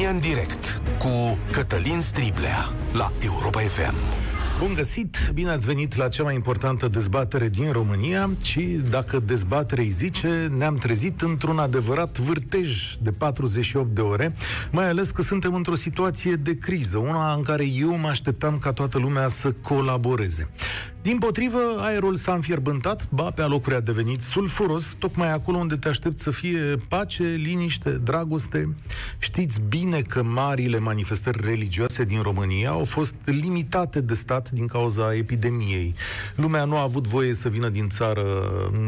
România 0.00 0.28
în 0.28 0.34
direct 0.34 0.82
cu 0.98 1.38
Cătălin 1.52 2.00
Striblea 2.00 2.72
la 2.92 3.12
Europa 3.24 3.60
FM. 3.60 3.94
Bun 4.58 4.74
găsit! 4.74 5.30
Bine 5.34 5.50
ați 5.50 5.66
venit 5.66 5.96
la 5.96 6.08
cea 6.08 6.22
mai 6.22 6.34
importantă 6.34 6.88
dezbatere 6.88 7.48
din 7.48 7.72
România 7.72 8.30
și, 8.42 8.60
dacă 8.90 9.18
dezbatere 9.18 9.80
îi 9.80 9.88
zice, 9.88 10.52
ne-am 10.56 10.76
trezit 10.76 11.20
într-un 11.20 11.58
adevărat 11.58 12.18
vârtej 12.18 12.94
de 13.02 13.10
48 13.10 13.94
de 13.94 14.00
ore, 14.00 14.34
mai 14.70 14.88
ales 14.88 15.10
că 15.10 15.22
suntem 15.22 15.54
într-o 15.54 15.74
situație 15.74 16.34
de 16.34 16.58
criză, 16.58 16.98
una 16.98 17.32
în 17.34 17.42
care 17.42 17.64
eu 17.64 17.98
mă 17.98 18.08
așteptam 18.08 18.58
ca 18.58 18.72
toată 18.72 18.98
lumea 18.98 19.28
să 19.28 19.52
colaboreze. 19.52 20.48
Din 21.02 21.18
potrivă, 21.18 21.58
aerul 21.78 22.16
s-a 22.16 22.32
înfierbântat, 22.32 23.08
ba, 23.10 23.30
pe 23.30 23.42
alocuri 23.42 23.74
a 23.74 23.80
devenit 23.80 24.20
sulfuros, 24.20 24.94
tocmai 24.98 25.32
acolo 25.32 25.56
unde 25.56 25.76
te 25.76 25.88
aștept 25.88 26.18
să 26.18 26.30
fie 26.30 26.74
pace, 26.88 27.22
liniște, 27.22 27.90
dragoste. 27.90 28.74
Știți 29.18 29.60
bine 29.68 30.00
că 30.00 30.22
marile 30.22 30.78
manifestări 30.78 31.40
religioase 31.44 32.04
din 32.04 32.22
România 32.22 32.70
au 32.70 32.84
fost 32.84 33.14
limitate 33.24 34.00
de 34.00 34.14
stat 34.14 34.50
din 34.50 34.66
cauza 34.66 35.14
epidemiei. 35.14 35.94
Lumea 36.34 36.64
nu 36.64 36.76
a 36.76 36.82
avut 36.82 37.06
voie 37.06 37.34
să 37.34 37.48
vină 37.48 37.68
din 37.68 37.88
țară 37.88 38.24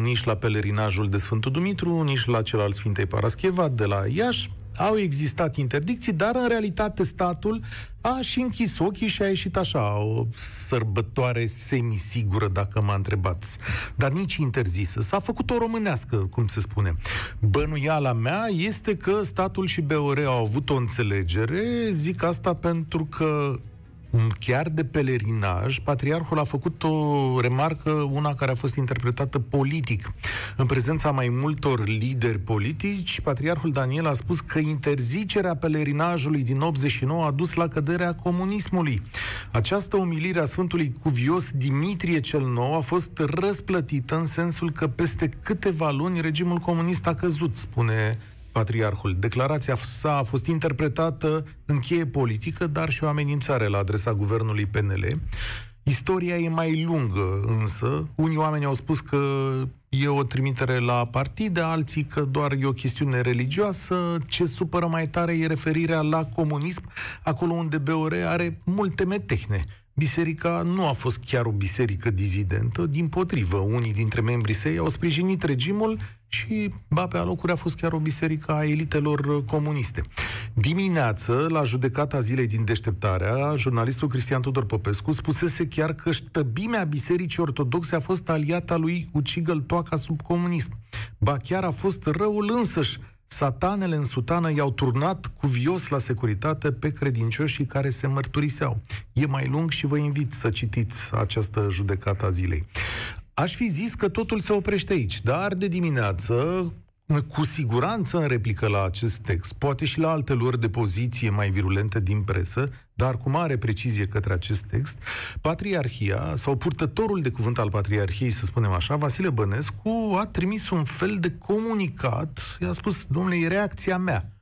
nici 0.02 0.24
la 0.24 0.34
pelerinajul 0.34 1.08
de 1.08 1.18
Sfântul 1.18 1.52
Dumitru, 1.52 2.02
nici 2.02 2.24
la 2.24 2.42
cel 2.42 2.60
al 2.60 2.72
Sfintei 2.72 3.06
Parascheva 3.06 3.68
de 3.68 3.84
la 3.84 4.02
Iași, 4.14 4.50
au 4.76 4.98
existat 4.98 5.56
interdicții, 5.56 6.12
dar 6.12 6.36
în 6.36 6.48
realitate 6.48 7.04
statul 7.04 7.60
a 8.00 8.18
și 8.20 8.40
închis 8.40 8.78
ochii 8.78 9.06
și 9.06 9.22
a 9.22 9.26
ieșit 9.26 9.56
așa, 9.56 9.98
o 9.98 10.26
sărbătoare 10.66 11.46
semisigură, 11.46 12.48
dacă 12.48 12.82
mă 12.82 12.92
întrebați. 12.96 13.58
Dar 13.94 14.12
nici 14.12 14.34
interzisă. 14.34 15.00
S-a 15.00 15.18
făcut 15.18 15.50
o 15.50 15.58
românească, 15.58 16.16
cum 16.16 16.46
se 16.46 16.60
spune. 16.60 16.96
Bănuiala 17.38 18.12
mea 18.12 18.46
este 18.56 18.96
că 18.96 19.22
statul 19.22 19.66
și 19.66 19.80
BOR 19.80 20.18
au 20.18 20.44
avut 20.44 20.70
o 20.70 20.74
înțelegere, 20.74 21.90
zic 21.92 22.22
asta 22.22 22.54
pentru 22.54 23.04
că 23.04 23.54
chiar 24.38 24.68
de 24.68 24.84
pelerinaj, 24.84 25.78
patriarhul 25.78 26.38
a 26.38 26.44
făcut 26.44 26.82
o 26.82 27.40
remarcă, 27.40 27.90
una 27.90 28.34
care 28.34 28.50
a 28.50 28.54
fost 28.54 28.76
interpretată 28.76 29.38
politic. 29.38 30.12
În 30.56 30.66
prezența 30.66 31.10
mai 31.10 31.28
multor 31.28 31.86
lideri 31.86 32.38
politici, 32.38 33.20
patriarhul 33.20 33.72
Daniel 33.72 34.06
a 34.06 34.12
spus 34.12 34.40
că 34.40 34.58
interzicerea 34.58 35.56
pelerinajului 35.56 36.42
din 36.42 36.60
89 36.60 37.24
a 37.24 37.30
dus 37.30 37.54
la 37.54 37.68
căderea 37.68 38.14
comunismului. 38.14 39.02
Această 39.50 39.96
umilire 39.96 40.40
a 40.40 40.44
Sfântului 40.44 40.94
Cuvios 41.02 41.50
Dimitrie 41.50 42.20
cel 42.20 42.52
Nou 42.52 42.74
a 42.74 42.80
fost 42.80 43.10
răsplătită 43.18 44.16
în 44.16 44.26
sensul 44.26 44.70
că 44.70 44.86
peste 44.86 45.28
câteva 45.42 45.90
luni 45.90 46.20
regimul 46.20 46.58
comunist 46.58 47.06
a 47.06 47.14
căzut, 47.14 47.56
spune 47.56 48.18
patriarhul. 48.52 49.16
Declarația 49.18 49.76
sa 49.76 50.16
a 50.16 50.22
fost 50.22 50.46
interpretată 50.46 51.44
în 51.64 51.78
cheie 51.78 52.06
politică, 52.06 52.66
dar 52.66 52.90
și 52.90 53.04
o 53.04 53.08
amenințare 53.08 53.66
la 53.66 53.78
adresa 53.78 54.14
guvernului 54.14 54.66
PNL. 54.66 55.20
Istoria 55.84 56.36
e 56.36 56.48
mai 56.48 56.84
lungă, 56.84 57.42
însă. 57.46 58.08
Unii 58.14 58.36
oameni 58.36 58.64
au 58.64 58.74
spus 58.74 59.00
că 59.00 59.20
e 59.88 60.08
o 60.08 60.22
trimitere 60.22 60.78
la 60.78 61.04
partide, 61.10 61.60
alții 61.60 62.04
că 62.04 62.20
doar 62.20 62.52
e 62.52 62.66
o 62.66 62.72
chestiune 62.72 63.20
religioasă. 63.20 64.18
Ce 64.26 64.44
supără 64.44 64.86
mai 64.86 65.08
tare 65.08 65.38
e 65.38 65.46
referirea 65.46 66.00
la 66.00 66.24
comunism, 66.24 66.82
acolo 67.22 67.52
unde 67.52 67.78
BOR 67.78 68.14
are 68.26 68.58
multe 68.64 69.04
metehne. 69.04 69.64
Biserica 69.94 70.62
nu 70.62 70.86
a 70.86 70.92
fost 70.92 71.18
chiar 71.26 71.46
o 71.46 71.50
biserică 71.50 72.10
dizidentă, 72.10 72.86
din 72.86 73.08
potrivă, 73.08 73.56
unii 73.56 73.92
dintre 73.92 74.20
membrii 74.20 74.54
săi 74.54 74.78
au 74.78 74.88
sprijinit 74.88 75.42
regimul 75.42 75.98
și, 76.26 76.70
ba, 76.88 77.06
pe 77.06 77.16
alocuri 77.16 77.52
a 77.52 77.54
fost 77.54 77.76
chiar 77.76 77.92
o 77.92 77.98
biserică 77.98 78.52
a 78.52 78.64
elitelor 78.64 79.44
comuniste. 79.44 80.02
Dimineață, 80.54 81.46
la 81.50 81.62
judecata 81.62 82.20
zilei 82.20 82.46
din 82.46 82.64
deșteptarea, 82.64 83.54
jurnalistul 83.56 84.08
Cristian 84.08 84.40
Tudor 84.40 84.64
Popescu 84.64 85.12
spusese 85.12 85.66
chiar 85.66 85.94
că 85.94 86.12
ștăbimea 86.12 86.84
bisericii 86.84 87.42
ortodoxe 87.42 87.94
a 87.94 88.00
fost 88.00 88.28
aliata 88.28 88.76
lui 88.76 89.08
Ucigăl 89.12 89.60
Toaca 89.60 89.96
sub 89.96 90.22
comunism. 90.22 90.78
Ba 91.18 91.36
chiar 91.36 91.64
a 91.64 91.70
fost 91.70 92.06
răul 92.06 92.52
însăși 92.56 92.98
satanele 93.32 93.96
în 93.96 94.04
sutană 94.04 94.52
i-au 94.52 94.70
turnat 94.70 95.26
cuvios 95.26 95.88
la 95.88 95.98
securitate 95.98 96.72
pe 96.72 96.90
credincioșii 96.90 97.66
care 97.66 97.90
se 97.90 98.06
mărturiseau. 98.06 98.80
E 99.12 99.26
mai 99.26 99.46
lung 99.46 99.70
și 99.70 99.86
vă 99.86 99.96
invit 99.96 100.32
să 100.32 100.50
citiți 100.50 101.10
această 101.14 101.66
judecată 101.70 102.26
a 102.26 102.30
zilei. 102.30 102.66
Aș 103.34 103.54
fi 103.54 103.68
zis 103.68 103.94
că 103.94 104.08
totul 104.08 104.40
se 104.40 104.52
oprește 104.52 104.92
aici, 104.92 105.22
dar 105.22 105.54
de 105.54 105.68
dimineață 105.68 106.72
cu 107.20 107.44
siguranță 107.44 108.18
în 108.18 108.26
replică 108.26 108.68
la 108.68 108.84
acest 108.84 109.16
text, 109.16 109.52
poate 109.52 109.84
și 109.84 109.98
la 109.98 110.10
alte 110.10 110.32
lor 110.32 110.56
de 110.56 110.68
poziție 110.68 111.30
mai 111.30 111.50
virulente 111.50 112.00
din 112.00 112.22
presă, 112.22 112.68
dar 112.94 113.16
cu 113.16 113.30
mare 113.30 113.56
precizie 113.56 114.06
către 114.06 114.32
acest 114.32 114.64
text, 114.70 114.98
Patriarhia, 115.40 116.32
sau 116.34 116.56
purtătorul 116.56 117.22
de 117.22 117.30
cuvânt 117.30 117.58
al 117.58 117.70
Patriarhiei, 117.70 118.30
să 118.30 118.44
spunem 118.44 118.70
așa, 118.70 118.96
Vasile 118.96 119.30
Bănescu, 119.30 120.16
a 120.18 120.26
trimis 120.26 120.70
un 120.70 120.84
fel 120.84 121.16
de 121.20 121.34
comunicat, 121.38 122.58
i-a 122.60 122.72
spus, 122.72 123.04
domnule, 123.04 123.36
e 123.36 123.46
reacția 123.46 123.98
mea. 123.98 124.32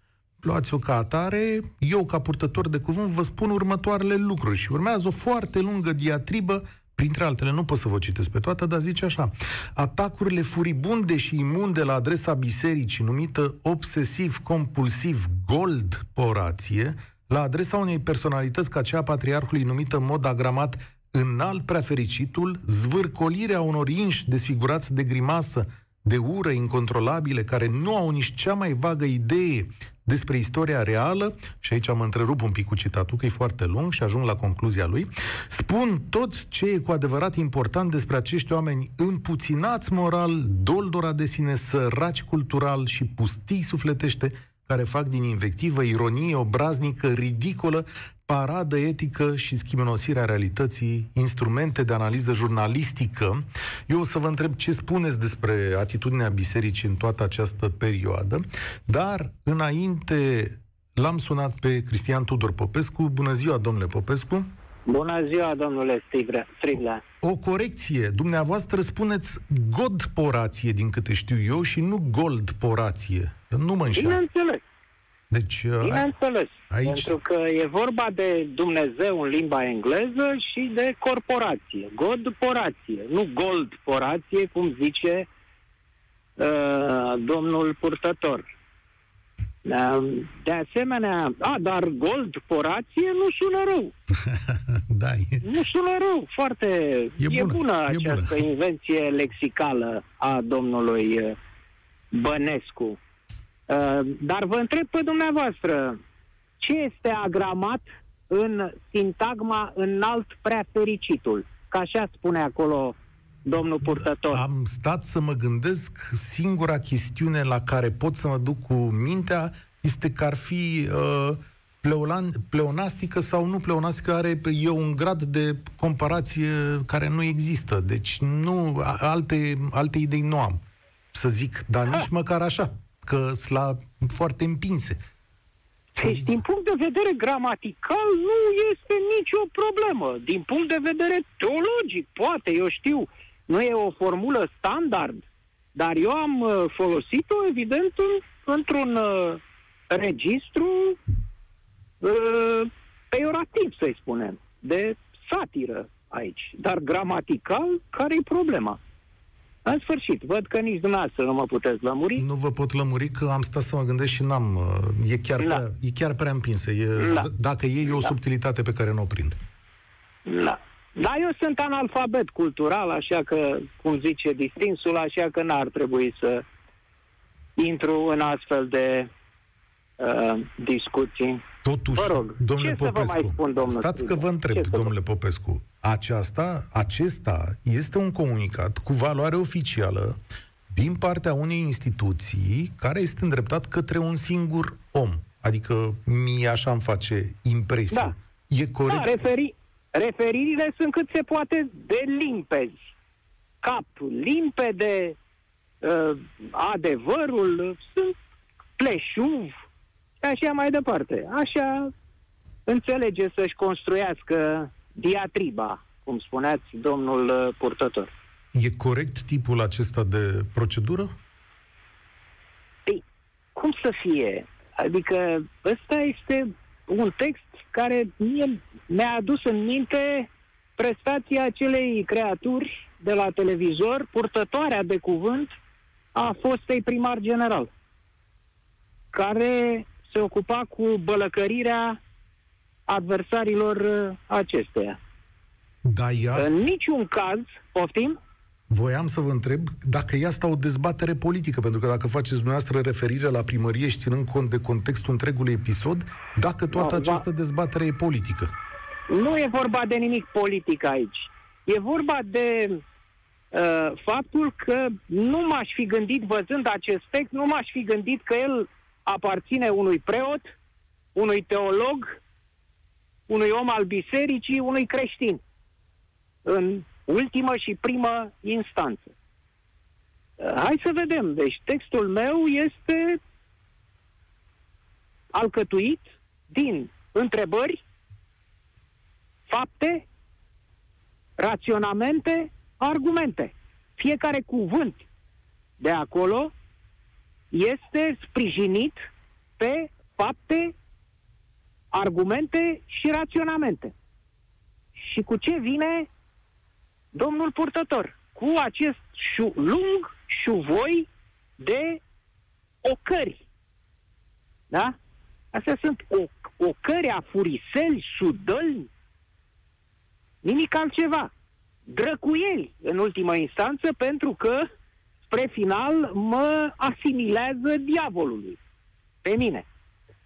Luați-o 0.40 0.78
ca 0.78 0.96
atare, 0.96 1.60
eu 1.78 2.04
ca 2.04 2.20
purtător 2.20 2.68
de 2.68 2.78
cuvânt 2.78 3.10
vă 3.10 3.22
spun 3.22 3.50
următoarele 3.50 4.14
lucruri 4.14 4.56
și 4.56 4.72
urmează 4.72 5.08
o 5.08 5.10
foarte 5.10 5.60
lungă 5.60 5.92
diatribă 5.92 6.62
printre 7.00 7.24
altele, 7.24 7.50
nu 7.50 7.64
pot 7.64 7.78
să 7.78 7.88
vă 7.88 7.98
citesc 7.98 8.30
pe 8.30 8.40
toate, 8.40 8.66
dar 8.66 8.78
zice 8.78 9.04
așa, 9.04 9.30
atacurile 9.74 10.40
furibunde 10.40 11.16
și 11.16 11.38
imunde 11.38 11.82
la 11.82 11.94
adresa 11.94 12.34
bisericii, 12.34 13.04
numită 13.04 13.54
obsesiv-compulsiv 13.62 15.26
gold 15.46 16.00
porație, 16.12 16.94
la 17.26 17.40
adresa 17.40 17.76
unei 17.76 17.98
personalități 17.98 18.70
ca 18.70 18.82
cea 18.82 19.02
patriarhului 19.02 19.62
numită 19.62 19.96
în 19.96 20.04
mod 20.04 20.24
agramat 20.24 20.98
înalt 21.10 21.62
prefericitul, 21.62 22.60
zvârcolirea 22.66 23.60
unor 23.60 23.88
inși 23.88 24.28
desfigurați 24.28 24.92
de 24.92 25.02
grimasă, 25.02 25.66
de 26.02 26.16
ură 26.16 26.50
incontrolabile, 26.50 27.44
care 27.44 27.68
nu 27.68 27.96
au 27.96 28.10
nici 28.10 28.34
cea 28.34 28.54
mai 28.54 28.72
vagă 28.72 29.04
idee 29.04 29.66
despre 30.02 30.38
istoria 30.38 30.82
reală, 30.82 31.34
și 31.58 31.72
aici 31.72 31.88
am 31.88 32.00
întrerupt 32.00 32.42
un 32.42 32.50
pic 32.50 32.66
cu 32.66 32.74
citatul, 32.74 33.16
că 33.16 33.26
e 33.26 33.28
foarte 33.28 33.64
lung 33.64 33.92
și 33.92 34.02
ajung 34.02 34.24
la 34.24 34.34
concluzia 34.34 34.86
lui, 34.86 35.06
spun 35.48 36.02
tot 36.08 36.48
ce 36.48 36.66
e 36.66 36.78
cu 36.78 36.92
adevărat 36.92 37.34
important 37.34 37.90
despre 37.90 38.16
acești 38.16 38.52
oameni 38.52 38.90
împuținați 38.96 39.92
moral, 39.92 40.44
doldora 40.48 41.12
de 41.12 41.24
sine, 41.24 41.54
săraci 41.54 42.22
cultural 42.22 42.86
și 42.86 43.04
pustii 43.04 43.62
sufletește, 43.62 44.32
care 44.70 44.82
fac 44.82 45.06
din 45.06 45.22
invectivă, 45.22 45.82
ironie 45.82 46.34
obraznică, 46.34 47.08
ridicolă, 47.08 47.86
paradă 48.26 48.78
etică 48.78 49.36
și 49.36 49.56
schimonosirea 49.56 50.24
realității, 50.24 51.10
instrumente 51.12 51.82
de 51.82 51.92
analiză 51.92 52.32
jurnalistică. 52.32 53.44
Eu 53.86 54.00
o 54.00 54.04
să 54.04 54.18
vă 54.18 54.28
întreb 54.28 54.54
ce 54.54 54.72
spuneți 54.72 55.20
despre 55.20 55.74
atitudinea 55.78 56.28
bisericii 56.28 56.88
în 56.88 56.94
toată 56.94 57.22
această 57.22 57.68
perioadă, 57.68 58.40
dar 58.84 59.32
înainte 59.42 60.50
l-am 60.92 61.18
sunat 61.18 61.58
pe 61.60 61.82
Cristian 61.82 62.24
Tudor 62.24 62.52
Popescu. 62.52 63.08
Bună 63.08 63.32
ziua, 63.32 63.58
domnule 63.58 63.86
Popescu! 63.86 64.46
Bună 64.84 65.22
ziua, 65.24 65.54
domnule 65.54 66.02
Striglea. 66.06 67.04
O 67.20 67.36
corecție. 67.36 68.08
Dumneavoastră 68.14 68.80
spuneți 68.80 69.38
godporație, 69.76 70.72
din 70.72 70.90
câte 70.90 71.12
știu 71.14 71.36
eu, 71.42 71.62
și 71.62 71.80
nu 71.80 72.08
goldporație. 72.10 73.32
Nu 73.48 73.74
mă 73.74 73.84
înșel. 73.84 74.02
Bineînțeles. 74.02 74.60
Deci, 75.28 75.62
uh, 75.62 75.80
Bineînțeles. 75.82 76.48
aici... 76.68 77.04
Pentru 77.04 77.20
că 77.22 77.48
e 77.48 77.66
vorba 77.66 78.06
de 78.14 78.46
Dumnezeu 78.54 79.20
în 79.20 79.28
limba 79.28 79.64
engleză 79.64 80.34
și 80.52 80.70
de 80.74 80.94
corporație. 80.98 81.90
Godporație, 81.94 83.02
nu 83.08 83.28
goldporație, 83.34 84.46
cum 84.52 84.76
zice 84.82 85.28
uh, 86.34 87.14
domnul 87.24 87.76
purtător. 87.80 88.44
Uh, 89.62 90.26
de 90.44 90.52
asemenea, 90.52 91.34
a, 91.38 91.56
dar 91.60 91.84
gold 91.84 92.34
porație 92.46 93.10
nu 93.12 93.26
sună 93.38 93.64
rău. 93.64 93.92
da, 95.02 95.06
e... 95.30 95.36
Nu 95.44 95.62
sună 95.62 95.96
rău, 95.98 96.26
foarte... 96.34 96.66
E 97.18 97.26
bună, 97.26 97.38
e 97.38 97.44
bună 97.44 97.72
e 97.72 97.96
această 97.96 98.34
bună. 98.34 98.46
invenție 98.50 99.08
lexicală 99.08 100.04
a 100.16 100.40
domnului 100.40 101.22
uh, 101.22 101.36
Bănescu. 102.10 102.98
Uh, 103.66 104.00
Dar 104.20 104.44
vă 104.44 104.56
întreb 104.56 104.86
pe 104.86 105.00
dumneavoastră, 105.04 105.98
ce 106.56 106.72
este 106.72 107.08
agramat 107.24 107.80
în 108.26 108.72
sintagma 108.92 109.72
înalt 109.74 110.26
prea 110.42 110.64
fericitul? 110.72 111.46
Că 111.68 111.78
așa 111.78 112.08
spune 112.14 112.42
acolo 112.42 112.94
domnul 113.42 113.78
purtător. 113.84 114.34
Am 114.34 114.64
stat 114.64 115.04
să 115.04 115.20
mă 115.20 115.32
gândesc, 115.32 116.10
singura 116.12 116.78
chestiune 116.78 117.42
la 117.42 117.60
care 117.60 117.90
pot 117.90 118.16
să 118.16 118.28
mă 118.28 118.38
duc 118.38 118.62
cu 118.66 118.74
mintea 118.74 119.52
este 119.80 120.10
că 120.10 120.24
ar 120.24 120.34
fi 120.34 120.88
uh, 120.92 121.30
pleolan, 121.80 122.30
pleonastică 122.48 123.20
sau 123.20 123.44
nu 123.44 123.58
pleonastică, 123.58 124.14
are 124.14 124.40
e 124.52 124.68
un 124.68 124.96
grad 124.96 125.22
de 125.22 125.56
comparație 125.76 126.48
care 126.86 127.08
nu 127.08 127.22
există. 127.22 127.80
Deci 127.80 128.20
nu, 128.20 128.80
a- 128.82 128.96
alte, 129.00 129.54
alte 129.70 129.98
idei 129.98 130.20
nu 130.20 130.40
am, 130.40 130.60
să 131.10 131.28
zic, 131.28 131.64
dar 131.66 131.88
nici 131.88 132.08
măcar 132.08 132.42
așa, 132.42 132.74
că 133.04 133.32
sunt 133.34 133.50
la 133.58 133.76
foarte 134.08 134.44
împinse. 134.44 134.96
Deci, 136.02 136.22
din 136.22 136.40
punct 136.40 136.64
de 136.64 136.84
vedere 136.86 137.12
gramatical, 137.16 138.06
nu 138.28 138.36
este 138.72 138.94
nicio 139.16 139.42
problemă. 139.60 140.08
Din 140.24 140.42
punct 140.42 140.68
de 140.68 140.80
vedere 140.90 141.18
teologic, 141.40 142.08
poate, 142.12 142.50
eu 142.54 142.68
știu, 142.68 143.08
nu 143.50 143.60
e 143.60 143.72
o 143.72 143.90
formulă 143.90 144.50
standard, 144.58 145.22
dar 145.72 145.96
eu 145.96 146.10
am 146.10 146.40
uh, 146.40 146.64
folosit-o, 146.76 147.46
evident, 147.48 147.92
în, 147.96 148.12
într-un 148.54 148.96
uh, 148.96 149.34
registru 149.88 150.68
uh, 151.98 152.60
peiorativ, 153.08 153.68
să-i 153.78 153.96
spunem, 154.00 154.38
de 154.58 154.96
satiră 155.30 155.88
aici. 156.08 156.54
Dar 156.58 156.78
gramatical, 156.78 157.80
care 157.90 158.14
e 158.14 158.22
problema? 158.24 158.80
În 159.62 159.78
sfârșit, 159.82 160.22
văd 160.22 160.46
că 160.46 160.58
nici 160.58 160.80
dumneavoastră 160.80 161.24
nu 161.24 161.32
mă 161.32 161.44
puteți 161.44 161.84
lămuri. 161.84 162.20
Nu 162.20 162.34
vă 162.34 162.50
pot 162.50 162.72
lămuri 162.72 163.08
că 163.08 163.24
am 163.24 163.42
stat 163.42 163.62
să 163.62 163.76
mă 163.76 163.82
gândesc 163.82 164.12
și 164.12 164.22
n-am... 164.22 164.56
Uh, 164.56 165.10
e 165.10 165.18
chiar, 165.18 165.40
da. 165.40 165.54
prea, 165.54 165.70
e 165.80 165.90
chiar 165.94 166.14
prea 166.14 166.32
împinsă. 166.32 166.70
E, 166.70 167.12
da. 167.14 167.20
Dacă 167.38 167.66
e, 167.66 167.88
e 167.88 167.92
o 167.92 167.98
da. 167.98 168.06
subtilitate 168.06 168.62
pe 168.62 168.72
care 168.72 168.92
nu 168.92 169.02
o 169.02 169.04
prind. 169.04 169.36
Da. 170.44 170.60
Da, 170.92 171.14
eu 171.20 171.30
sunt 171.40 171.58
analfabet 171.58 172.30
cultural, 172.30 172.90
așa 172.90 173.22
că, 173.24 173.58
cum 173.82 174.00
zice 174.00 174.32
distinsul, 174.32 174.96
așa 174.96 175.28
că 175.32 175.42
n-ar 175.42 175.68
trebui 175.68 176.14
să 176.20 176.42
intru 177.54 178.04
în 178.04 178.20
astfel 178.20 178.68
de 178.68 179.08
uh, 179.96 180.46
discuții. 180.64 181.40
Totuși, 181.62 182.00
vă 182.00 182.12
rog, 182.12 182.36
domnule 182.38 182.70
ce 182.70 182.84
Popescu, 182.84 183.06
să 183.06 183.12
vă 183.16 183.22
mai 183.22 183.30
spun, 183.32 183.52
domnul 183.52 183.80
stați 183.80 184.04
că 184.04 184.14
vă 184.14 184.28
întreb, 184.28 184.54
ce 184.54 184.68
domnule 184.70 185.00
Popescu, 185.00 185.62
aceasta, 185.80 186.66
acesta 186.72 187.56
este 187.62 187.98
un 187.98 188.10
comunicat 188.10 188.78
cu 188.78 188.92
valoare 188.92 189.36
oficială 189.36 190.16
din 190.74 190.94
partea 190.94 191.34
unei 191.34 191.58
instituții 191.58 192.70
care 192.76 193.00
este 193.00 193.24
îndreptat 193.24 193.66
către 193.66 193.98
un 193.98 194.14
singur 194.14 194.76
om. 194.90 195.08
Adică 195.40 195.94
mie 196.04 196.48
așa 196.48 196.70
îmi 196.70 196.80
face 196.80 197.34
impresia. 197.42 198.02
Da. 198.02 198.56
E 198.56 198.66
corect? 198.66 199.04
Da, 199.04 199.10
referi, 199.10 199.54
referirile 199.90 200.74
sunt 200.78 200.92
cât 200.92 201.08
se 201.12 201.22
poate 201.22 201.70
de 201.86 202.02
limpezi. 202.06 202.96
Cap 203.60 203.84
limpede, 204.08 205.16
uh, 205.78 206.18
adevărul, 206.50 207.78
sunt 207.94 208.16
pleșuv 208.76 209.44
și 210.12 210.24
așa 210.24 210.52
mai 210.52 210.70
departe. 210.70 211.28
Așa 211.32 211.92
înțelege 212.64 213.28
să-și 213.34 213.54
construiască 213.54 214.70
diatriba, 214.92 215.84
cum 216.04 216.18
spuneați, 216.18 216.64
domnul 216.72 217.28
uh, 217.28 217.54
purtător. 217.58 218.18
E 218.52 218.70
corect 218.76 219.22
tipul 219.22 219.60
acesta 219.60 220.04
de 220.04 220.40
procedură? 220.54 221.02
Ei, 222.84 223.04
cum 223.52 223.76
să 223.82 223.92
fie? 224.02 224.46
Adică 224.76 225.44
ăsta 225.64 225.94
este 225.94 226.54
un 226.96 227.12
text 227.16 227.44
care 227.70 228.12
mie 228.16 228.60
mi-a 228.86 229.14
adus 229.18 229.44
în 229.44 229.64
minte 229.64 230.30
prestația 230.74 231.44
acelei 231.44 232.04
creaturi 232.04 232.88
de 233.02 233.12
la 233.12 233.30
televizor, 233.34 234.08
purtătoarea 234.10 234.82
de 234.82 234.96
cuvânt 234.96 235.48
a 236.12 236.36
fostei 236.40 236.82
primar 236.82 237.18
general, 237.18 237.70
care 239.10 239.86
se 240.12 240.20
ocupa 240.20 240.62
cu 240.68 240.96
bălăcărirea 241.04 242.02
adversarilor 242.84 243.76
uh, 243.76 244.16
acesteia. 244.26 245.00
Da, 245.80 246.10
e 246.10 246.30
asta... 246.30 246.54
În 246.54 246.60
niciun 246.60 247.06
caz, 247.06 247.38
poftim? 247.72 248.20
Voiam 248.72 249.06
să 249.06 249.20
vă 249.20 249.30
întreb 249.30 249.60
dacă 249.82 250.16
e 250.16 250.26
asta 250.26 250.46
o 250.46 250.54
dezbatere 250.54 251.14
politică, 251.14 251.60
pentru 251.60 251.80
că 251.80 251.86
dacă 251.86 252.06
faceți 252.06 252.34
dumneavoastră 252.34 252.80
referire 252.80 253.28
la 253.28 253.42
primărie 253.42 253.88
și 253.88 253.98
ținând 253.98 254.28
cont 254.28 254.50
de 254.50 254.60
contextul 254.60 255.12
întregului 255.12 255.52
episod, 255.52 256.04
dacă 256.36 256.66
toată 256.66 256.94
no, 256.94 257.00
această 257.00 257.30
dezbatere 257.30 257.84
e 257.86 257.92
politică. 257.92 258.50
Nu 259.08 259.36
e 259.36 259.48
vorba 259.52 259.82
de 259.88 259.94
nimic 259.94 260.24
politic 260.24 260.84
aici. 260.84 261.18
E 261.64 261.80
vorba 261.80 262.18
de 262.24 262.68
uh, 263.48 263.92
faptul 264.04 264.54
că 264.56 264.86
nu 265.06 265.46
m-aș 265.46 265.68
fi 265.74 265.86
gândit, 265.86 266.22
văzând 266.22 266.66
acest 266.68 267.02
text, 267.10 267.32
nu 267.32 267.46
m-aș 267.46 267.70
fi 267.72 267.82
gândit 267.84 268.22
că 268.24 268.36
el 268.38 268.68
aparține 269.02 269.68
unui 269.68 269.98
preot, 269.98 270.42
unui 271.12 271.42
teolog, 271.42 272.22
unui 273.26 273.48
om 273.60 273.68
al 273.70 273.84
bisericii, 273.84 274.58
unui 274.58 274.86
creștin. 274.86 275.40
În 276.42 276.82
ultimă 277.14 277.56
și 277.56 277.78
primă 277.80 278.32
instanță. 278.40 279.10
Uh, 280.34 280.52
hai 280.54 280.80
să 280.84 280.90
vedem. 280.94 281.34
Deci 281.34 281.60
textul 281.64 282.08
meu 282.08 282.46
este 282.46 283.20
alcătuit 285.30 286.00
din 286.46 286.90
întrebări, 287.12 287.84
fapte, 289.42 290.08
raționamente, 291.34 292.52
argumente. 292.76 293.54
Fiecare 293.94 294.40
cuvânt 294.40 294.94
de 295.76 295.90
acolo 295.90 296.52
este 297.48 298.18
sprijinit 298.28 298.92
pe 299.56 299.90
fapte, 300.14 300.74
argumente 301.88 302.82
și 302.86 303.10
raționamente. 303.10 303.94
Și 304.92 305.22
cu 305.22 305.36
ce 305.36 305.58
vine 305.58 306.10
domnul 307.10 307.52
purtător? 307.52 308.18
Cu 308.32 308.52
acest 308.62 308.98
șu- 309.34 309.52
lung 309.54 310.16
șuvoi 310.26 311.08
de 311.54 312.00
ocări. 312.80 313.46
Da? 314.66 314.94
Astea 315.50 315.76
sunt 315.80 316.04
o, 316.08 316.24
ocări, 316.66 317.08
afuriseli, 317.08 318.04
sudălni, 318.18 318.90
nimic 320.40 320.74
altceva. 320.74 321.32
Drăcuieli, 321.84 322.74
în 322.82 322.98
ultimă 322.98 323.36
instanță, 323.36 323.92
pentru 323.96 324.34
că 324.34 324.68
spre 325.24 325.46
final 325.52 326.10
mă 326.12 326.72
asimilează 326.76 327.76
diavolului 327.76 328.58
pe 329.22 329.34
mine. 329.36 329.66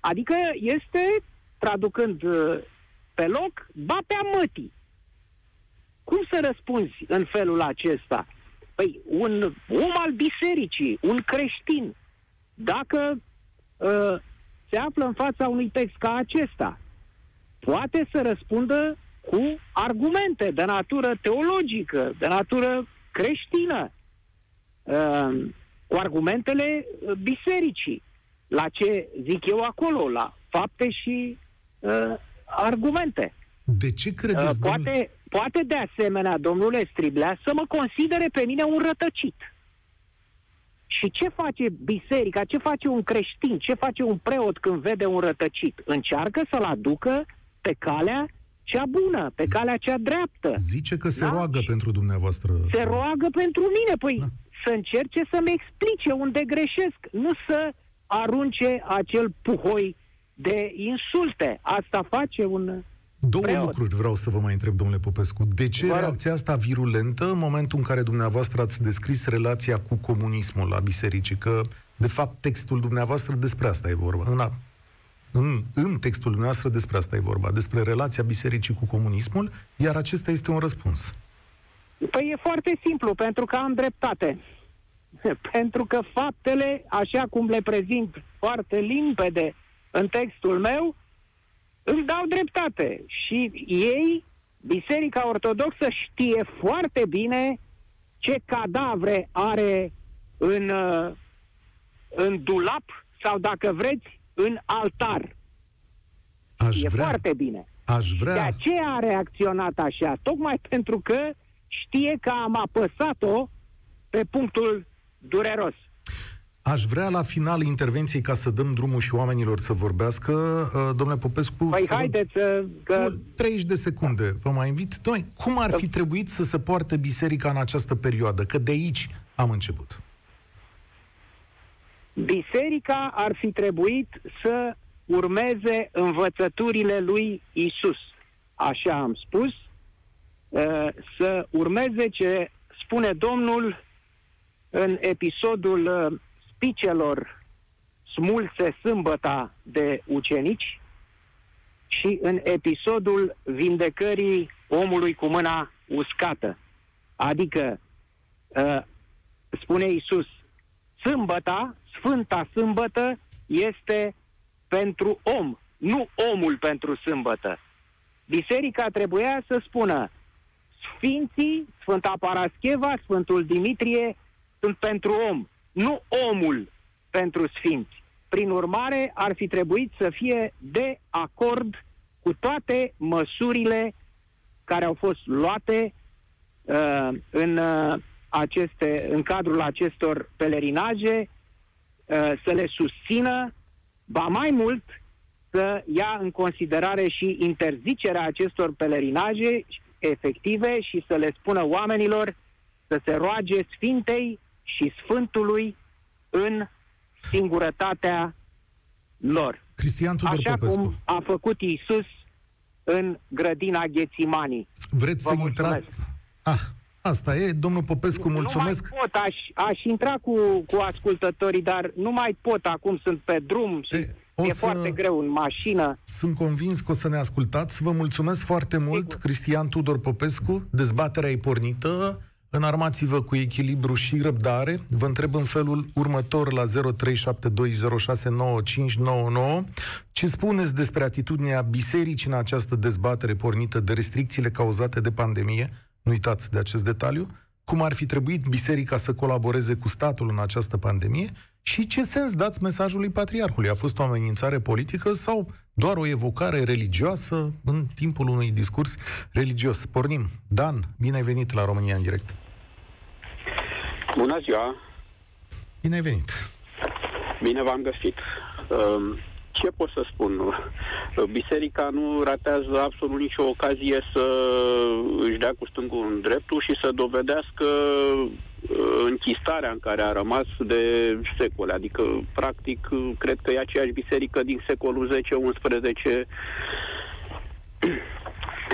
Adică 0.01 0.35
este, 0.55 1.23
traducând 1.59 2.23
uh, 2.23 2.59
pe 3.15 3.27
loc, 3.27 3.67
bapea 3.75 4.21
mătii. 4.35 4.73
Cum 6.05 6.19
să 6.31 6.41
răspunzi 6.47 7.05
în 7.09 7.25
felul 7.25 7.61
acesta? 7.61 8.27
Păi, 8.75 9.01
un 9.05 9.43
om 9.69 9.91
al 9.95 10.12
bisericii, 10.12 10.99
un 11.03 11.17
creștin, 11.17 11.94
dacă 12.55 13.23
uh, 13.77 14.20
se 14.70 14.77
află 14.77 15.05
în 15.05 15.13
fața 15.13 15.49
unui 15.49 15.70
text 15.70 15.96
ca 15.96 16.15
acesta, 16.15 16.79
poate 17.58 18.08
să 18.13 18.23
răspundă 18.23 18.96
cu 19.31 19.58
argumente 19.73 20.51
de 20.51 20.65
natură 20.65 21.15
teologică, 21.20 22.13
de 22.19 22.27
natură 22.27 22.87
creștină, 23.13 23.91
uh, 24.82 25.46
cu 25.87 25.96
argumentele 25.96 26.87
bisericii, 27.23 28.03
la 28.49 28.69
ce 28.69 29.08
zic 29.23 29.46
eu 29.46 29.58
acolo, 29.58 30.08
la 30.08 30.34
fapte 30.49 30.91
și 30.91 31.39
uh, 31.79 32.15
argumente. 32.44 33.32
De 33.65 33.93
ce 33.93 34.15
credeți, 34.15 34.59
uh, 34.61 34.69
poate, 34.69 34.83
domnule? 34.83 35.11
poate 35.29 35.63
de 35.67 35.75
asemenea, 35.75 36.39
domnule 36.39 36.89
Striblea, 36.91 37.39
să 37.44 37.53
mă 37.55 37.65
considere 37.69 38.29
pe 38.33 38.43
mine 38.47 38.63
un 38.63 38.79
rătăcit. 38.87 39.35
Și 40.87 41.11
ce 41.11 41.29
face 41.29 41.69
biserica, 41.69 42.44
ce 42.44 42.59
face 42.59 42.89
un 42.89 43.03
creștin, 43.03 43.59
ce 43.59 43.75
face 43.75 44.03
un 44.03 44.19
preot 44.19 44.59
când 44.59 44.81
vede 44.81 45.06
un 45.06 45.21
rătăcit? 45.21 45.83
Încearcă 45.85 46.43
să-l 46.51 46.63
aducă 46.63 47.27
pe 47.61 47.75
calea 47.79 48.27
cea 48.63 48.83
bună, 48.89 49.31
pe 49.35 49.44
calea 49.49 49.77
cea 49.77 49.99
dreaptă. 49.99 50.55
Zice 50.56 50.97
că 50.97 51.09
se 51.09 51.25
da? 51.25 51.31
roagă 51.31 51.61
pentru 51.67 51.91
dumneavoastră. 51.91 52.53
Se 52.73 52.83
roagă 52.83 53.29
pentru 53.33 53.63
mine, 53.63 53.94
păi 53.99 54.17
da. 54.19 54.27
să 54.65 54.73
încerce 54.75 55.21
să-mi 55.31 55.55
explice 55.56 56.13
unde 56.13 56.43
greșesc, 56.47 56.99
nu 57.13 57.31
să 57.47 57.73
arunce 58.06 58.83
acel 58.87 59.35
puhoi 59.43 59.97
de 60.35 60.73
insulte. 60.75 61.59
Asta 61.63 62.06
face 62.11 62.44
un 62.44 62.83
Două 63.29 63.45
preot. 63.45 63.65
lucruri 63.65 63.95
vreau 63.95 64.15
să 64.15 64.31
vă 64.31 64.39
mai 64.39 64.53
întreb, 64.53 64.77
domnule 64.77 64.99
Popescu. 64.99 65.45
De 65.45 65.69
ce 65.69 65.87
Vă 65.87 65.99
reacția 65.99 66.33
asta 66.33 66.57
virulentă 66.57 67.31
în 67.31 67.39
momentul 67.39 67.79
în 67.79 67.85
care 67.85 68.03
dumneavoastră 68.03 68.63
ați 68.63 68.83
descris 68.83 69.27
relația 69.27 69.79
cu 69.79 69.95
comunismul 69.95 70.69
la 70.69 70.79
bisericii? 70.79 71.37
Că, 71.37 71.61
de 71.97 72.07
fapt, 72.07 72.41
textul 72.41 72.81
dumneavoastră 72.81 73.35
despre 73.35 73.69
asta 73.69 73.89
e 73.89 73.95
vorba. 73.95 74.25
În, 74.27 74.41
a, 74.41 74.53
în, 75.33 75.63
în 75.75 75.99
textul 75.99 76.31
dumneavoastră 76.31 76.69
despre 76.69 76.97
asta 76.97 77.17
e 77.17 77.21
vorba, 77.21 77.51
despre 77.51 77.83
relația 77.83 78.23
bisericii 78.23 78.75
cu 78.75 78.87
comunismul, 78.87 79.51
iar 79.77 79.97
acesta 79.97 80.31
este 80.31 80.51
un 80.51 80.59
răspuns. 80.59 81.15
Păi 82.11 82.31
e 82.33 82.37
foarte 82.37 82.79
simplu, 82.87 83.15
pentru 83.15 83.45
că 83.45 83.57
am 83.57 83.75
dreptate. 83.75 84.39
pentru 85.53 85.85
că 85.85 86.01
faptele, 86.13 86.85
așa 86.89 87.25
cum 87.31 87.49
le 87.49 87.61
prezint 87.61 88.23
foarte 88.39 88.77
limpede 88.77 89.55
în 89.91 90.09
textul 90.09 90.59
meu, 90.59 90.95
îmi 91.84 92.05
dau 92.06 92.26
dreptate. 92.29 93.05
Și 93.06 93.64
ei, 93.67 94.24
Biserica 94.60 95.29
Ortodoxă, 95.29 95.86
știe 96.05 96.44
foarte 96.60 97.03
bine 97.08 97.58
ce 98.19 98.36
cadavre 98.44 99.29
are 99.32 99.93
în, 100.36 100.69
uh, 100.69 101.12
în 102.08 102.43
dulap 102.43 103.06
sau, 103.22 103.38
dacă 103.38 103.72
vreți, 103.72 104.20
în 104.34 104.58
altar. 104.64 105.36
Aș 106.56 106.82
e 106.82 106.88
vrea, 106.88 107.05
foarte 107.05 107.34
bine. 107.34 107.67
aș 107.84 108.10
De 108.10 108.17
vrea, 108.20 108.44
aceea 108.44 108.88
a 108.88 108.98
reacționat 108.98 109.79
așa, 109.79 110.14
tocmai 110.22 110.60
pentru 110.69 111.00
că 111.00 111.31
știe 111.67 112.17
că 112.20 112.31
am 112.31 112.56
apăsat-o 112.56 113.48
pe 114.10 114.24
punctul 114.31 114.86
dureros. 115.19 115.74
Aș 116.67 116.85
vrea 116.85 117.09
la 117.09 117.23
final 117.23 117.63
intervenției 117.63 118.23
ca 118.23 118.35
să 118.35 118.51
dăm 118.51 118.75
drumul 118.75 119.01
și 119.01 119.15
oamenilor 119.15 119.59
să 119.61 119.73
vorbească. 119.73 120.33
Uh, 120.33 120.97
Domnule 120.97 121.19
Popescu, 121.19 121.65
Păi 121.65 121.81
să 121.81 121.87
vă- 121.89 121.94
haideți 121.94 122.31
să... 122.33 122.65
Că, 122.83 122.97
Nu, 123.09 123.17
30 123.37 123.63
de 123.63 123.75
secunde, 123.75 124.31
vă 124.43 124.51
mai 124.51 124.69
invit. 124.69 124.97
Doi, 125.03 125.25
cum 125.37 125.59
ar 125.59 125.71
fi 125.73 125.89
trebuit 125.89 126.29
să 126.29 126.43
se 126.43 126.59
poarte 126.59 126.97
biserica 126.97 127.51
în 127.51 127.56
această 127.56 127.94
perioadă? 127.94 128.44
Că 128.44 128.59
de 128.59 128.71
aici 128.71 129.09
am 129.35 129.51
început. 129.51 129.99
biserica 132.13 133.11
ar 133.15 133.37
fi 133.41 133.53
trebuit 133.53 134.21
să 134.43 134.77
urmeze 135.05 135.89
învățăturile 135.93 136.99
lui 136.99 137.43
Isus. 137.53 137.97
Așa 138.55 138.99
am 139.01 139.15
spus, 139.27 139.51
uh, 140.49 140.89
să 141.19 141.47
urmeze 141.51 142.09
ce 142.09 142.51
spune 142.85 143.13
Domnul 143.13 143.85
în 144.71 144.97
episodul 145.01 145.87
uh, 146.13 146.21
spicelor 146.65 147.43
smulse 148.15 148.77
sâmbăta 148.81 149.55
de 149.63 150.03
ucenici 150.06 150.81
și 151.87 152.19
în 152.23 152.41
episodul 152.43 153.37
vindecării 153.43 154.51
omului 154.69 155.15
cu 155.15 155.27
mâna 155.27 155.71
uscată. 155.89 156.59
Adică, 157.17 157.81
uh, 158.49 158.83
spune 159.61 159.91
Isus, 159.91 160.27
sâmbăta, 161.03 161.77
Sfânta 161.99 162.49
Sâmbătă, 162.53 163.19
este 163.47 164.15
pentru 164.69 165.21
om, 165.23 165.59
nu 165.77 166.09
omul 166.33 166.59
pentru 166.59 166.97
sâmbătă. 166.97 167.59
Biserica 168.27 168.87
trebuia 168.93 169.43
să 169.47 169.63
spună, 169.67 170.11
Sfinții, 170.97 171.69
Sfânta 171.81 172.13
Parascheva, 172.21 172.94
Sfântul 173.03 173.44
Dimitrie, 173.44 174.17
sunt 174.61 174.77
pentru 174.77 175.13
om, 175.31 175.47
nu 175.75 176.03
omul 176.31 176.73
pentru 177.11 177.49
sfinți. 177.49 178.03
Prin 178.29 178.51
urmare, 178.51 179.11
ar 179.15 179.35
fi 179.35 179.47
trebuit 179.47 179.93
să 179.99 180.11
fie 180.11 180.55
de 180.59 181.01
acord 181.11 181.75
cu 182.21 182.35
toate 182.35 182.95
măsurile 182.97 183.95
care 184.65 184.85
au 184.85 184.95
fost 184.95 185.27
luate 185.27 185.95
uh, 186.63 187.09
în, 187.31 187.57
uh, 187.57 187.95
aceste, 188.29 189.09
în 189.11 189.23
cadrul 189.23 189.61
acestor 189.61 190.31
pelerinaje, 190.37 191.29
uh, 192.05 192.33
să 192.45 192.53
le 192.53 192.67
susțină, 192.67 193.55
ba 194.05 194.27
mai 194.27 194.51
mult, 194.51 194.83
să 195.51 195.85
ia 195.87 196.19
în 196.21 196.31
considerare 196.31 197.09
și 197.09 197.37
interzicerea 197.41 198.23
acestor 198.23 198.75
pelerinaje 198.75 199.65
efective 199.99 200.81
și 200.81 201.05
să 201.09 201.17
le 201.17 201.35
spună 201.39 201.65
oamenilor 201.67 202.37
să 202.87 203.01
se 203.05 203.15
roage 203.15 203.59
Sfintei 203.75 204.39
și 204.65 204.93
Sfântului 205.05 205.77
în 206.31 206.67
singurătatea 207.31 208.35
lor. 209.17 209.63
Cristian 209.75 210.17
Tudor 210.17 210.35
Așa 210.39 210.56
Popescu, 210.56 210.81
cum 210.83 210.94
a 211.05 211.23
făcut 211.27 211.61
Isus 211.61 212.05
în 212.85 213.19
grădina 213.29 213.85
Ghețimanii. 213.87 214.69
vreți 214.91 215.23
Vă 215.25 215.31
să 215.31 215.37
mulțumesc. 215.37 215.75
intrați... 215.75 216.01
Ah, 216.43 216.61
asta 217.01 217.37
e, 217.37 217.53
domnul 217.53 217.83
Popescu, 217.83 218.29
mulțumesc. 218.31 218.83
Nu 218.91 218.97
mai 218.97 219.01
pot, 219.11 219.21
aș, 219.23 219.67
aș 219.71 219.83
intra 219.83 220.15
cu, 220.23 220.61
cu 220.67 220.77
ascultătorii, 220.77 221.63
dar 221.63 221.91
nu 221.97 222.11
mai 222.13 222.37
pot, 222.41 222.65
acum 222.65 222.99
sunt 223.03 223.21
pe 223.21 223.39
drum 223.47 223.83
și 223.83 223.94
E, 223.94 224.15
o 224.35 224.47
e 224.47 224.49
să- 224.51 224.55
foarte 224.59 224.91
greu 224.91 225.19
în 225.19 225.29
mașină. 225.29 225.99
Sunt 226.05 226.37
convins 226.37 226.81
că 226.81 226.91
o 226.91 226.94
să 226.94 227.09
ne 227.09 227.17
ascultați. 227.17 227.83
Vă 227.83 227.91
mulțumesc 227.91 228.44
foarte 228.44 228.77
mult, 228.79 229.03
Sigur. 229.11 229.17
Cristian 229.25 229.69
Tudor 229.69 230.01
Popescu. 230.01 230.69
Dezbaterea 230.71 231.31
e 231.31 231.37
pornită. 231.37 232.23
Înarmați-vă 232.56 233.23
cu 233.23 233.37
echilibru 233.37 233.94
și 233.94 234.20
răbdare. 234.20 234.79
Vă 234.89 235.06
întreb 235.06 235.34
în 235.34 235.44
felul 235.44 235.87
următor 235.94 236.53
la 236.53 236.65
0372069599 236.65 236.70
ce 240.13 240.27
spuneți 240.27 240.75
despre 240.75 241.05
atitudinea 241.05 241.61
bisericii 241.61 242.31
în 242.31 242.37
această 242.37 242.77
dezbatere 242.77 243.34
pornită 243.34 243.81
de 243.81 243.93
restricțiile 243.93 244.51
cauzate 244.51 245.01
de 245.01 245.11
pandemie. 245.11 245.70
Nu 246.03 246.13
uitați 246.13 246.51
de 246.51 246.58
acest 246.58 246.84
detaliu. 246.84 247.31
Cum 247.65 247.82
ar 247.82 247.93
fi 247.93 248.06
trebuit 248.06 248.44
biserica 248.44 248.96
să 248.96 249.13
colaboreze 249.13 249.75
cu 249.75 249.89
statul 249.89 250.29
în 250.29 250.39
această 250.39 250.77
pandemie 250.77 251.31
și 251.63 251.87
ce 251.87 252.05
sens 252.05 252.34
dați 252.34 252.63
mesajului 252.63 253.11
patriarhului? 253.11 253.69
A 253.69 253.75
fost 253.75 253.99
o 253.99 254.03
amenințare 254.03 254.58
politică 254.58 255.13
sau 255.13 255.51
doar 255.73 255.96
o 255.96 256.06
evocare 256.06 256.63
religioasă 256.63 257.53
în 257.65 257.87
timpul 257.94 258.29
unui 258.29 258.51
discurs 258.51 258.94
religios? 259.31 259.87
Pornim. 259.87 260.29
Dan, 260.49 260.89
bine 260.99 261.17
ai 261.17 261.23
venit 261.23 261.53
la 261.53 261.65
România 261.65 261.96
în 261.96 262.03
direct. 262.03 262.34
Bună 264.17 264.39
ziua! 264.43 264.77
Bine 265.83 265.94
ai 265.94 266.01
venit. 266.01 266.31
Bine 267.43 267.63
v-am 267.63 267.83
găsit. 267.83 268.17
Um, 268.69 269.19
Ce 269.53 269.69
pot 269.77 269.91
să 269.94 270.06
spun? 270.13 270.33
Biserica 271.31 271.89
nu 271.93 272.23
ratează 272.23 272.81
absolut 272.83 273.19
nicio 273.19 273.43
ocazie 273.43 273.99
să 274.15 274.25
își 275.21 275.39
dea 275.39 275.53
cu 275.59 275.67
stângul 275.67 276.06
în 276.06 276.21
dreptul 276.21 276.61
și 276.61 276.79
să 276.83 276.91
dovedească 276.94 277.65
uh, 277.65 279.05
închistarea 279.05 279.71
în 279.71 279.79
care 279.79 280.03
a 280.03 280.13
rămas 280.13 280.47
de 280.59 280.83
secole. 281.39 281.73
Adică, 281.73 282.03
practic, 282.35 282.89
cred 283.19 283.39
că 283.43 283.51
e 283.51 283.59
aceeași 283.59 283.93
biserică 283.93 284.43
din 284.43 284.63
secolul 284.67 285.23
X-11 285.23 286.27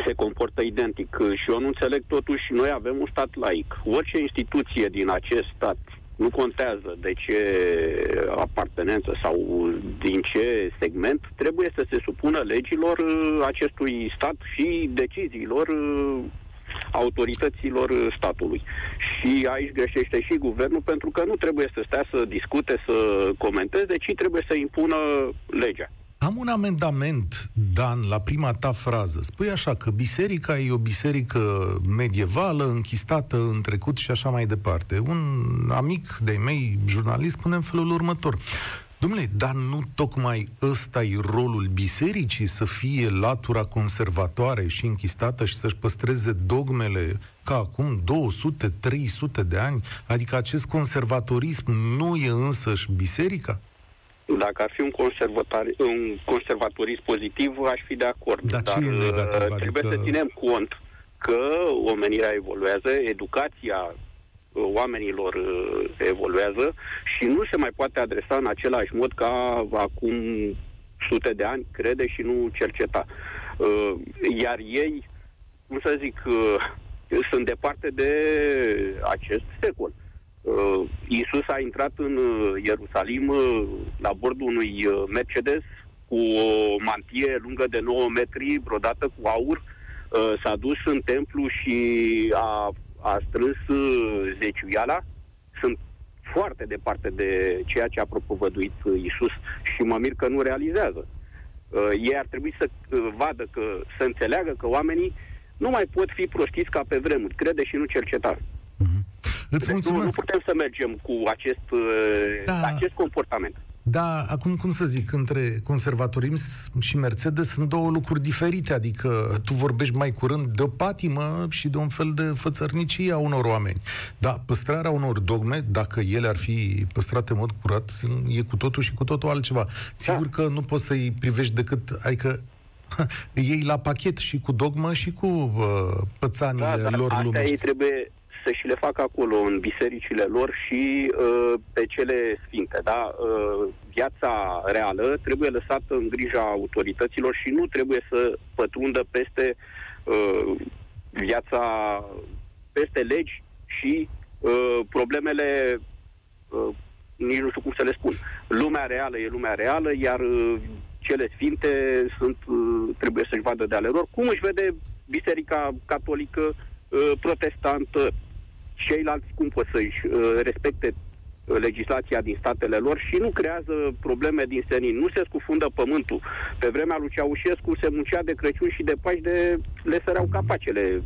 se 0.07 0.13
comportă 0.13 0.63
identic 0.63 1.17
și 1.35 1.51
eu 1.51 1.61
nu 1.61 1.67
înțeleg 1.67 2.03
totuși, 2.07 2.53
noi 2.53 2.71
avem 2.71 2.97
un 2.99 3.07
stat 3.11 3.29
laic. 3.35 3.81
Orice 3.85 4.19
instituție 4.19 4.89
din 4.89 5.09
acest 5.11 5.47
stat, 5.57 5.79
nu 6.17 6.31
contează 6.31 6.97
de 7.01 7.13
ce 7.13 7.39
apartenență 8.37 9.19
sau 9.23 9.37
din 9.99 10.21
ce 10.23 10.71
segment, 10.81 11.21
trebuie 11.37 11.71
să 11.75 11.87
se 11.91 11.99
supună 12.05 12.39
legilor 12.39 12.99
uh, 12.99 13.43
acestui 13.47 14.13
stat 14.17 14.35
și 14.55 14.91
deciziilor 14.93 15.69
uh, 15.69 16.19
autorităților 16.93 17.91
uh, 17.91 18.15
statului. 18.17 18.63
Și 18.99 19.47
aici 19.51 19.73
greșește 19.73 20.21
și 20.21 20.39
guvernul 20.39 20.83
pentru 20.83 21.11
că 21.11 21.25
nu 21.25 21.35
trebuie 21.35 21.71
să 21.75 21.83
stea 21.87 22.05
să 22.11 22.25
discute, 22.25 22.83
să 22.87 23.31
comenteze, 23.39 23.97
ci 23.97 24.15
trebuie 24.15 24.45
să 24.49 24.55
impună 24.57 24.97
legea. 25.47 25.91
Am 26.23 26.37
un 26.37 26.49
amendament, 26.49 27.51
Dan, 27.73 28.09
la 28.09 28.21
prima 28.21 28.53
ta 28.53 28.73
frază. 28.73 29.21
Spui 29.23 29.51
așa 29.51 29.75
că 29.75 29.91
biserica 29.91 30.59
e 30.59 30.73
o 30.73 30.77
biserică 30.77 31.41
medievală, 31.89 32.65
închistată 32.65 33.37
în 33.37 33.61
trecut 33.61 33.97
și 33.97 34.11
așa 34.11 34.29
mai 34.29 34.47
departe. 34.47 34.99
Un 34.99 35.71
amic 35.71 36.19
de 36.23 36.39
mei, 36.45 36.79
jurnalist, 36.87 37.37
spune 37.39 37.55
în 37.55 37.61
felul 37.61 37.91
următor. 37.91 38.39
Domnule, 38.99 39.31
dar 39.37 39.55
nu 39.55 39.83
tocmai 39.95 40.49
ăsta 40.63 41.03
e 41.03 41.19
rolul 41.21 41.71
bisericii 41.73 42.47
să 42.47 42.65
fie 42.65 43.09
latura 43.09 43.65
conservatoare 43.65 44.67
și 44.67 44.87
închistată 44.87 45.45
și 45.45 45.57
să-și 45.57 45.77
păstreze 45.77 46.33
dogmele 46.33 47.21
ca 47.45 47.55
acum 47.55 48.03
200-300 49.41 49.47
de 49.47 49.59
ani? 49.59 49.83
Adică 50.07 50.37
acest 50.37 50.67
conservatorism 50.67 51.73
nu 51.97 52.17
e 52.17 52.31
însăși 52.31 52.93
biserica? 52.93 53.61
Dacă 54.39 54.63
ar 54.63 54.71
fi 54.75 54.81
un, 54.81 54.91
conservatori, 54.91 55.75
un 55.79 56.17
conservatorism 56.25 57.03
pozitiv, 57.05 57.59
aș 57.63 57.81
fi 57.87 57.97
de 57.97 58.05
acord. 58.05 58.41
Dar 58.51 58.63
ce 58.63 58.73
e 58.79 58.91
negativ? 58.91 59.41
uh, 59.41 59.59
Trebuie 59.59 59.83
Adică- 59.83 59.89
să 59.97 60.03
ținem 60.05 60.31
cont 60.35 60.79
că 61.19 61.39
omenirea 61.85 62.33
evoluează, 62.35 62.89
educația 63.05 63.95
uh, 64.53 64.63
oamenilor 64.75 65.35
uh, 65.35 65.91
evoluează 65.99 66.75
și 67.19 67.25
nu 67.27 67.45
se 67.51 67.57
mai 67.57 67.71
poate 67.77 68.01
adresa 68.01 68.37
în 68.37 68.47
același 68.47 68.95
mod 68.95 69.13
ca 69.13 69.67
acum 69.73 70.15
sute 71.09 71.33
de 71.33 71.45
ani, 71.45 71.67
crede 71.73 72.07
și 72.07 72.23
nu 72.23 72.49
cerceta. 72.53 73.07
Uh, 73.57 73.93
Iar 74.39 74.59
ei, 74.59 75.09
cum 75.67 75.81
să 75.85 75.97
zic, 76.01 76.23
uh, 76.27 76.57
sunt 77.31 77.47
departe 77.47 77.89
de 77.93 78.13
acest 79.11 79.45
secol. 79.61 79.93
Uh, 80.41 80.89
Iisus 81.09 81.49
a 81.49 81.59
intrat 81.61 81.93
în 81.97 82.17
uh, 82.17 82.65
Ierusalim 82.65 83.29
uh, 83.29 83.69
la 83.99 84.13
bordul 84.13 84.47
unui 84.47 84.87
uh, 84.87 85.03
Mercedes 85.13 85.63
cu 86.09 86.17
o 86.17 86.77
mantie 86.85 87.39
lungă 87.43 87.65
de 87.71 87.81
9 87.81 88.09
metri, 88.09 88.61
brodată 88.65 89.11
cu 89.15 89.29
aur. 89.29 89.63
Uh, 90.09 90.33
s-a 90.43 90.57
dus 90.57 90.77
în 90.85 91.01
templu 91.05 91.49
și 91.49 91.77
a, 92.35 92.71
a 93.01 93.19
strâns 93.29 93.57
uh, 93.69 94.37
zeciuiala. 94.43 95.01
Sunt 95.61 95.79
foarte 96.33 96.65
departe 96.65 97.09
de 97.11 97.61
ceea 97.67 97.89
ce 97.89 98.01
a 98.01 98.07
propovăduit 98.07 98.73
uh, 98.85 99.03
Iisus 99.03 99.33
și 99.75 99.83
mă 99.83 99.99
mir 99.99 100.13
că 100.17 100.29
nu 100.29 100.41
realizează. 100.41 101.07
Uh, 101.69 101.89
ei 101.91 102.17
ar 102.17 102.27
trebui 102.31 102.55
să 102.59 102.69
uh, 102.69 103.13
vadă, 103.17 103.47
că 103.51 103.81
să 103.99 104.05
înțeleagă 104.05 104.55
că 104.59 104.67
oamenii 104.67 105.15
nu 105.57 105.71
mai 105.71 105.87
pot 105.93 106.11
fi 106.15 106.27
prostiți 106.27 106.71
ca 106.71 106.83
pe 106.89 106.99
vremuri. 106.99 107.35
Crede 107.35 107.65
și 107.65 107.77
nu 107.77 107.85
cerceta. 107.85 108.39
Îți 109.51 109.67
Deci 109.67 109.67
nu, 109.67 109.73
nu 109.73 109.81
mulțumesc. 109.93 110.15
putem 110.15 110.41
să 110.47 110.53
mergem 110.57 110.99
cu 111.03 111.13
acest, 111.27 111.71
uh, 111.71 111.81
Da. 112.45 112.63
acest 112.63 112.93
comportament. 112.93 113.57
Da, 113.83 114.23
acum 114.29 114.57
cum 114.57 114.71
să 114.71 114.85
zic, 114.85 115.13
între 115.13 115.61
conservatorism 115.65 116.81
și 116.81 116.97
Mercedes 116.97 117.49
sunt 117.49 117.69
două 117.69 117.91
lucruri 117.91 118.23
diferite, 118.23 118.73
adică 118.73 119.41
tu 119.45 119.55
vorbești 119.55 119.95
mai 119.97 120.13
curând 120.13 120.47
de 120.47 120.63
o 120.63 120.67
patimă 120.67 121.47
și 121.51 121.69
de 121.69 121.77
un 121.77 121.89
fel 121.89 122.13
de 122.15 122.23
fățărnicie 122.23 123.13
a 123.13 123.17
unor 123.17 123.45
oameni. 123.45 123.81
Da, 124.19 124.43
păstrarea 124.47 124.91
unor 124.91 125.19
dogme, 125.19 125.65
dacă 125.71 126.01
ele 126.01 126.29
ar 126.29 126.37
fi 126.37 126.87
păstrate 126.93 127.33
în 127.33 127.39
mod 127.39 127.51
curat, 127.63 127.91
e 128.29 128.41
cu 128.43 128.57
totul 128.57 128.83
și 128.83 128.95
cu 128.95 129.05
totul 129.05 129.29
altceva. 129.29 129.67
Sigur 129.97 130.27
da. 130.27 130.43
că 130.43 130.49
nu 130.49 130.61
poți 130.63 130.85
să-i 130.85 131.15
privești 131.21 131.55
decât, 131.55 131.89
adică 132.03 132.41
ei 133.35 133.63
la 133.63 133.79
pachet 133.79 134.17
și 134.19 134.41
cu 134.41 134.53
dogmă 134.53 134.93
și 134.93 135.13
cu 135.13 135.27
uh, 135.27 136.03
pățanile 136.19 136.81
da, 136.83 136.97
lor 136.97 137.23
lumești. 137.25 137.51
ei 137.51 137.57
trebuie 137.57 138.13
să 138.45 138.53
și 138.53 138.67
le 138.67 138.75
facă 138.75 139.03
acolo, 139.03 139.37
în 139.37 139.61
bisericile 139.61 140.25
lor 140.25 140.55
și 140.67 141.13
uh, 141.19 141.55
pe 141.73 141.87
cele 141.87 142.41
sfinte. 142.47 142.81
Da? 142.85 143.15
Uh, 143.19 143.69
viața 143.95 144.63
reală 144.67 145.19
trebuie 145.23 145.49
lăsată 145.49 145.95
în 145.95 146.09
grija 146.09 146.41
autorităților 146.41 147.35
și 147.35 147.51
nu 147.51 147.67
trebuie 147.67 148.01
să 148.09 148.39
pătrundă 148.55 149.05
peste 149.11 149.57
uh, 150.05 150.55
viața, 151.11 151.65
peste 152.73 153.01
legi 153.01 153.43
și 153.67 154.09
uh, 154.41 154.81
problemele, 154.89 155.81
uh, 156.49 156.69
nici 157.17 157.39
nu 157.39 157.49
știu 157.49 157.61
cum 157.61 157.73
să 157.77 157.83
le 157.83 157.93
spun. 157.93 158.13
Lumea 158.49 158.87
reală 158.87 159.19
e 159.19 159.29
lumea 159.29 159.55
reală, 159.55 159.91
iar 159.97 160.21
uh, 160.21 160.57
cele 160.99 161.29
sfinte 161.35 161.71
sunt, 162.19 162.37
uh, 162.47 162.95
trebuie 162.99 163.27
să-și 163.31 163.43
vadă 163.43 163.67
de 163.67 163.75
ale 163.75 163.89
lor. 163.89 164.07
Cum 164.11 164.29
își 164.29 164.41
vede 164.41 164.75
Biserica 165.07 165.75
Catolică 165.87 166.41
uh, 166.89 167.13
protestantă, 167.21 168.11
ceilalți 168.89 169.27
cum 169.35 169.49
pot 169.49 169.67
să-și 169.73 170.07
uh, 170.07 170.41
respecte 170.43 170.89
uh, 170.93 171.57
legislația 171.59 172.21
din 172.21 172.37
statele 172.39 172.77
lor 172.77 172.99
și 173.09 173.17
nu 173.21 173.31
creează 173.31 173.75
probleme 174.01 174.45
din 174.49 174.65
senin. 174.69 174.99
Nu 174.99 175.09
se 175.09 175.23
scufundă 175.25 175.67
pământul. 175.75 176.21
Pe 176.59 176.69
vremea 176.69 176.97
lui 176.99 177.13
Ceaușescu 177.15 177.77
se 177.81 177.89
muncea 177.91 178.23
de 178.23 178.33
Crăciun 178.33 178.71
și 178.77 178.83
de 178.83 178.95
Paști 179.01 179.21
de 179.21 179.57
le 179.83 180.01
săreau 180.05 180.27
capacele 180.33 181.03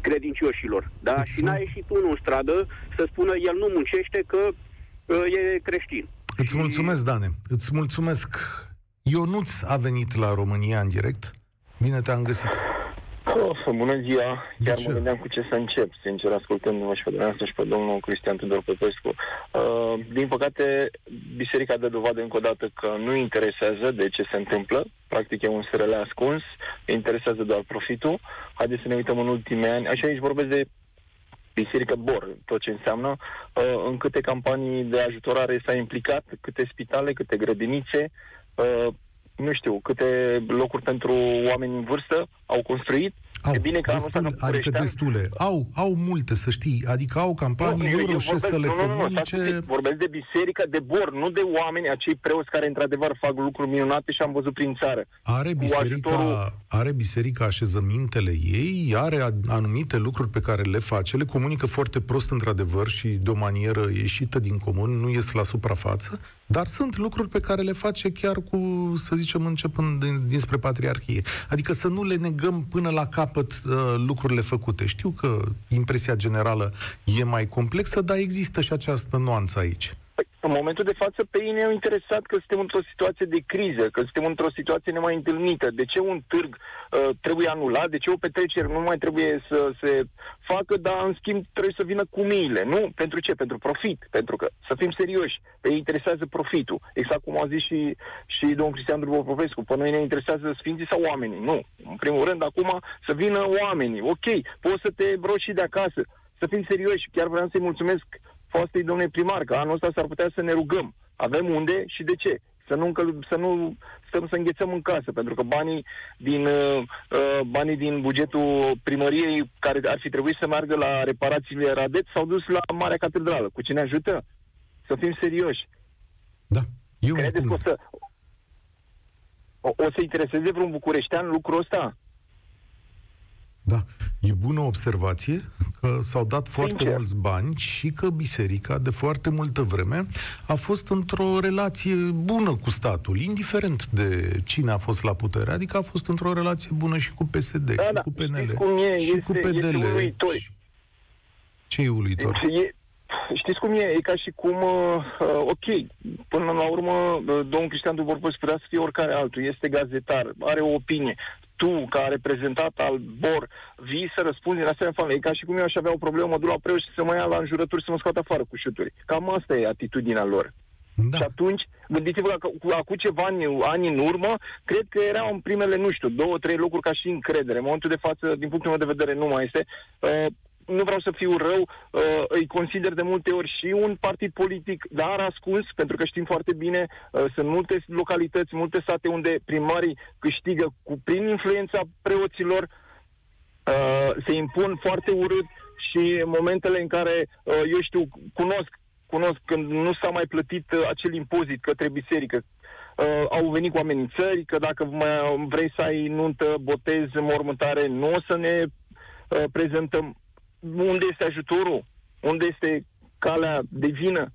credincioșilor. 0.00 0.90
Da? 1.00 1.24
Și 1.24 1.42
n-a 1.42 1.56
ieșit 1.56 1.84
unul 1.88 2.10
în 2.10 2.18
stradă 2.20 2.66
să 2.96 3.06
spună 3.10 3.32
el 3.48 3.56
nu 3.62 3.68
muncește 3.74 4.24
că 4.26 4.38
uh, 4.48 5.16
e 5.16 5.58
creștin. 5.58 6.08
Îți 6.36 6.50
și... 6.50 6.56
mulțumesc, 6.56 7.04
Dane. 7.04 7.28
Îți 7.48 7.74
mulțumesc. 7.74 8.36
Ionuț 9.02 9.50
a 9.62 9.76
venit 9.76 10.14
la 10.14 10.34
România 10.34 10.80
în 10.80 10.88
direct. 10.88 11.30
Bine 11.78 12.00
te-am 12.00 12.22
găsit. 12.22 12.50
Oh, 13.42 13.74
bună 13.74 14.00
ziua! 14.00 14.42
Chiar 14.64 14.76
mă 14.86 14.92
gândeam 14.92 15.16
cu 15.16 15.28
ce 15.28 15.46
să 15.50 15.54
încep, 15.54 15.90
sincer, 16.02 16.32
ascultându-mă 16.32 16.94
și 16.94 17.02
pe 17.02 17.10
dumneavoastră 17.10 17.46
și 17.46 17.54
pe 17.54 17.64
domnul 17.64 18.00
Cristian 18.00 18.36
Tudor 18.36 18.62
Popescu. 18.62 19.08
Uh, 19.08 19.94
din 20.12 20.28
păcate, 20.28 20.90
biserica 21.36 21.76
dă 21.76 21.88
dovadă 21.88 22.20
încă 22.20 22.36
o 22.36 22.40
dată 22.40 22.70
că 22.74 22.96
nu 22.98 23.14
interesează 23.14 23.90
de 23.90 24.08
ce 24.08 24.22
se 24.30 24.36
întâmplă. 24.36 24.86
Practic 25.08 25.42
e 25.42 25.48
un 25.48 25.62
SRL 25.62 25.92
ascuns, 25.92 26.42
interesează 26.86 27.42
doar 27.42 27.62
profitul. 27.66 28.18
Haideți 28.54 28.82
să 28.82 28.88
ne 28.88 28.94
uităm 28.94 29.18
în 29.18 29.28
ultimii 29.28 29.68
ani. 29.68 29.86
Așa 29.86 30.06
aici 30.06 30.26
vorbesc 30.28 30.48
de 30.48 30.64
biserică 31.54 31.94
Bor, 31.96 32.28
tot 32.44 32.60
ce 32.60 32.70
înseamnă, 32.70 33.16
uh, 33.18 33.84
în 33.86 33.96
câte 33.96 34.20
campanii 34.20 34.84
de 34.84 35.00
ajutorare 35.00 35.62
s-a 35.66 35.74
implicat, 35.74 36.24
câte 36.40 36.68
spitale, 36.70 37.12
câte 37.12 37.36
grădinițe, 37.36 38.10
uh, 38.54 38.94
nu 39.36 39.52
știu, 39.52 39.80
câte 39.82 40.42
locuri 40.48 40.82
pentru 40.82 41.12
oameni 41.46 41.74
în 41.74 41.84
vârstă 41.84 42.28
au 42.46 42.62
construit. 42.62 43.14
Au, 43.42 43.54
e 43.54 43.58
bine 43.58 43.80
că 43.80 43.92
destul, 43.92 44.34
adică 44.38 44.70
destule. 44.70 45.28
Au, 45.36 45.68
au 45.74 45.94
multe, 45.94 46.34
să 46.34 46.50
știi. 46.50 46.84
Adică 46.86 47.18
au 47.18 47.34
campanii, 47.34 47.92
nu, 47.92 48.00
nu 48.00 48.06
reușesc 48.06 48.46
să 48.46 48.56
le 48.56 48.66
nu, 48.66 48.72
comunice. 48.72 49.36
Nu, 49.36 49.52
nu, 49.52 49.60
vorbesc 49.60 49.96
de 49.96 50.06
biserică, 50.06 50.64
de 50.70 50.78
bor, 50.78 51.12
nu 51.12 51.30
de 51.30 51.40
oameni, 51.60 51.88
acei 51.88 52.14
preoți 52.14 52.50
care 52.50 52.66
într-adevăr 52.66 53.16
fac 53.20 53.36
lucruri 53.36 53.70
minunate 53.70 54.12
și 54.12 54.22
am 54.22 54.32
văzut 54.32 54.54
prin 54.54 54.76
țară. 54.80 55.04
Are 55.22 55.54
biserica, 55.54 56.10
ajutorul... 56.10 56.52
are 56.68 56.92
biserica 56.92 57.44
așezămintele 57.44 58.30
ei, 58.30 58.94
are 58.96 59.18
anumite 59.48 59.96
lucruri 59.96 60.28
pe 60.28 60.40
care 60.40 60.62
le 60.62 60.78
face, 60.78 61.16
le 61.16 61.24
comunică 61.24 61.66
foarte 61.66 62.00
prost 62.00 62.30
într-adevăr 62.30 62.88
și 62.88 63.08
de 63.08 63.30
o 63.30 63.34
manieră 63.34 63.88
ieșită 63.92 64.38
din 64.38 64.58
comun, 64.58 64.90
nu 64.90 65.08
ies 65.08 65.32
la 65.32 65.42
suprafață, 65.42 66.20
dar 66.46 66.66
sunt 66.66 66.96
lucruri 66.96 67.28
pe 67.28 67.40
care 67.40 67.62
le 67.62 67.72
face 67.72 68.10
chiar 68.10 68.36
cu, 68.50 68.92
să 68.96 69.16
zicem, 69.16 69.46
începând 69.46 70.00
din, 70.00 70.26
dinspre 70.26 70.56
patriarhie. 70.56 71.22
Adică 71.48 71.72
să 71.72 71.88
nu 71.88 72.04
le 72.04 72.14
negăm 72.14 72.64
până 72.70 72.90
la 72.90 73.06
capăt 73.06 73.62
uh, 73.66 73.72
lucrurile 74.06 74.40
făcute. 74.40 74.86
Știu 74.86 75.10
că 75.10 75.44
impresia 75.68 76.14
generală 76.14 76.72
e 77.04 77.24
mai 77.24 77.46
complexă, 77.46 78.00
dar 78.00 78.16
există 78.16 78.60
și 78.60 78.72
această 78.72 79.16
nuanță 79.16 79.58
aici. 79.58 79.96
Păi, 80.16 80.26
în 80.40 80.52
momentul 80.58 80.84
de 80.84 81.00
față, 81.02 81.20
pe 81.30 81.38
ei 81.44 81.52
ne-au 81.52 81.72
interesat 81.72 82.22
că 82.26 82.36
suntem 82.36 82.60
într-o 82.60 82.88
situație 82.90 83.26
de 83.34 83.40
criză, 83.46 83.84
că 83.90 84.00
suntem 84.00 84.24
într-o 84.24 84.56
situație 84.58 84.92
nemai 84.92 85.14
întâlnită. 85.14 85.66
De 85.70 85.84
ce 85.84 86.00
un 86.00 86.20
târg 86.32 86.56
uh, 86.56 87.08
trebuie 87.20 87.48
anulat? 87.48 87.88
De 87.90 87.98
ce 87.98 88.10
o 88.10 88.22
petrecere 88.26 88.66
nu 88.66 88.80
mai 88.80 88.98
trebuie 89.04 89.42
să 89.48 89.70
se 89.80 89.92
facă, 90.40 90.76
dar 90.76 91.04
în 91.06 91.14
schimb 91.20 91.44
trebuie 91.52 91.74
să 91.76 91.84
vină 91.84 92.04
cu 92.10 92.20
miile? 92.22 92.62
Nu? 92.64 92.90
Pentru 92.94 93.20
ce? 93.20 93.32
Pentru 93.34 93.58
profit. 93.58 94.06
Pentru 94.10 94.36
că, 94.36 94.46
să 94.68 94.74
fim 94.78 94.90
serioși, 94.98 95.40
pe 95.60 95.70
ei 95.70 95.76
interesează 95.76 96.26
profitul. 96.26 96.80
Exact 96.94 97.22
cum 97.22 97.36
a 97.42 97.46
zis 97.46 97.62
și, 97.68 97.96
și 98.26 98.46
domnul 98.58 98.72
Cristian 98.72 99.00
Popescu. 99.00 99.62
Pe 99.64 99.76
noi 99.76 99.90
ne 99.90 100.00
interesează 100.00 100.56
sfinții 100.58 100.90
sau 100.90 101.00
oamenii. 101.02 101.40
Nu. 101.40 101.60
În 101.90 101.96
primul 101.96 102.24
rând, 102.24 102.42
acum 102.42 102.80
să 103.06 103.12
vină 103.14 103.40
oamenii. 103.62 104.00
Ok, 104.00 104.26
poți 104.60 104.84
să 104.84 104.90
te 104.96 105.06
roși 105.22 105.58
de 105.58 105.62
acasă. 105.62 106.00
Să 106.38 106.46
fim 106.50 106.64
serioși. 106.68 107.08
Chiar 107.12 107.28
vreau 107.28 107.48
să-i 107.48 107.66
mulțumesc 107.68 108.06
fostei 108.58 108.84
domnule 108.84 109.08
primar, 109.08 109.44
că 109.44 109.54
anul 109.54 109.74
ăsta 109.74 109.88
s-ar 109.94 110.06
putea 110.06 110.28
să 110.34 110.42
ne 110.42 110.52
rugăm. 110.52 110.94
Avem 111.16 111.54
unde 111.54 111.84
și 111.86 112.02
de 112.02 112.14
ce? 112.14 112.38
Să 112.68 112.74
nu, 112.74 112.92
să 113.30 113.36
nu 113.36 113.76
stăm 114.08 114.26
să 114.28 114.36
înghețăm 114.36 114.72
în 114.72 114.82
casă, 114.82 115.12
pentru 115.12 115.34
că 115.34 115.42
banii 115.42 115.84
din, 116.18 116.46
uh, 116.46 116.82
uh, 117.10 117.40
banii 117.46 117.76
din 117.76 118.00
bugetul 118.00 118.72
primăriei 118.82 119.50
care 119.58 119.80
ar 119.84 119.98
fi 120.00 120.08
trebuit 120.08 120.36
să 120.40 120.46
meargă 120.46 120.76
la 120.76 121.02
reparațiile 121.02 121.72
Radet 121.72 122.06
s-au 122.14 122.26
dus 122.26 122.46
la 122.46 122.60
Marea 122.74 122.96
Catedrală. 122.96 123.48
Cu 123.52 123.62
cine 123.62 123.80
ajută? 123.80 124.24
Să 124.86 124.96
fim 124.98 125.16
serioși. 125.20 125.68
Da. 126.46 126.60
Eu 126.98 127.14
Credeți 127.14 127.46
că 127.46 127.52
o 127.52 127.58
să, 127.62 127.76
o, 129.60 129.68
o 129.68 129.90
să 129.94 130.00
intereseze 130.02 130.50
vreun 130.50 130.70
bucureștean 130.70 131.26
lucrul 131.26 131.58
ăsta? 131.58 131.96
Da. 133.68 133.84
E 134.20 134.32
bună 134.32 134.60
observație 134.60 135.42
că 135.80 135.98
s-au 136.02 136.24
dat 136.24 136.48
foarte 136.48 136.74
Sincer. 136.76 136.96
mulți 136.96 137.16
bani 137.16 137.54
și 137.54 137.90
că 137.90 138.10
biserica 138.10 138.78
de 138.78 138.90
foarte 138.90 139.30
multă 139.30 139.62
vreme 139.62 140.06
a 140.46 140.54
fost 140.54 140.88
într-o 140.88 141.40
relație 141.40 141.94
bună 142.14 142.56
cu 142.56 142.70
statul, 142.70 143.20
indiferent 143.20 143.86
de 143.86 144.36
cine 144.44 144.70
a 144.70 144.78
fost 144.78 145.02
la 145.02 145.14
putere. 145.14 145.50
Adică 145.50 145.76
a 145.76 145.80
fost 145.80 146.06
într-o 146.06 146.32
relație 146.32 146.70
bună 146.74 146.98
și 146.98 147.12
cu 147.12 147.24
PSD, 147.24 147.74
da, 147.74 147.82
și 147.82 147.92
da. 147.92 148.00
cu 148.00 148.12
PNL, 148.12 148.52
cum 148.54 148.78
e, 148.78 148.98
și 148.98 149.16
este, 149.16 149.20
cu 149.20 149.32
PDL. 149.32 149.80
Este 149.98 150.50
Ce 151.68 151.82
e 151.82 151.88
uluitor? 151.88 152.34
E, 152.34 152.74
știți 153.34 153.58
cum 153.58 153.72
e? 153.72 153.92
E 153.96 154.00
ca 154.00 154.16
și 154.16 154.32
cum, 154.34 154.62
uh, 154.62 154.96
uh, 155.20 155.40
ok, 155.40 155.66
până 156.28 156.52
la 156.52 156.70
urmă, 156.70 156.92
uh, 156.92 157.22
domnul 157.24 157.68
Cristian 157.68 157.94
Dubor 157.94 158.18
putea 158.18 158.56
să 158.58 158.64
fie 158.68 158.78
oricare 158.78 159.12
altul, 159.12 159.44
este 159.44 159.68
gazetar, 159.68 160.32
are 160.40 160.60
o 160.60 160.74
opinie 160.74 161.16
tu, 161.56 161.86
ca 161.90 162.06
reprezentat 162.08 162.72
al 162.76 162.96
BOR, 163.22 163.48
vii 163.76 164.12
să 164.16 164.20
răspunzi 164.22 164.60
în 164.60 164.72
asemenea 164.72 164.98
formă. 164.98 165.12
E 165.12 165.28
ca 165.28 165.32
și 165.32 165.44
cum 165.44 165.56
eu 165.56 165.64
aș 165.64 165.74
avea 165.74 165.92
o 165.92 166.04
problemă, 166.04 166.28
mă 166.28 166.38
duc 166.38 166.50
la 166.50 166.62
preot 166.62 166.80
și 166.80 166.94
să 166.96 167.04
mă 167.04 167.14
ia 167.14 167.24
la 167.24 167.38
înjurături 167.38 167.84
să 167.84 167.90
mă 167.90 167.98
scoată 167.98 168.18
afară 168.18 168.44
cu 168.48 168.56
șuturi. 168.56 168.92
Cam 169.06 169.30
asta 169.30 169.56
e 169.56 169.66
atitudinea 169.66 170.24
lor. 170.24 170.52
Da. 171.10 171.16
Și 171.16 171.22
atunci, 171.22 171.62
gândiți-vă 171.88 172.34
că 172.38 172.48
cu, 172.60 172.68
acum 172.70 172.96
ceva 172.96 173.22
ani, 173.22 173.44
ani 173.62 173.88
în 173.88 173.98
urmă, 173.98 174.32
cred 174.64 174.86
că 174.88 175.00
erau 175.08 175.32
în 175.32 175.40
primele, 175.40 175.76
nu 175.76 175.90
știu, 175.90 176.08
două, 176.08 176.38
trei 176.38 176.56
locuri 176.56 176.82
ca 176.82 176.92
și 176.92 177.08
încredere. 177.08 177.58
În 177.58 177.64
momentul 177.64 177.90
de 177.90 178.04
față, 178.06 178.34
din 178.38 178.48
punctul 178.48 178.70
meu 178.70 178.78
de 178.78 178.92
vedere, 178.94 179.14
nu 179.14 179.26
mai 179.26 179.44
este. 179.44 179.66
Uh, 180.00 180.26
nu 180.66 180.82
vreau 180.84 181.00
să 181.00 181.10
fiu 181.16 181.36
rău, 181.36 181.60
uh, 181.90 182.24
îi 182.28 182.46
consider 182.46 182.92
de 182.92 183.02
multe 183.02 183.32
ori 183.32 183.54
și 183.58 183.66
un 183.66 183.96
partid 184.00 184.32
politic, 184.32 184.86
dar 184.90 185.20
ascuns, 185.20 185.66
pentru 185.74 185.96
că 185.96 186.04
știm 186.04 186.24
foarte 186.24 186.54
bine, 186.54 186.86
uh, 186.86 187.24
sunt 187.34 187.48
multe 187.48 187.84
localități, 187.86 188.56
multe 188.56 188.80
state 188.80 189.08
unde 189.08 189.36
primarii 189.44 189.98
câștigă 190.18 190.74
cu, 190.82 191.00
prin 191.04 191.28
influența 191.28 191.80
preoților, 192.02 192.62
uh, 192.62 194.10
se 194.26 194.32
impun 194.32 194.78
foarte 194.82 195.10
urât 195.10 195.46
și 195.90 196.20
în 196.24 196.28
momentele 196.28 196.80
în 196.80 196.88
care, 196.88 197.28
uh, 197.42 197.54
eu 197.54 197.80
știu, 197.80 198.02
cunosc, 198.32 198.70
cunosc 199.06 199.38
când 199.44 199.70
nu 199.70 199.92
s-a 200.02 200.10
mai 200.10 200.26
plătit 200.28 200.72
uh, 200.72 200.80
acel 200.88 201.14
impozit 201.14 201.60
către 201.62 201.88
biserică, 201.88 202.42
uh, 202.42 203.24
au 203.30 203.50
venit 203.50 203.72
cu 203.72 203.78
amenințări 203.78 204.44
că 204.44 204.58
dacă 204.58 204.84
mai 204.84 205.46
vrei 205.48 205.72
să 205.76 205.82
ai 205.82 206.08
nuntă, 206.08 206.54
botez, 206.60 207.04
mormântare, 207.20 207.86
nu 207.86 208.10
o 208.10 208.20
să 208.28 208.36
ne 208.36 208.62
uh, 208.62 209.44
prezentăm 209.52 210.16
unde 210.60 211.06
este 211.10 211.24
ajutorul? 211.24 211.84
Unde 212.20 212.46
este 212.50 212.86
calea 213.18 213.62
de 213.68 213.86
vină? 213.86 214.32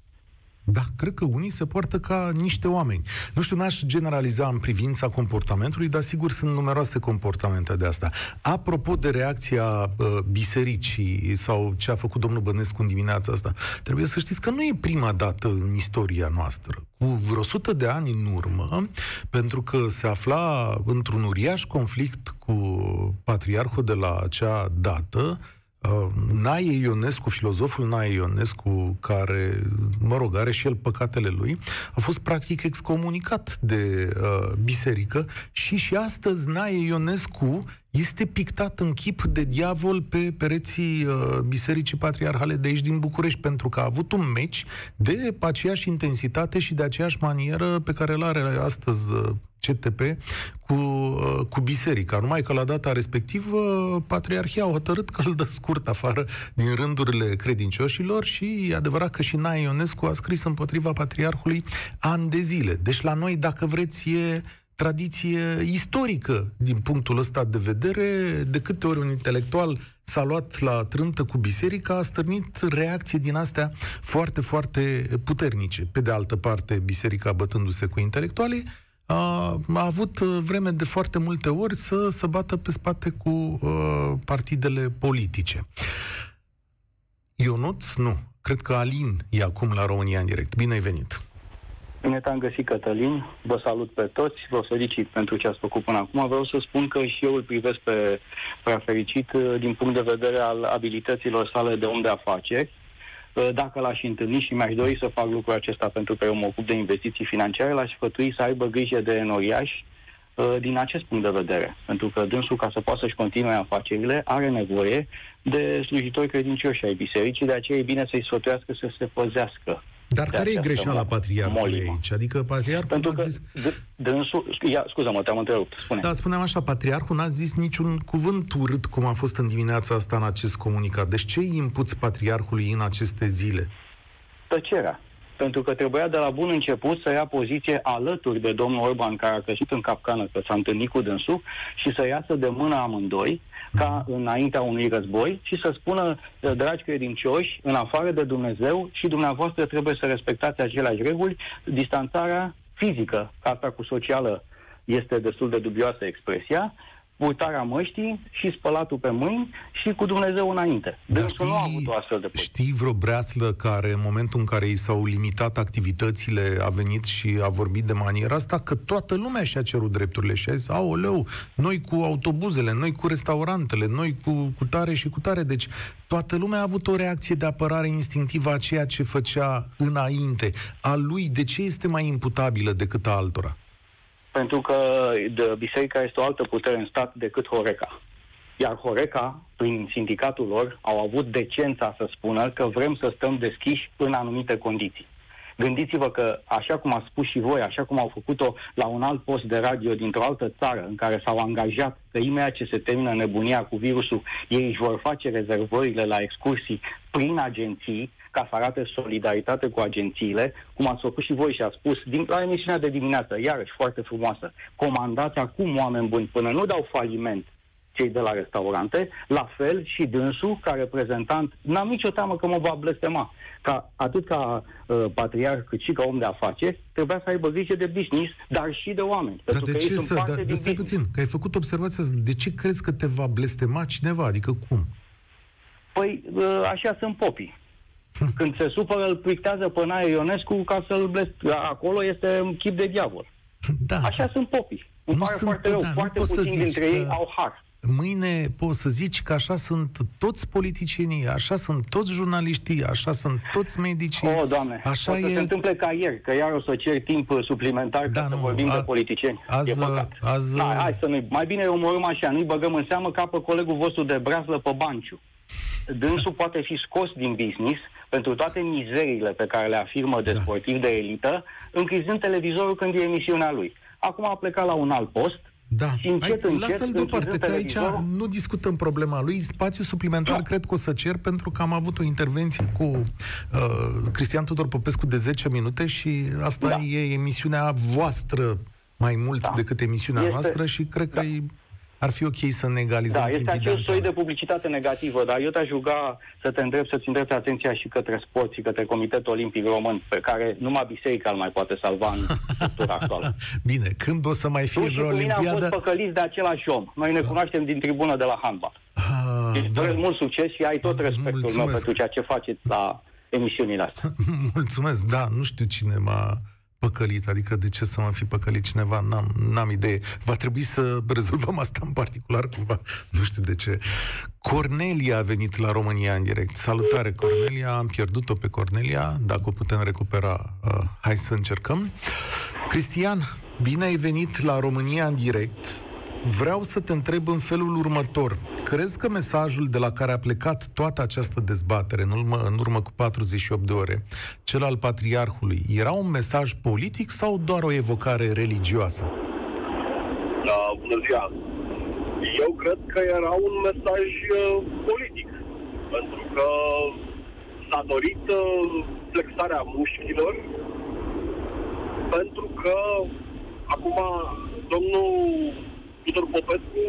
Da, 0.64 0.82
cred 0.96 1.14
că 1.14 1.26
unii 1.26 1.50
se 1.50 1.66
poartă 1.66 2.00
ca 2.00 2.32
niște 2.34 2.68
oameni. 2.68 3.02
Nu 3.34 3.42
știu, 3.42 3.56
n-aș 3.56 3.82
generaliza 3.86 4.48
în 4.48 4.60
privința 4.60 5.08
comportamentului, 5.08 5.88
dar 5.88 6.02
sigur 6.02 6.32
sunt 6.32 6.52
numeroase 6.52 7.00
comportamente 7.00 7.76
de 7.76 7.86
asta. 7.86 8.10
Apropo 8.42 8.96
de 8.96 9.10
reacția 9.10 9.66
uh, 9.66 10.08
bisericii 10.32 11.36
sau 11.36 11.74
ce 11.78 11.92
a 11.92 11.96
făcut 11.96 12.22
domnul 12.22 12.42
Bănescu 12.42 12.82
în 12.82 12.88
dimineața 12.88 13.32
asta, 13.32 13.54
trebuie 13.84 14.06
să 14.06 14.20
știți 14.20 14.42
că 14.42 14.50
nu 14.50 14.62
e 14.62 14.78
prima 14.80 15.12
dată 15.12 15.48
în 15.48 15.76
istoria 15.76 16.32
noastră. 16.36 16.84
Cu 16.98 17.06
vreo 17.06 17.44
sută 17.44 17.74
de 17.74 17.88
ani 17.88 18.12
în 18.12 18.34
urmă, 18.36 18.90
pentru 19.30 19.62
că 19.62 19.86
se 19.88 20.08
afla 20.08 20.76
într-un 20.86 21.24
uriaș 21.24 21.64
conflict 21.64 22.30
cu 22.40 22.54
patriarhul 23.24 23.84
de 23.84 23.94
la 23.94 24.20
acea 24.24 24.68
dată, 24.74 25.40
Uh, 25.40 25.61
Nae 26.34 26.72
Ionescu, 26.72 27.30
filozoful 27.30 27.88
Nae 27.88 28.14
Ionescu, 28.14 28.98
care, 29.00 29.62
mă 30.00 30.18
rog, 30.18 30.36
are 30.36 30.52
și 30.52 30.68
el 30.68 30.76
păcatele 30.76 31.28
lui, 31.28 31.58
a 31.94 32.00
fost 32.00 32.20
practic 32.20 32.64
excomunicat 32.64 33.58
de 33.62 34.14
uh, 34.16 34.54
biserică 34.64 35.28
și 35.52 35.76
și 35.76 35.96
astăzi 35.96 36.50
Nae 36.50 36.86
Ionescu 36.86 37.64
este 37.90 38.26
pictat 38.26 38.80
în 38.80 38.94
chip 38.94 39.24
de 39.24 39.44
diavol 39.44 40.02
pe 40.02 40.34
pereții 40.38 41.06
uh, 41.06 41.40
Bisericii 41.40 41.98
Patriarhale 41.98 42.56
de 42.56 42.68
aici 42.68 42.82
din 42.82 43.00
București, 43.00 43.40
pentru 43.40 43.70
că 43.70 43.80
a 43.80 43.86
avut 43.86 44.12
un 44.12 44.32
meci 44.34 44.66
de 44.96 45.36
aceeași 45.40 45.90
intensitate 45.90 46.60
și 46.60 46.74
de 46.74 46.84
aceeași 46.84 47.18
manieră 47.20 47.80
pe 47.80 47.94
care 47.94 48.14
îl 48.14 48.24
are 48.24 48.40
astăzi 48.40 49.12
uh, 49.12 49.30
CTP 49.68 50.02
cu, 50.60 50.74
uh, 50.74 51.46
cu 51.50 51.62
biserica. 51.62 52.20
Numai 52.20 52.42
că 52.42 52.54
la 52.54 52.64
data 52.64 52.92
respectivă 52.92 53.60
Patriarhia 54.08 54.64
au 54.64 54.72
hotărât 54.72 55.10
că 55.10 55.22
îl 55.26 55.36
dă 55.36 55.44
scurt 55.44 55.88
afară 55.88 56.26
din 56.54 56.76
rândurile 56.76 57.36
credincioșilor 57.36 58.26
și 58.26 58.68
e 58.70 58.76
adevărat 58.76 59.10
că 59.10 59.22
și 59.22 59.36
Nae 59.36 59.62
Ionescu 59.62 60.06
a 60.06 60.14
scris 60.14 60.44
împotriva 60.44 60.94
Patriarhului 60.94 61.64
ani 62.00 62.30
de 62.30 62.40
zile. 62.40 62.74
Deci 62.74 63.02
la 63.02 63.14
noi, 63.14 63.36
dacă 63.36 63.66
vreți, 63.66 64.10
e 64.10 64.44
tradiție 64.76 65.62
istorică 65.64 66.54
din 66.58 66.78
punctul 66.80 67.18
ăsta 67.18 67.44
de 67.44 67.58
vedere. 67.58 68.04
De 68.48 68.60
câte 68.60 68.88
ori 68.88 69.00
un 69.00 69.10
intelectual 69.10 69.78
s-a 70.04 70.24
luat 70.24 70.60
la 70.60 70.84
trântă 70.84 71.24
cu 71.24 71.38
biserica, 71.38 71.98
a 71.98 72.02
stârnit 72.02 72.60
reacții 72.70 73.20
din 73.20 73.36
astea 73.36 73.72
foarte, 74.02 74.42
foarte 74.42 75.10
puternice. 75.24 75.88
Pe 75.92 76.02
de 76.02 76.12
altă 76.12 76.36
parte, 76.36 76.80
biserica 76.80 77.32
bătându-se 77.32 77.86
cu 77.86 78.00
intelectualii, 78.00 78.64
a, 79.12 79.60
a 79.74 79.86
avut 79.86 80.20
vreme 80.20 80.70
de 80.70 80.84
foarte 80.84 81.20
multe 81.20 81.50
ori 81.50 81.76
să 81.76 82.10
se 82.10 82.28
bată 82.28 82.58
pe 82.58 82.72
spate 82.72 83.10
cu 83.10 83.30
uh, 83.62 84.14
partidele 84.26 84.90
politice. 85.00 85.62
Ionuț, 87.36 87.94
nu. 87.94 88.18
Cred 88.42 88.62
că 88.62 88.74
Alin 88.74 89.18
e 89.30 89.44
acum 89.44 89.72
la 89.74 89.86
România 89.86 90.20
în 90.20 90.26
direct. 90.26 90.56
Bine 90.56 90.74
ai 90.74 90.80
venit! 90.80 91.22
Bine 92.02 92.20
te-am 92.20 92.38
găsit, 92.38 92.66
Cătălin. 92.66 93.26
Vă 93.42 93.62
salut 93.64 93.92
pe 93.92 94.02
toți. 94.02 94.40
Vă 94.50 94.62
felicit 94.68 95.08
pentru 95.08 95.38
ce 95.38 95.48
ați 95.48 95.60
făcut 95.60 95.84
până 95.84 95.98
acum. 95.98 96.28
Vreau 96.28 96.46
să 96.46 96.58
spun 96.60 96.88
că 96.88 97.06
și 97.06 97.26
eu 97.26 97.34
îl 97.34 97.44
privesc 97.44 97.78
pe 97.78 98.20
prea 98.64 98.82
fericit 98.86 99.32
uh, 99.34 99.60
din 99.60 99.74
punct 99.74 99.94
de 99.94 100.02
vedere 100.16 100.38
al 100.38 100.64
abilităților 100.64 101.50
sale 101.54 101.76
de 101.76 101.86
om 101.86 102.02
de 102.02 102.08
afaceri. 102.08 102.72
Uh, 103.34 103.50
dacă 103.54 103.80
l-aș 103.80 104.04
întâlni 104.04 104.40
și 104.40 104.54
mi-aș 104.54 104.74
dori 104.74 104.98
să 104.98 105.08
fac 105.08 105.26
lucrul 105.26 105.54
acesta 105.54 105.88
pentru 105.88 106.16
că 106.16 106.26
eu 106.26 106.36
mă 106.36 106.46
ocup 106.46 106.66
de 106.66 106.76
investiții 106.76 107.26
financiare, 107.26 107.74
l-aș 107.74 107.92
sfătui 107.92 108.34
să 108.38 108.44
aibă 108.44 108.66
grijă 108.66 109.02
de 109.02 109.14
enoriași 109.14 109.86
uh, 110.36 110.56
din 110.60 110.78
acest 110.78 111.04
punct 111.04 111.24
de 111.24 111.30
vedere. 111.30 111.76
Pentru 111.86 112.08
că 112.10 112.26
dânsul, 112.26 112.56
ca 112.56 112.70
să 112.74 112.82
poată 112.82 113.00
să-și 113.00 113.16
continue 113.16 113.54
afacerile, 113.54 114.22
are 114.26 114.50
nevoie 114.50 115.08
de 115.42 115.82
slujitori 115.86 116.28
credincioși 116.28 116.86
ai 116.86 116.94
bisericii, 116.94 117.46
de 117.46 117.54
aceea 117.54 117.78
e 117.78 117.82
bine 117.82 118.06
să-i 118.10 118.24
sfătuiască 118.24 118.74
să 118.74 118.90
se 118.98 119.06
păzească 119.06 119.84
dar 120.14 120.28
care 120.30 120.50
e 120.50 120.60
greșeala 120.62 121.06
patriarhului 121.06 121.80
aici? 121.90 122.12
Adică 122.12 122.44
patriarhul 122.44 122.90
Pentru 122.90 123.12
că 123.12 123.22
zis... 123.22 123.42
dânsul... 123.96 124.58
Ia, 124.70 124.86
scuză-mă, 124.88 125.22
te-am 125.22 125.38
întrerupt. 125.38 125.78
Spune. 125.78 126.00
Da, 126.00 126.14
spuneam 126.14 126.42
așa, 126.42 126.62
patriarhul 126.62 127.16
n-a 127.16 127.28
zis 127.28 127.54
niciun 127.54 127.98
cuvânt 127.98 128.54
urât 128.54 128.86
cum 128.86 129.06
a 129.06 129.14
fost 129.14 129.38
în 129.38 129.48
dimineața 129.48 129.96
asta 129.96 130.16
în 130.16 130.24
acest 130.24 130.56
comunicat. 130.56 131.08
Deci 131.08 131.26
ce 131.26 131.40
îi 131.40 131.56
impuți 131.56 131.98
patriarhului 131.98 132.72
în 132.72 132.82
aceste 132.82 133.28
zile? 133.28 133.68
Tăcerea. 134.48 135.00
Pentru 135.38 135.62
că 135.62 135.74
trebuia 135.74 136.08
de 136.08 136.18
la 136.18 136.30
bun 136.30 136.50
început 136.50 137.02
să 137.02 137.12
ia 137.12 137.26
poziție 137.26 137.80
alături 137.84 138.40
de 138.40 138.52
domnul 138.52 138.82
Orban, 138.82 139.16
care 139.16 139.36
a 139.36 139.42
căzut 139.42 139.72
în 139.72 139.82
capcană, 139.82 140.30
că 140.32 140.42
s-a 140.48 140.54
întâlnit 140.54 140.90
cu 140.90 141.02
dânsul, 141.02 141.42
și 141.76 141.94
să 141.96 142.08
iasă 142.08 142.36
de 142.36 142.48
mână 142.48 142.76
amândoi 142.76 143.42
ca 143.76 144.06
înaintea 144.08 144.62
unui 144.62 144.88
război 144.88 145.40
și 145.44 145.60
să 145.64 145.74
spună, 145.80 146.18
dragi 146.56 146.84
credincioși, 146.84 147.60
în 147.64 147.76
afară 147.76 148.12
de 148.12 148.24
Dumnezeu 148.24 148.90
și 148.92 149.08
dumneavoastră 149.08 149.66
trebuie 149.66 149.98
să 150.00 150.06
respectați 150.06 150.62
aceleași 150.62 151.02
reguli, 151.02 151.38
distanțarea 151.64 152.56
fizică, 152.74 153.32
asta 153.40 153.72
cu 153.72 153.84
socială 153.84 154.44
este 154.84 155.20
destul 155.20 155.50
de 155.50 155.60
dubioasă 155.60 156.06
expresia, 156.06 156.74
purtarea 157.22 157.62
măștii 157.62 158.20
și 158.32 158.56
spălatul 158.58 158.98
pe 158.98 159.10
mâini 159.10 159.50
și 159.82 159.94
cu 159.94 160.06
Dumnezeu 160.06 160.50
înainte. 160.50 160.98
Dar 161.06 161.30
știi, 161.30 161.46
nu 161.46 161.54
a 161.54 161.64
avut 161.64 161.88
o 161.88 161.94
astfel 161.94 162.20
de 162.20 162.28
poziție. 162.28 162.64
Știi 162.64 162.74
vreo 162.74 162.94
breaslă 162.94 163.54
care, 163.54 163.92
în 163.92 164.00
momentul 164.04 164.40
în 164.40 164.46
care 164.46 164.68
i 164.68 164.76
s-au 164.76 165.06
limitat 165.06 165.58
activitățile, 165.58 166.58
a 166.62 166.70
venit 166.70 167.04
și 167.04 167.40
a 167.42 167.48
vorbit 167.48 167.84
de 167.84 167.94
maniera 167.94 168.36
asta, 168.36 168.60
că 168.60 168.76
toată 168.76 169.16
lumea 169.16 169.44
și-a 169.44 169.62
cerut 169.62 169.92
drepturile 169.92 170.34
și 170.34 170.50
a 170.50 170.56
zis, 170.56 170.70
aoleu, 170.70 171.28
noi 171.54 171.82
cu 171.82 171.96
autobuzele, 171.96 172.74
noi 172.74 172.92
cu 172.92 173.08
restaurantele, 173.08 173.86
noi 173.90 174.16
cu, 174.24 174.54
cu 174.58 174.66
tare 174.66 174.94
și 174.94 175.10
cu 175.10 175.20
tare. 175.20 175.44
Deci 175.44 175.68
toată 176.08 176.36
lumea 176.36 176.60
a 176.60 176.64
avut 176.70 176.88
o 176.88 176.96
reacție 176.96 177.36
de 177.36 177.46
apărare 177.46 177.88
instinctivă 177.88 178.52
a 178.52 178.58
ceea 178.58 178.86
ce 178.86 179.04
făcea 179.04 179.68
înainte. 179.78 180.50
A 180.82 180.96
lui, 180.96 181.30
de 181.30 181.44
ce 181.44 181.62
este 181.62 181.88
mai 181.88 182.08
imputabilă 182.08 182.72
decât 182.72 183.08
a 183.08 183.12
altora? 183.12 183.58
Pentru 184.32 184.62
că 184.62 185.12
de 185.34 185.56
biserica 185.58 186.04
este 186.04 186.20
o 186.20 186.24
altă 186.24 186.44
putere 186.44 186.78
în 186.78 186.86
stat 186.86 187.14
decât 187.14 187.48
Horeca. 187.48 188.02
Iar 188.58 188.76
Horeca, 188.76 189.42
prin 189.56 189.90
sindicatul 189.92 190.48
lor, 190.48 190.80
au 190.82 191.00
avut 191.00 191.26
decența 191.26 191.96
să 191.98 192.10
spună 192.16 192.50
că 192.50 192.68
vrem 192.68 192.96
să 192.96 193.14
stăm 193.16 193.38
deschiși 193.38 193.92
în 193.98 194.14
anumite 194.14 194.58
condiții. 194.58 195.08
Gândiți-vă 195.58 196.10
că, 196.10 196.42
așa 196.46 196.78
cum 196.78 196.94
a 196.94 197.04
spus 197.10 197.28
și 197.28 197.40
voi, 197.40 197.62
așa 197.62 197.84
cum 197.84 198.00
au 198.00 198.12
făcut-o 198.14 198.56
la 198.74 198.86
un 198.86 199.02
alt 199.02 199.24
post 199.24 199.44
de 199.44 199.58
radio 199.58 199.94
dintr-o 199.94 200.24
altă 200.24 200.54
țară, 200.60 200.86
în 200.88 200.96
care 200.96 201.22
s-au 201.26 201.38
angajat 201.38 202.00
că 202.12 202.18
imediat 202.18 202.52
ce 202.52 202.68
se 202.72 202.78
termină 202.78 203.14
nebunia 203.14 203.64
cu 203.64 203.78
virusul, 203.78 204.22
ei 204.48 204.68
își 204.68 204.78
vor 204.78 205.00
face 205.04 205.30
rezervările 205.30 206.04
la 206.04 206.18
excursii 206.18 206.82
prin 207.12 207.38
agenții, 207.40 208.12
ca 208.32 208.48
să 208.50 208.56
arate 208.56 208.84
solidaritate 208.96 209.68
cu 209.68 209.80
agențiile, 209.80 210.54
cum 210.74 210.88
ați 210.88 211.02
făcut 211.02 211.24
și 211.24 211.34
voi 211.34 211.54
și 211.54 211.62
a 211.62 211.70
spus 211.70 211.98
din, 212.06 212.26
la 212.28 212.42
emisiunea 212.42 212.78
de 212.78 212.90
dimineață, 212.90 213.40
iarăși 213.40 213.72
foarte 213.76 214.02
frumoasă, 214.02 214.54
comandați 214.76 215.38
acum 215.38 215.78
oameni 215.78 216.08
buni 216.08 216.26
până 216.26 216.50
nu 216.52 216.66
dau 216.66 216.88
faliment 216.92 217.46
cei 217.92 218.10
de 218.10 218.20
la 218.20 218.32
restaurante, 218.32 219.10
la 219.28 219.50
fel 219.58 219.86
și 219.86 220.06
dânsul, 220.06 220.60
ca 220.62 220.72
reprezentant, 220.72 221.54
n-am 221.62 221.88
nicio 221.88 222.10
teamă 222.10 222.36
că 222.36 222.48
mă 222.48 222.58
va 222.58 222.76
blestema. 222.80 223.34
Ca, 223.62 223.92
atât 223.96 224.26
ca 224.26 224.64
uh, 224.88 225.06
patriarh 225.14 225.64
cât 225.70 225.80
și 225.80 225.92
ca 225.92 226.04
om 226.04 226.18
de 226.18 226.26
afaceri, 226.26 226.80
trebuia 226.94 227.22
să 227.24 227.30
aibă 227.30 227.50
grijă 227.50 227.76
de 227.76 227.86
business, 227.86 228.32
dar 228.50 228.74
și 228.74 228.92
de 228.94 229.02
oameni. 229.02 229.42
Dar 229.46 229.62
de 229.62 229.74
ce 229.74 229.98
să... 229.98 230.14
Dar, 230.14 230.36
de 230.46 230.54
stai 230.54 230.74
puțin, 230.74 231.00
că 231.14 231.20
ai 231.20 231.26
făcut 231.26 231.56
observația 231.56 232.04
de 232.14 232.34
ce 232.34 232.54
crezi 232.54 232.82
că 232.82 232.92
te 232.92 233.08
va 233.08 233.28
blestema 233.28 233.86
cineva? 233.86 234.26
Adică 234.26 234.58
cum? 234.70 234.86
Păi, 235.94 236.24
uh, 236.34 236.62
așa 236.72 236.96
sunt 237.00 237.18
popii. 237.18 237.60
Când 238.36 238.56
se 238.56 238.70
supără, 238.70 239.06
îl 239.06 239.16
pictează 239.16 239.70
pe 239.70 239.86
Nae 239.86 240.10
Ionescu 240.10 240.64
ca 240.64 240.86
să-l 240.88 241.08
blest... 241.08 241.34
Acolo 241.70 242.06
este 242.06 242.42
un 242.42 242.56
chip 242.58 242.78
de 242.78 242.88
diavol. 242.88 243.28
Da. 243.80 243.98
Așa 243.98 244.28
sunt 244.28 244.50
popii. 244.50 244.90
Îmi 245.04 245.18
nu 245.18 245.24
pare 245.24 245.38
sunt, 245.38 245.50
foarte 245.50 245.70
rău. 245.70 245.82
Da, 245.82 245.92
foarte 245.94 246.20
puțini 246.20 246.58
dintre 246.58 246.86
că... 246.86 246.96
ei 246.96 247.06
au 247.10 247.34
har 247.38 247.64
mâine 247.88 248.46
poți 248.58 248.80
să 248.80 248.90
zici 248.90 249.22
că 249.22 249.34
așa 249.34 249.56
sunt 249.56 249.98
toți 250.18 250.50
politicienii, 250.50 251.28
așa 251.28 251.56
sunt 251.56 251.90
toți 251.90 252.12
jurnaliștii, 252.12 252.84
așa 252.84 253.12
sunt 253.12 253.42
toți 253.52 253.80
medicii. 253.80 254.28
Oh, 254.28 254.44
Doamne, 254.48 254.82
așa 254.86 255.12
o 255.12 255.16
să 255.16 255.28
e... 255.28 255.34
se 255.34 255.40
întâmple 255.40 255.76
ca 255.76 255.92
ieri, 255.92 256.22
că 256.22 256.34
iar 256.34 256.52
o 256.52 256.62
să 256.62 256.76
cer 256.76 257.02
timp 257.02 257.32
suplimentar 257.42 258.08
da, 258.08 258.22
ca 258.22 258.28
nu, 258.28 258.36
să 258.36 258.42
vorbim 258.42 258.70
a, 258.70 258.76
de 258.76 258.82
politicieni. 258.86 259.44
Azi, 259.48 259.70
e 259.70 259.76
Azi... 260.22 260.56
Da, 260.56 260.64
hai 260.64 260.98
să 261.00 261.06
nu 261.06 261.26
mai 261.30 261.46
bine 261.46 261.66
omorâm 261.66 262.06
așa, 262.06 262.32
nu-i 262.32 262.44
băgăm 262.44 262.74
în 262.74 262.86
seamă 262.88 263.12
ca 263.12 263.26
pe 263.26 263.42
colegul 263.42 263.78
vostru 263.78 264.04
de 264.04 264.18
braslă 264.18 264.60
pe 264.60 264.72
Banciu. 264.78 265.20
Dânsul 265.98 266.32
poate 266.32 266.62
fi 266.62 266.76
scos 266.86 267.10
din 267.16 267.32
business 267.32 267.80
pentru 268.14 268.36
toate 268.36 268.60
mizerile 268.60 269.32
pe 269.32 269.46
care 269.48 269.68
le 269.68 269.76
afirmă 269.76 270.22
de 270.22 270.32
da. 270.32 270.40
sportiv 270.40 270.82
de 270.82 270.88
elită, 270.88 271.44
închizând 271.72 272.20
televizorul 272.20 272.76
când 272.76 272.94
e 272.94 273.02
emisiunea 273.02 273.52
lui. 273.52 273.74
Acum 274.00 274.26
a 274.26 274.36
plecat 274.36 274.66
la 274.66 274.74
un 274.74 274.92
alt 274.92 275.10
post, 275.10 275.40
da. 275.68 275.98
Și 275.98 276.08
încet, 276.08 276.42
Hai, 276.44 276.52
încet, 276.52 276.70
lasă-l 276.70 276.92
deoparte, 276.92 277.38
că 277.38 277.52
aici 277.52 277.78
nu 278.18 278.28
discutăm 278.28 278.76
problema 278.76 279.22
lui. 279.22 279.42
Spațiu 279.42 279.84
suplimentar 279.84 280.36
da. 280.36 280.42
cred 280.42 280.66
că 280.66 280.74
o 280.74 280.78
să 280.78 280.94
cer, 280.94 281.18
pentru 281.18 281.52
că 281.52 281.62
am 281.62 281.74
avut 281.74 282.00
o 282.00 282.04
intervenție 282.04 282.72
cu 282.78 282.84
uh, 282.84 284.12
Cristian 284.12 284.46
Tudor 284.46 284.68
Popescu 284.68 285.06
de 285.06 285.18
10 285.18 285.50
minute 285.50 285.86
și 285.86 286.24
asta 286.42 286.68
da. 286.68 286.76
e 286.76 287.14
emisiunea 287.14 287.72
voastră 287.72 288.58
mai 288.98 289.16
mult 289.16 289.42
da. 289.42 289.54
decât 289.56 289.82
emisiunea 289.82 290.22
este... 290.22 290.34
noastră 290.34 290.66
și 290.66 290.84
cred 290.84 291.10
că 291.10 291.20
da. 291.20 291.26
e 291.26 291.44
ar 292.06 292.12
fi 292.12 292.24
ok 292.26 292.40
să 292.50 292.68
ne 292.70 292.80
egalizăm 292.80 293.22
Da, 293.22 293.28
este 293.30 293.38
timpii 293.44 293.60
acel 293.60 293.76
de 293.76 293.82
soi 293.86 293.96
antenă. 293.96 294.14
de 294.14 294.20
publicitate 294.20 294.68
negativă, 294.68 295.24
dar 295.26 295.40
eu 295.40 295.50
te-aș 295.50 295.68
ruga 295.70 296.18
să 296.44 296.52
te 296.52 296.62
îndrept, 296.62 296.90
să-ți 296.90 297.08
îndrepti 297.08 297.34
atenția 297.34 297.74
și 297.74 297.88
către 297.88 298.22
sport 298.28 298.54
și 298.54 298.62
către 298.62 298.84
Comitetul 298.86 299.32
Olimpic 299.34 299.66
Român, 299.66 300.04
pe 300.10 300.20
care 300.20 300.56
numai 300.60 300.86
biserica 300.94 301.30
îl 301.32 301.38
mai 301.38 301.50
poate 301.50 301.78
salva 301.82 302.10
în 302.16 302.36
structura 302.56 302.94
actuală. 303.02 303.36
Bine, 303.64 303.88
când 303.98 304.26
o 304.26 304.34
să 304.34 304.50
mai 304.50 304.68
fie 304.68 304.82
Tu 304.82 304.88
și 304.92 304.96
vreo 304.98 305.10
cu 305.10 305.16
mine 305.16 305.32
am 305.32 305.36
fost 305.44 305.48
olimpiadă? 305.56 305.76
păcăliți 305.76 306.14
de 306.14 306.20
același 306.20 306.70
om. 306.70 306.86
Noi 306.96 307.12
ne 307.12 307.22
cunoaștem 307.22 307.66
din 307.66 307.80
tribună 307.80 308.16
de 308.18 308.24
la 308.24 308.40
handbal. 308.42 308.74
Ah, 308.94 309.60
Îți 309.64 309.74
da. 309.74 309.82
doresc 309.82 309.98
mult 309.98 310.16
succes 310.16 310.52
și 310.52 310.62
ai 310.64 310.80
tot 310.80 311.00
respectul 311.00 311.32
meu 311.32 311.40
Mulțumesc. 311.42 311.72
pentru 311.74 311.94
ceea 311.94 312.08
ce 312.08 312.22
faceți 312.22 312.60
la 312.64 313.04
emisiunile 313.30 313.84
astea. 313.84 314.10
Mulțumesc, 314.56 315.06
da, 315.06 315.28
nu 315.38 315.44
știu 315.44 315.66
cine 315.66 315.96
m-a 315.96 316.42
păcălit, 316.82 317.28
adică 317.28 317.56
de 317.56 317.70
ce 317.70 317.86
să 317.86 318.02
mă 318.02 318.12
fi 318.12 318.26
păcălit 318.26 318.64
cineva, 318.64 319.06
n-am, 319.10 319.36
n-am 319.50 319.70
idee. 319.70 320.00
Va 320.24 320.36
trebui 320.36 320.62
să 320.62 321.00
rezolvăm 321.08 321.60
asta 321.60 321.80
în 321.84 321.92
particular 321.92 322.48
cumva, 322.48 322.82
nu 323.10 323.24
știu 323.24 323.42
de 323.42 323.56
ce. 323.56 323.80
Cornelia 324.40 325.18
a 325.18 325.22
venit 325.22 325.58
la 325.58 325.72
România 325.72 326.14
în 326.16 326.24
direct. 326.24 326.56
Salutare, 326.56 327.12
Cornelia, 327.12 327.78
am 327.78 327.86
pierdut-o 327.86 328.34
pe 328.34 328.48
Cornelia, 328.48 329.18
dacă 329.22 329.42
o 329.44 329.52
putem 329.52 329.82
recupera, 329.84 330.58
uh, 330.64 330.84
hai 331.02 331.18
să 331.18 331.34
încercăm. 331.34 331.92
Cristian, 332.70 333.36
bine 333.62 333.84
ai 333.86 333.96
venit 333.96 334.42
la 334.42 334.60
România 334.60 335.06
în 335.08 335.16
direct. 335.16 335.68
Vreau 336.24 336.62
să 336.62 336.80
te 336.80 336.92
întreb 336.92 337.28
în 337.28 337.38
felul 337.38 337.76
următor. 337.76 338.38
Crezi 338.64 338.98
că 338.98 339.10
mesajul 339.10 339.68
de 339.70 339.78
la 339.78 339.92
care 339.92 340.12
a 340.12 340.18
plecat 340.18 340.68
toată 340.74 341.02
această 341.02 341.40
dezbatere 341.46 342.02
în 342.02 342.12
urmă, 342.12 342.38
în 342.46 342.58
urmă 342.60 342.82
cu 342.82 342.92
48 342.96 343.68
de 343.68 343.74
ore, 343.74 344.04
cel 344.44 344.64
al 344.64 344.78
patriarhului, 344.78 345.62
era 345.70 345.92
un 345.92 346.10
mesaj 346.10 346.54
politic 346.62 347.10
sau 347.10 347.38
doar 347.46 347.64
o 347.64 347.72
evocare 347.72 348.32
religioasă? 348.32 349.04
Da, 350.46 350.60
bună 350.80 351.02
ziua. 351.06 351.32
Eu 352.44 352.54
cred 352.54 352.78
că 352.88 353.00
era 353.18 353.32
un 353.48 353.54
mesaj 353.64 354.08
uh, 354.40 354.64
politic, 354.90 355.30
pentru 355.96 356.22
că 356.34 356.48
s-a 357.70 357.84
dorit 357.88 358.24
uh, 358.30 358.86
flexarea 359.12 359.62
mușchilor, 359.66 360.34
pentru 362.10 362.50
că 362.62 362.76
acum 363.66 363.98
domnul 364.68 365.10
Tudor 366.04 366.26
Popescu 366.34 366.84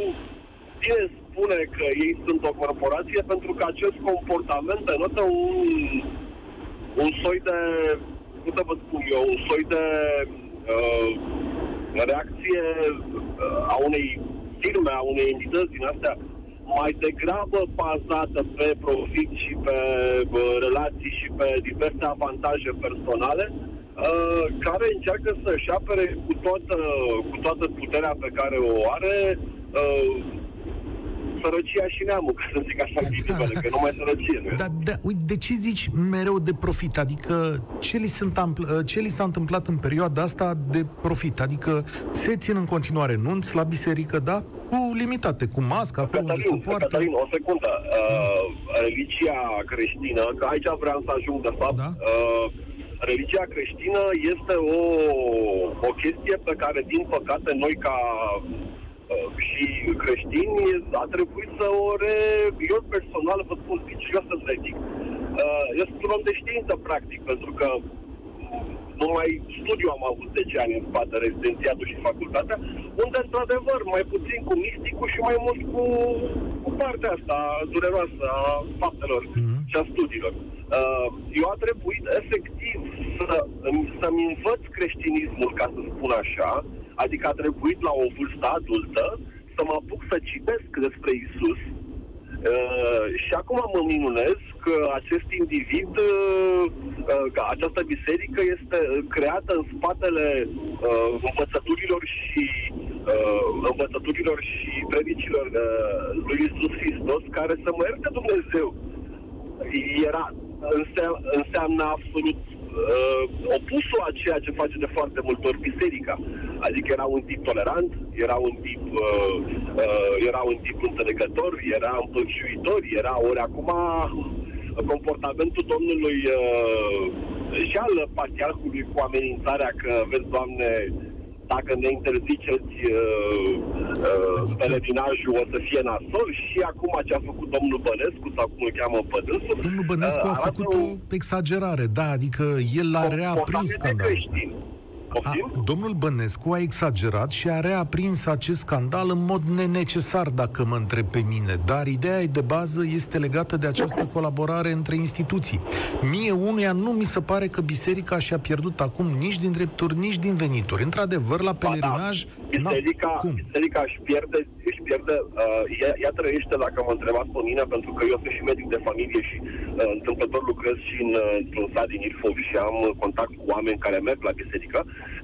bine 0.81 1.03
spune 1.21 1.59
că 1.77 1.85
ei 2.05 2.13
sunt 2.27 2.43
o 2.51 2.53
corporație? 2.63 3.23
Pentru 3.33 3.53
că 3.55 3.65
acest 3.69 3.97
comportament 4.11 4.83
denotă 4.91 5.23
un, 5.23 5.71
un 7.03 7.11
soi 7.23 7.39
de, 7.49 7.59
cum 8.43 8.53
să 8.57 8.63
vă 8.67 8.75
spun 8.85 9.03
eu, 9.17 9.23
un 9.33 9.39
soi 9.49 9.63
de 9.75 9.85
uh, 10.75 11.11
reacție 12.11 12.65
uh, 12.89 13.75
a 13.75 13.77
unei 13.89 14.21
firme, 14.59 14.91
a 14.95 15.03
unei 15.13 15.29
entități 15.33 15.75
din 15.77 15.85
astea 15.93 16.15
mai 16.81 16.93
degrabă 17.07 17.61
bazată 17.83 18.41
pe 18.57 18.69
profit 18.81 19.31
și 19.43 19.53
pe 19.65 19.77
uh, 20.31 20.57
relații 20.67 21.13
și 21.21 21.29
pe 21.37 21.49
diverse 21.69 22.05
avantaje 22.15 22.71
personale, 22.81 23.53
uh, 23.97 24.45
care 24.67 24.87
încearcă 24.97 25.31
să-și 25.45 25.71
apere 25.79 26.19
cu 26.27 26.35
toată, 26.35 26.77
cu 27.31 27.37
toată 27.45 27.65
puterea 27.79 28.15
pe 28.21 28.31
care 28.39 28.57
o 28.57 28.75
are 28.97 29.39
uh, 29.81 30.25
sărăcia 31.45 31.87
și 31.89 32.03
neamul, 32.07 32.33
ca 32.33 32.43
să 32.55 32.63
zic 32.69 32.83
așa 32.83 32.95
în 32.99 33.07
ghilimele, 33.17 33.61
că 33.61 33.69
nu 33.71 33.79
mai 33.81 33.91
sărăcie, 33.97 34.43
nu 34.45 34.57
Dar 34.57 34.69
de, 34.83 34.95
uite, 35.03 35.21
de 35.27 35.37
ce 35.37 35.55
zici 35.55 35.89
mereu 36.11 36.39
de 36.39 36.53
profit? 36.61 36.99
Adică 36.99 37.35
ce 37.81 37.97
li, 37.97 38.07
se 38.07 38.25
întâmpl- 38.25 38.81
ce 38.85 39.01
li 39.01 39.09
s-a 39.09 39.25
întâmplat 39.25 39.67
în 39.67 39.77
perioada 39.77 40.23
asta 40.23 40.55
de 40.71 40.87
profit? 41.03 41.41
Adică 41.41 41.85
se 42.11 42.37
țin 42.37 42.57
în 42.57 42.65
continuare 42.65 43.17
nunți 43.23 43.55
la 43.55 43.63
biserică, 43.63 44.19
da? 44.19 44.43
Cu 44.71 44.79
limitate, 44.95 45.47
cu 45.55 45.61
mască, 45.63 46.01
acolo 46.01 46.23
unde 46.23 46.33
se 46.41 46.43
Cătălin, 46.43 46.63
poartă. 46.63 46.87
Cătălin, 46.87 47.13
o 47.13 47.27
secundă. 47.33 47.69
Uh, 48.01 48.45
religia 48.85 49.41
creștină, 49.67 50.23
că 50.39 50.45
aici 50.51 50.69
vreau 50.81 51.03
să 51.07 51.11
ajung 51.19 51.43
de 51.43 51.55
fapt, 51.59 51.77
Da. 51.77 51.91
uh, 52.11 52.53
religia 53.11 53.45
creștină 53.55 54.03
este 54.33 54.55
o, 54.79 54.83
o 55.89 55.91
chestie 56.03 56.37
pe 56.49 56.55
care, 56.63 56.81
din 56.93 57.05
păcate, 57.15 57.51
noi 57.55 57.75
ca 57.87 57.97
uh, 58.43 59.29
și 59.49 59.67
creștini 60.05 60.85
a 61.03 61.07
trebuit 61.15 61.51
să 61.59 61.67
o 61.87 61.97
re... 62.03 62.17
Eu 62.73 62.81
personal 62.95 63.41
vă 63.49 63.55
spun 63.63 63.79
sincer 63.89 64.23
să 64.31 64.37
zic. 64.65 64.77
Uh, 64.77 65.67
eu 65.79 65.87
sunt 65.91 66.03
un 66.07 66.15
om 66.17 66.23
de 66.29 66.35
știință, 66.41 66.75
practic, 66.89 67.21
pentru 67.31 67.53
că 67.59 67.69
numai 69.11 69.31
studiu 69.61 69.89
am 69.97 70.05
avut 70.13 70.29
10 70.39 70.59
ani 70.65 70.77
în 70.79 70.85
spate, 70.89 71.15
rezidențiatul 71.27 71.87
și 71.91 72.05
facultatea, 72.09 72.57
unde, 73.05 73.19
într-adevăr, 73.25 73.81
mai 73.95 74.05
puțin 74.15 74.39
cu 74.49 74.55
misticul 74.67 75.09
și 75.15 75.21
mai 75.29 75.37
mult 75.47 75.61
cu, 75.75 75.83
cu 76.65 76.71
partea 76.81 77.11
asta 77.19 77.39
dureroasă 77.75 78.25
a 78.43 78.45
faptelor 78.83 79.23
Mhm. 79.41 79.57
și 79.71 79.77
a 79.81 79.85
studiilor. 79.93 80.35
Uh, 80.79 81.09
eu 81.41 81.47
a 81.55 81.57
trebuit, 81.65 82.05
efectiv, 82.21 82.79
să, 83.19 83.29
să-mi 84.01 84.25
învăț 84.33 84.63
creștinismul, 84.77 85.51
ca 85.61 85.67
să 85.75 85.81
spun 85.93 86.13
așa, 86.23 86.51
adică 87.05 87.25
a 87.29 87.39
trebuit 87.43 87.81
la 87.89 87.93
o 88.05 88.07
vârstă 88.19 88.47
adultă 88.59 89.05
să 89.55 89.61
mă 89.69 89.75
apuc 89.81 90.01
să 90.11 90.17
citesc 90.31 90.71
despre 90.87 91.11
Isus, 91.25 91.61
Uh, 92.51 93.05
și 93.25 93.33
acum 93.41 93.61
mă 93.75 93.83
minunez 93.95 94.39
că 94.65 94.75
acest 95.01 95.29
individ, 95.41 95.93
uh, 96.11 96.65
uh, 97.13 97.27
că 97.35 97.43
această 97.55 97.81
biserică 97.95 98.41
este 98.57 98.79
uh, 98.83 98.99
creată 99.15 99.53
în 99.57 99.65
spatele 99.75 100.27
uh, 100.49 101.11
învățăturilor 101.29 102.03
și 102.19 102.45
uh, 103.13 103.43
învățăturilor 103.71 104.39
și 104.51 104.73
predicilor 104.93 105.47
uh, 105.53 106.07
lui 106.27 106.39
Isus 106.47 106.73
Hristos, 106.83 107.23
care 107.39 107.55
să 107.65 107.71
mă 107.77 107.85
ierte 107.85 108.09
Dumnezeu. 108.21 108.69
Era, 110.09 110.25
înseamnă, 110.81 111.19
înseamnă 111.41 111.83
absolut 111.95 112.39
uh, 112.73 113.23
opusul 113.57 114.01
a 114.07 114.17
ceea 114.21 114.39
ce 114.45 114.59
face 114.61 114.77
de 114.79 114.93
foarte 114.97 115.21
multe 115.23 115.47
ori 115.51 115.65
biserica. 115.69 116.15
Adică 116.67 116.89
era 116.93 117.05
un 117.05 117.23
tip 117.23 117.45
tolerant, 117.45 117.91
era 118.13 118.37
un 118.49 118.55
tip, 118.65 118.83
uh, 118.93 119.37
uh, 119.85 120.15
era 120.29 120.41
un 120.51 120.57
tip 120.65 120.79
înțelegător, 120.83 121.51
era 121.79 121.93
împăciuitor, 122.05 122.81
era 123.01 123.15
ori 123.29 123.39
acum 123.39 123.71
comportamentul 124.87 125.65
domnului 125.75 126.19
uh, 126.39 127.05
și 127.69 127.77
al 127.77 128.09
patriarhului 128.15 128.87
cu 128.93 128.99
amenințarea 129.01 129.71
că, 129.83 129.93
vezi, 130.11 130.31
Doamne, 130.31 130.93
dacă 131.55 131.71
ne 131.83 131.89
interziceți 131.99 132.75
uh, 132.97 133.53
uh, 134.09 134.39
Adică- 134.41 134.57
pelerinajul 134.63 135.35
o 135.43 135.45
să 135.53 135.59
fie 135.69 135.81
nasol 135.91 136.29
și 136.47 136.59
acum 136.71 136.93
ce 137.07 137.15
a 137.19 137.21
făcut 137.31 137.49
domnul 137.57 137.81
Bănescu 137.87 138.29
sau 138.37 138.47
cum 138.53 138.61
îl 138.69 138.73
cheamă 138.79 138.99
pe 139.11 139.19
dânsul, 139.27 139.57
Domnul 139.67 139.87
Bănescu 139.93 140.27
uh, 140.27 140.33
a 140.33 140.35
arată 140.37 140.49
făcut 140.49 140.67
un 140.75 140.81
o 141.11 141.15
exagerare, 141.19 141.87
da, 141.99 142.07
adică 142.17 142.45
el 142.81 142.89
a 143.03 143.07
reaprins 143.21 143.35
comportament 143.35 143.69
scandalul 143.77 144.17
ăsta. 144.23 144.37
Creștin. 145.13 145.43
A, 145.43 145.47
Poftim? 145.47 145.63
domnul 145.65 145.93
Bănescu 145.93 146.53
a 146.53 146.59
exagerat 146.59 147.31
și 147.31 147.49
a 147.49 147.61
reaprins 147.61 148.27
acest 148.27 148.59
scandal 148.59 149.11
în 149.11 149.25
mod 149.25 149.43
nenecesar, 149.45 150.29
dacă 150.29 150.65
mă 150.69 150.77
întreb 150.77 151.07
pe 151.07 151.25
mine. 151.29 151.61
Dar 151.65 151.87
ideea 151.87 152.27
de 152.27 152.41
bază 152.41 152.85
este 152.95 153.19
legată 153.19 153.57
de 153.57 153.67
această 153.67 154.09
colaborare 154.13 154.71
între 154.71 154.95
instituții. 154.95 155.61
Mie 156.11 156.31
unuia 156.31 156.73
nu 156.73 156.91
mi 156.91 157.05
se 157.05 157.21
pare 157.21 157.47
că 157.47 157.61
biserica 157.61 158.19
și-a 158.19 158.39
pierdut 158.39 158.81
acum 158.81 159.07
nici 159.07 159.39
din 159.39 159.53
drepturi, 159.53 159.99
nici 159.99 160.19
din 160.19 160.35
venituri. 160.35 160.83
Într-adevăr, 160.83 161.41
la 161.41 161.55
pelerinaj... 161.55 162.25
Ba 162.25 162.31
da, 162.63 162.69
biserica, 162.69 163.09
cum? 163.09 163.35
biserica 163.35 163.83
își 163.87 164.01
pierde, 164.03 164.47
își 164.71 164.85
pierde 164.89 165.15
uh, 165.23 165.63
ea, 165.83 165.93
ea 166.05 166.13
trăiește, 166.21 166.55
dacă 166.65 166.79
mă 166.87 166.93
întrebați 166.95 167.35
pe 167.35 167.41
mine, 167.49 167.65
pentru 167.75 167.91
că 167.97 168.03
eu 168.13 168.19
sunt 168.23 168.35
și 168.37 168.49
medic 168.51 168.67
de 168.75 168.85
familie 168.89 169.23
și 169.31 169.37
uh, 169.43 169.91
întâmplător 169.99 170.43
lucrez 170.53 170.77
și 170.89 170.97
în, 171.05 171.13
uh, 171.23 171.33
într-un 171.43 171.69
sat 171.75 171.89
din 171.93 172.01
Ilfov 172.09 172.37
și 172.49 172.57
am 172.69 172.77
uh, 172.83 172.91
contact 173.03 173.33
cu 173.37 173.47
oameni 173.55 173.85
care 173.85 173.99
merg 173.99 174.21
la 174.29 174.39
biserică. 174.43 174.79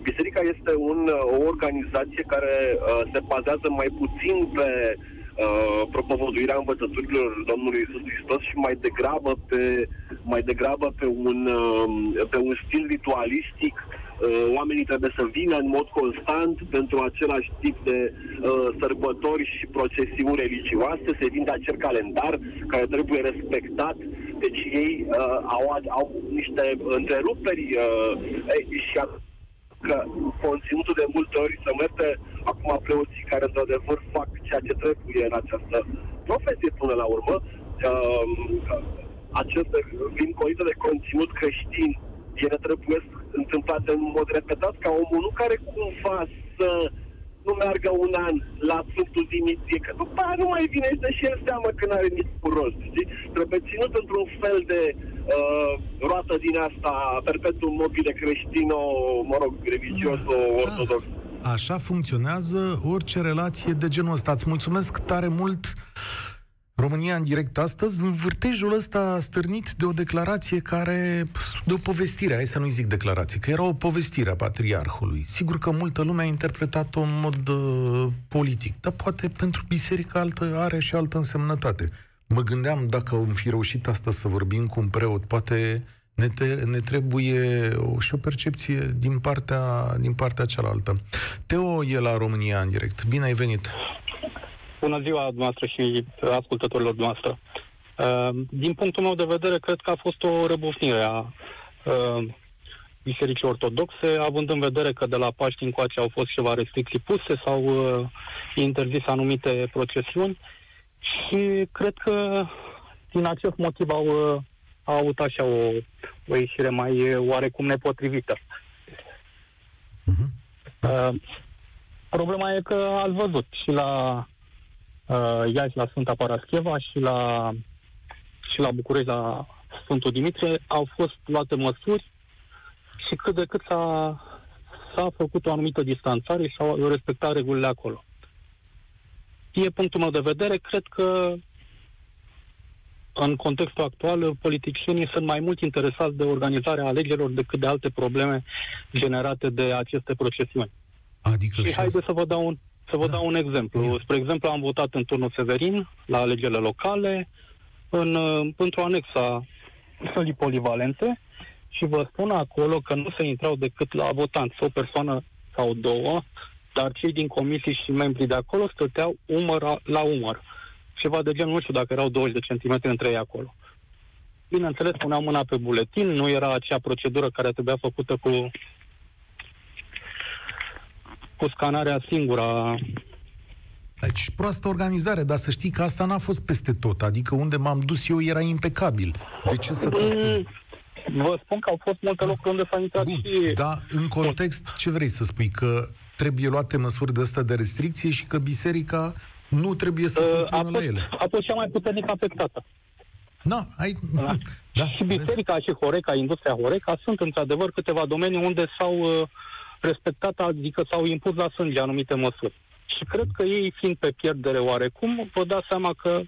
Biserica 0.08 0.40
este 0.54 0.72
un, 0.90 1.00
uh, 1.16 1.22
o 1.36 1.38
organizație 1.52 2.24
care 2.34 2.54
uh, 2.74 3.02
se 3.12 3.20
bazează 3.32 3.68
mai 3.80 3.90
puțin 4.00 4.36
pe 4.58 4.68
uh, 4.96 5.82
propovăduirea 5.94 6.60
învățăturilor 6.62 7.28
Domnului 7.52 7.84
Isus 7.86 8.02
Hristos 8.10 8.40
și 8.48 8.56
mai 8.66 8.74
degrabă 8.86 9.32
pe, 9.48 9.60
mai 10.32 10.42
degrabă 10.50 10.86
pe 11.00 11.06
un, 11.28 11.38
uh, 11.46 12.26
pe 12.32 12.38
un 12.46 12.54
stil 12.64 12.84
ritualistic 12.94 13.74
uh, 13.82 13.97
oamenii 14.56 14.84
trebuie 14.84 15.12
să 15.18 15.24
vină 15.38 15.56
în 15.56 15.68
mod 15.68 15.88
constant 16.00 16.56
pentru 16.70 16.98
același 16.98 17.52
tip 17.60 17.76
de 17.84 18.12
uh, 18.12 18.68
sărbători 18.80 19.44
și 19.58 19.66
procesiuni 19.66 20.36
religioase, 20.44 21.08
se 21.20 21.28
vinde 21.30 21.50
acel 21.50 21.76
calendar 21.76 22.38
care 22.66 22.86
trebuie 22.86 23.20
respectat. 23.20 23.96
Deci 24.38 24.60
ei 24.72 25.06
uh, 25.08 25.38
au, 25.56 25.64
au 25.88 26.12
niște 26.30 26.64
întreruperi 26.98 27.64
uh, 27.76 28.12
ei, 28.56 28.66
și 28.90 28.98
a- 28.98 29.20
că 29.80 30.04
conținutul 30.42 30.94
de 30.96 31.06
multe 31.14 31.36
ori 31.44 31.60
se 31.64 31.72
mete 31.80 32.18
acum 32.44 32.80
preoții 32.82 33.28
care 33.30 33.44
într-adevăr 33.44 33.98
fac 34.12 34.28
ceea 34.42 34.60
ce 34.68 34.74
trebuie 34.82 35.24
în 35.30 35.36
această 35.42 35.86
profesie 36.28 36.70
până 36.80 36.94
la 36.94 37.04
urmă. 37.04 37.36
Uh, 37.42 38.22
aceste 39.30 39.78
vin 40.18 40.30
colite 40.32 40.62
de 40.70 40.74
conținut 40.86 41.30
creștin, 41.32 41.90
ele 42.34 42.58
trebuie 42.66 42.98
întâmplate 43.40 43.90
în 43.98 44.04
mod 44.16 44.28
repetat 44.38 44.74
ca 44.84 44.90
omul 45.02 45.20
nu 45.26 45.30
care 45.40 45.56
cumva 45.64 46.18
să 46.58 46.68
nu 47.46 47.52
meargă 47.62 47.90
un 48.04 48.12
an 48.26 48.34
la 48.70 48.78
Sfântul 48.90 49.26
Dimitrie, 49.34 49.80
că 49.86 49.92
după 50.02 50.20
aia 50.24 50.34
nu 50.42 50.48
mai 50.54 50.64
vine 50.74 50.88
și 50.98 51.16
și 51.18 51.24
el 51.30 51.38
seamă 51.46 51.68
că 51.78 51.84
n-are 51.86 52.10
niciun 52.18 52.50
rost, 52.58 52.78
știi? 52.90 53.08
Trebuie 53.36 53.60
ținut 53.70 53.92
într-un 54.00 54.26
fel 54.42 54.58
de 54.72 54.82
uh, 54.96 55.72
roată 56.10 56.34
din 56.46 56.56
asta 56.68 56.92
perpetuum 57.28 57.74
mobile 57.84 58.12
creștino, 58.20 58.80
mă 59.30 59.36
rog, 59.42 59.52
religioso-ortodox. 59.74 61.02
Da. 61.04 61.50
Așa 61.56 61.76
funcționează 61.78 62.60
orice 62.94 63.20
relație 63.20 63.72
de 63.72 63.88
genul 63.88 64.12
ăsta. 64.12 64.32
Îți 64.32 64.48
mulțumesc 64.48 64.98
tare 64.98 65.28
mult 65.28 65.62
România 66.80 67.16
în 67.16 67.24
direct 67.24 67.58
astăzi, 67.58 68.02
în 68.02 68.12
vârtejul 68.12 68.72
ăsta 68.72 69.18
stârnit 69.20 69.72
de 69.76 69.84
o 69.84 69.92
declarație 69.92 70.58
care, 70.58 71.28
de 71.64 71.72
o 71.72 71.76
povestire, 71.76 72.34
hai 72.34 72.46
să 72.46 72.58
nu-i 72.58 72.70
zic 72.70 72.86
declarație, 72.86 73.38
că 73.38 73.50
era 73.50 73.62
o 73.62 73.72
povestire 73.72 74.30
a 74.30 74.34
patriarhului. 74.34 75.24
Sigur 75.26 75.58
că 75.58 75.70
multă 75.70 76.02
lume 76.02 76.22
a 76.22 76.24
interpretat-o 76.26 77.00
în 77.00 77.08
mod 77.22 77.48
uh, 77.48 78.12
politic, 78.28 78.80
dar 78.80 78.92
poate 78.92 79.28
pentru 79.28 79.64
biserică 79.68 80.18
altă, 80.18 80.56
are 80.56 80.78
și 80.78 80.94
altă 80.94 81.16
însemnătate. 81.16 81.84
Mă 82.26 82.42
gândeam 82.42 82.86
dacă 82.88 83.14
am 83.14 83.32
fi 83.34 83.48
reușit 83.48 83.88
asta 83.88 84.10
să 84.10 84.28
vorbim 84.28 84.66
cu 84.66 84.80
un 84.80 84.88
preot, 84.88 85.24
poate 85.24 85.84
ne, 86.14 86.28
te, 86.28 86.54
ne 86.54 86.78
trebuie 86.78 87.68
o, 87.76 88.00
și 88.00 88.14
o 88.14 88.16
percepție 88.16 88.94
din 88.96 89.18
partea, 89.18 89.96
din 90.00 90.12
partea 90.12 90.44
cealaltă. 90.44 90.94
Teo 91.46 91.84
e 91.84 91.98
la 91.98 92.16
România 92.16 92.60
în 92.60 92.70
direct. 92.70 93.04
Bine 93.04 93.24
ai 93.24 93.32
venit! 93.32 93.70
Bună 94.88 95.02
ziua 95.02 95.30
noastră 95.34 95.66
și 95.66 96.04
ascultătorilor 96.20 96.94
noastre. 96.94 97.38
Uh, 97.98 98.28
din 98.50 98.74
punctul 98.74 99.02
meu 99.02 99.14
de 99.14 99.24
vedere, 99.24 99.58
cred 99.58 99.80
că 99.80 99.90
a 99.90 99.94
fost 99.94 100.22
o 100.22 100.46
răbufnire 100.46 101.02
a 101.02 101.18
uh, 101.18 102.28
Bisericii 103.02 103.48
Ortodoxe, 103.48 104.16
având 104.20 104.50
în 104.50 104.60
vedere 104.60 104.92
că 104.92 105.06
de 105.06 105.16
la 105.16 105.30
Paști 105.36 105.64
încoace 105.64 106.00
au 106.00 106.08
fost 106.12 106.26
ceva 106.30 106.54
restricții 106.54 106.98
puse 106.98 107.40
sau 107.44 107.62
uh, 107.64 108.06
interzis 108.54 109.06
anumite 109.06 109.68
procesiuni 109.72 110.38
și 110.98 111.68
cred 111.72 111.94
că 112.04 112.46
din 113.10 113.26
acest 113.26 113.56
motiv 113.56 113.90
au, 113.90 114.08
au 114.84 114.96
avut 114.96 115.18
așa 115.18 115.44
o, 115.44 115.70
o 116.28 116.36
ieșire 116.36 116.68
mai 116.68 117.14
oarecum 117.14 117.66
nepotrivită. 117.66 118.38
Uh-huh. 120.02 120.28
Uh, 120.82 121.14
problema 122.08 122.52
e 122.52 122.60
că 122.60 122.74
ați 122.74 123.12
văzut 123.12 123.46
și 123.62 123.70
la 123.70 124.26
uh, 125.08 125.54
Iași 125.54 125.76
la 125.76 125.86
Sfânta 125.86 126.14
Parascheva 126.14 126.78
și 126.78 126.98
la, 126.98 127.50
și 128.52 128.60
la 128.60 128.70
București 128.70 129.08
la 129.08 129.46
Sfântul 129.82 130.10
Dimitrie 130.10 130.58
au 130.66 130.88
fost 130.96 131.18
luate 131.24 131.54
măsuri 131.54 132.12
și 133.08 133.14
cât 133.14 133.34
de 133.34 133.44
cât 133.44 133.60
s-a, 133.68 134.16
s-a 134.94 135.10
făcut 135.16 135.46
o 135.46 135.52
anumită 135.52 135.82
distanțare 135.82 136.48
și 136.48 136.56
au 136.58 136.88
respectat 136.88 137.32
regulile 137.32 137.66
acolo. 137.66 138.04
E 139.52 139.70
punctul 139.70 140.00
meu 140.00 140.10
de 140.10 140.20
vedere, 140.20 140.56
cred 140.56 140.82
că 140.82 141.34
în 143.12 143.36
contextul 143.36 143.84
actual, 143.84 144.36
politicienii 144.36 145.10
sunt 145.12 145.26
mai 145.26 145.40
mult 145.40 145.60
interesați 145.60 146.16
de 146.16 146.22
organizarea 146.22 146.86
alegerilor 146.86 147.30
decât 147.30 147.60
de 147.60 147.66
alte 147.66 147.90
probleme 147.90 148.44
generate 148.94 149.50
de 149.50 149.62
aceste 149.62 150.14
procesiuni. 150.14 150.70
Adică 151.20 151.62
și 151.62 151.74
haideți 151.74 152.06
să 152.06 152.12
vă 152.12 152.24
dau 152.24 152.46
un, 152.46 152.58
să 152.90 152.96
vă 152.96 153.06
da. 153.06 153.12
dau 153.12 153.26
un 153.26 153.34
exemplu. 153.34 153.84
Ia. 153.84 153.98
Spre 154.02 154.16
exemplu, 154.16 154.48
am 154.48 154.60
votat 154.60 154.94
în 154.94 155.04
turnul 155.04 155.32
Severin 155.36 155.88
la 156.06 156.18
alegerile 156.18 156.58
locale 156.58 157.28
în, 157.88 158.16
într-o 158.56 158.84
anexa 158.84 159.46
sălii 160.14 160.32
polivalente 160.32 161.20
și 161.68 161.84
vă 161.84 162.08
spun 162.12 162.30
acolo 162.30 162.80
că 162.80 162.94
nu 162.94 163.08
se 163.18 163.26
intrau 163.26 163.56
decât 163.56 163.92
la 163.92 164.10
votanți 164.12 164.56
o 164.60 164.68
persoană 164.68 165.24
sau 165.54 165.74
două, 165.74 166.22
dar 166.72 166.92
cei 166.92 167.12
din 167.12 167.26
comisii 167.26 167.80
și 167.84 167.90
membrii 167.90 168.26
de 168.26 168.34
acolo 168.34 168.68
stăteau 168.68 169.16
umăr 169.26 169.80
la 169.84 170.00
umăr. 170.00 170.42
Ceva 170.94 171.22
de 171.22 171.32
genul, 171.32 171.52
nu 171.52 171.60
știu 171.60 171.74
dacă 171.74 171.92
erau 171.92 172.08
20 172.08 172.32
de 172.32 172.46
centimetri 172.46 172.90
între 172.90 173.08
ei 173.08 173.16
acolo. 173.16 173.54
Bineînțeles, 174.48 174.92
puneau 174.98 175.22
mâna 175.22 175.44
pe 175.44 175.56
buletin, 175.56 176.06
nu 176.06 176.28
era 176.28 176.52
acea 176.52 176.78
procedură 176.78 177.30
care 177.30 177.52
trebuia 177.52 177.76
făcută 177.76 178.16
cu 178.16 178.50
cu 181.38 181.48
scanarea 181.48 182.04
singură 182.08 182.78
deci, 184.00 184.30
proastă 184.36 184.68
organizare, 184.68 185.22
dar 185.22 185.36
să 185.36 185.50
știi 185.50 185.70
că 185.70 185.82
asta 185.82 186.04
n-a 186.04 186.18
fost 186.18 186.40
peste 186.40 186.72
tot. 186.72 187.02
Adică 187.02 187.34
unde 187.34 187.56
m-am 187.56 187.80
dus 187.80 188.08
eu 188.08 188.22
era 188.22 188.40
impecabil. 188.40 189.14
De 189.48 189.56
ce 189.56 189.72
să-ți 189.72 190.02
mm, 190.02 190.08
spun? 190.08 190.46
Vă 191.22 191.38
spun 191.44 191.60
că 191.60 191.70
au 191.70 191.80
fost 191.84 191.96
multe 192.00 192.24
locuri 192.24 192.50
unde 192.50 192.62
s-a 192.70 192.80
intrat 192.80 193.04
Bun, 193.04 193.14
și... 193.14 193.52
Da, 193.54 193.76
în 193.90 194.08
context, 194.08 194.74
ce 194.76 194.90
vrei 194.90 195.08
să 195.08 195.24
spui? 195.24 195.48
Că 195.48 195.86
trebuie 196.16 196.48
luate 196.48 196.76
măsuri 196.76 197.12
de 197.12 197.20
astea 197.20 197.42
de 197.42 197.54
restricție 197.54 198.10
și 198.10 198.24
că 198.24 198.38
biserica 198.38 199.14
nu 199.48 199.74
trebuie 199.74 200.08
să 200.08 200.48
uh, 200.52 200.64
se 200.64 200.70
la 200.70 200.84
ele. 200.84 201.08
A 201.10 201.26
fost 201.30 201.42
cea 201.42 201.54
mai 201.54 201.68
puternic 201.72 202.10
afectată. 202.10 202.64
Da, 203.42 203.66
ai... 203.76 203.94
Da. 204.14 204.36
da 204.74 204.88
și 204.88 205.04
biserica 205.04 205.52
vezi? 205.52 205.64
și 205.64 205.72
Horeca, 205.80 206.14
industria 206.14 206.54
Horeca, 206.54 206.98
sunt 207.02 207.20
într-adevăr 207.20 207.70
câteva 207.70 208.06
domenii 208.06 208.44
unde 208.44 208.66
s-au 208.78 208.98
uh, 208.98 209.22
respectat, 209.80 210.38
adică 210.40 210.82
s-au 210.90 211.04
impus 211.04 211.34
la 211.34 211.48
sânge 211.54 211.80
anumite 211.80 212.14
măsuri. 212.14 212.54
Și 212.86 213.04
cred 213.04 213.26
că 213.32 213.42
ei, 213.42 213.72
fiind 213.76 213.96
pe 213.96 214.10
pierdere 214.10 214.58
oarecum, 214.58 215.30
vă 215.34 215.44
dați 215.44 215.66
seama 215.68 215.94
că 216.02 216.20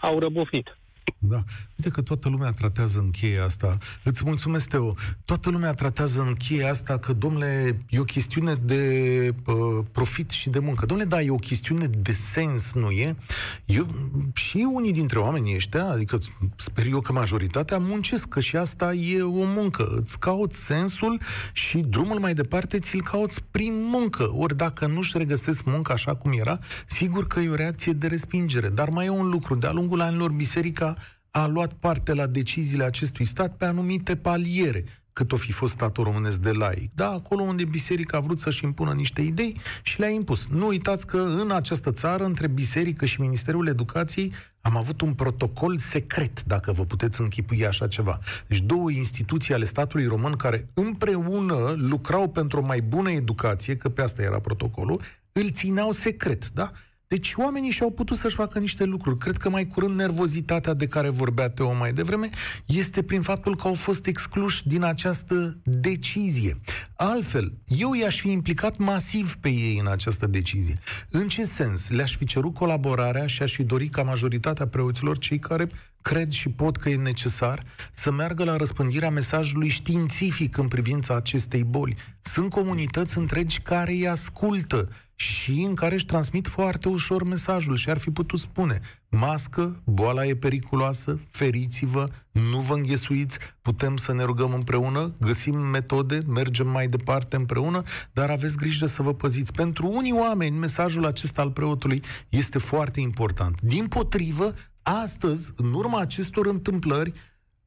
au 0.00 0.18
răbufnit. 0.18 0.76
Da. 1.18 1.44
Uite 1.76 1.90
că 1.90 2.02
toată 2.02 2.28
lumea 2.28 2.50
tratează 2.50 2.98
în 2.98 3.10
cheia 3.10 3.44
asta. 3.44 3.78
Îți 4.04 4.22
mulțumesc, 4.24 4.68
Teo. 4.68 4.94
Toată 5.24 5.50
lumea 5.50 5.74
tratează 5.74 6.20
în 6.20 6.34
cheia 6.34 6.70
asta 6.70 6.98
că, 6.98 7.12
domnule, 7.12 7.78
e 7.88 7.98
o 7.98 8.04
chestiune 8.04 8.54
de 8.54 9.34
uh, 9.46 9.84
profit 9.92 10.30
și 10.30 10.50
de 10.50 10.58
muncă. 10.58 10.86
Domnule, 10.86 11.08
da, 11.08 11.22
e 11.22 11.30
o 11.30 11.36
chestiune 11.36 11.86
de 11.86 12.12
sens, 12.12 12.72
nu 12.72 12.90
e? 12.90 13.16
Eu, 13.64 13.86
și 14.34 14.68
unii 14.72 14.92
dintre 14.92 15.18
oamenii 15.18 15.54
ăștia, 15.54 15.84
adică 15.84 16.18
sper 16.56 16.86
eu 16.86 17.00
că 17.00 17.12
majoritatea, 17.12 17.78
muncesc, 17.78 18.28
că 18.28 18.40
și 18.40 18.56
asta 18.56 18.92
e 18.92 19.22
o 19.22 19.44
muncă. 19.44 19.94
Îți 19.96 20.18
cauți 20.18 20.64
sensul 20.64 21.20
și 21.52 21.78
drumul 21.78 22.18
mai 22.18 22.34
departe 22.34 22.78
ți-l 22.78 23.02
cauți 23.02 23.42
prin 23.50 23.72
muncă. 23.90 24.32
Ori 24.34 24.56
dacă 24.56 24.86
nu-și 24.86 25.18
regăsesc 25.18 25.64
munca 25.64 25.92
așa 25.92 26.14
cum 26.14 26.32
era, 26.38 26.58
sigur 26.86 27.26
că 27.26 27.40
e 27.40 27.48
o 27.48 27.54
reacție 27.54 27.92
de 27.92 28.06
respingere. 28.06 28.68
Dar 28.68 28.88
mai 28.88 29.06
e 29.06 29.10
un 29.10 29.28
lucru. 29.28 29.54
De-a 29.54 29.72
lungul 29.72 30.00
anilor, 30.00 30.30
biserica 30.30 30.96
a 31.34 31.46
luat 31.46 31.72
parte 31.72 32.14
la 32.14 32.26
deciziile 32.26 32.84
acestui 32.84 33.24
stat 33.24 33.56
pe 33.56 33.64
anumite 33.64 34.16
paliere, 34.16 34.84
cât 35.12 35.32
o 35.32 35.36
fi 35.36 35.52
fost 35.52 35.72
statul 35.72 36.04
românesc 36.04 36.40
de 36.40 36.50
laic. 36.50 36.94
Da, 36.94 37.08
acolo 37.10 37.42
unde 37.42 37.64
biserica 37.64 38.16
a 38.16 38.20
vrut 38.20 38.38
să-și 38.38 38.64
impună 38.64 38.92
niște 38.92 39.20
idei 39.20 39.56
și 39.82 40.00
le-a 40.00 40.08
impus. 40.08 40.46
Nu 40.50 40.66
uitați 40.66 41.06
că 41.06 41.18
în 41.18 41.50
această 41.50 41.92
țară, 41.92 42.24
între 42.24 42.46
biserică 42.46 43.04
și 43.04 43.20
Ministerul 43.20 43.66
Educației, 43.66 44.32
am 44.60 44.76
avut 44.76 45.00
un 45.00 45.14
protocol 45.14 45.78
secret, 45.78 46.42
dacă 46.42 46.72
vă 46.72 46.84
puteți 46.84 47.20
închipui 47.20 47.66
așa 47.66 47.88
ceva. 47.88 48.18
Deci 48.46 48.60
două 48.60 48.90
instituții 48.90 49.54
ale 49.54 49.64
statului 49.64 50.06
român 50.06 50.36
care 50.36 50.68
împreună 50.74 51.74
lucrau 51.76 52.28
pentru 52.28 52.60
o 52.60 52.66
mai 52.66 52.80
bună 52.80 53.10
educație, 53.10 53.76
că 53.76 53.88
pe 53.88 54.02
asta 54.02 54.22
era 54.22 54.40
protocolul, 54.40 55.00
îl 55.32 55.50
țineau 55.50 55.92
secret, 55.92 56.50
da? 56.50 56.70
Deci 57.12 57.32
oamenii 57.36 57.70
și-au 57.70 57.90
putut 57.90 58.16
să-și 58.16 58.34
facă 58.34 58.58
niște 58.58 58.84
lucruri. 58.84 59.18
Cred 59.18 59.36
că 59.36 59.50
mai 59.50 59.66
curând 59.66 59.94
nervozitatea 59.94 60.74
de 60.74 60.86
care 60.86 61.08
vorbea 61.08 61.48
Teo 61.48 61.74
mai 61.74 61.92
devreme 61.92 62.28
este 62.66 63.02
prin 63.02 63.22
faptul 63.22 63.56
că 63.56 63.66
au 63.66 63.74
fost 63.74 64.06
excluși 64.06 64.68
din 64.68 64.82
această 64.82 65.58
decizie. 65.62 66.56
Altfel, 66.96 67.52
eu 67.66 67.94
i-aș 67.94 68.20
fi 68.20 68.30
implicat 68.30 68.76
masiv 68.76 69.34
pe 69.34 69.48
ei 69.48 69.78
în 69.80 69.86
această 69.86 70.26
decizie. 70.26 70.74
În 71.10 71.28
ce 71.28 71.44
sens? 71.44 71.90
Le-aș 71.90 72.16
fi 72.16 72.24
cerut 72.24 72.54
colaborarea 72.54 73.26
și 73.26 73.42
aș 73.42 73.54
fi 73.54 73.62
dorit 73.62 73.92
ca 73.92 74.02
majoritatea 74.02 74.66
preoților, 74.66 75.18
cei 75.18 75.38
care 75.38 75.68
cred 76.02 76.30
și 76.30 76.48
pot 76.48 76.76
că 76.76 76.88
e 76.88 76.96
necesar 76.96 77.64
să 77.92 78.10
meargă 78.10 78.44
la 78.44 78.56
răspândirea 78.56 79.10
mesajului 79.10 79.68
științific 79.68 80.56
în 80.56 80.68
privința 80.68 81.16
acestei 81.16 81.64
boli. 81.64 81.96
Sunt 82.20 82.50
comunități 82.50 83.18
întregi 83.18 83.60
care 83.60 83.92
îi 83.92 84.08
ascultă 84.08 84.88
și 85.14 85.60
în 85.60 85.74
care 85.74 85.94
își 85.94 86.06
transmit 86.06 86.46
foarte 86.46 86.88
ușor 86.88 87.24
mesajul 87.24 87.76
și 87.76 87.90
ar 87.90 87.98
fi 87.98 88.10
putut 88.10 88.38
spune 88.38 88.80
mască, 89.08 89.82
boala 89.84 90.26
e 90.26 90.34
periculoasă, 90.36 91.18
feriți-vă, 91.30 92.06
nu 92.32 92.58
vă 92.58 92.74
înghesuiți, 92.74 93.38
putem 93.62 93.96
să 93.96 94.12
ne 94.12 94.24
rugăm 94.24 94.54
împreună, 94.54 95.12
găsim 95.20 95.58
metode, 95.58 96.22
mergem 96.26 96.68
mai 96.68 96.86
departe 96.86 97.36
împreună, 97.36 97.82
dar 98.12 98.30
aveți 98.30 98.56
grijă 98.56 98.86
să 98.86 99.02
vă 99.02 99.14
păziți. 99.14 99.52
Pentru 99.52 99.86
unii 99.86 100.12
oameni, 100.12 100.56
mesajul 100.56 101.06
acesta 101.06 101.42
al 101.42 101.50
preotului 101.50 102.02
este 102.28 102.58
foarte 102.58 103.00
important. 103.00 103.60
Din 103.60 103.86
potrivă, 103.86 104.52
astăzi, 104.82 105.52
în 105.56 105.72
urma 105.72 106.00
acestor 106.00 106.46
întâmplări, 106.46 107.12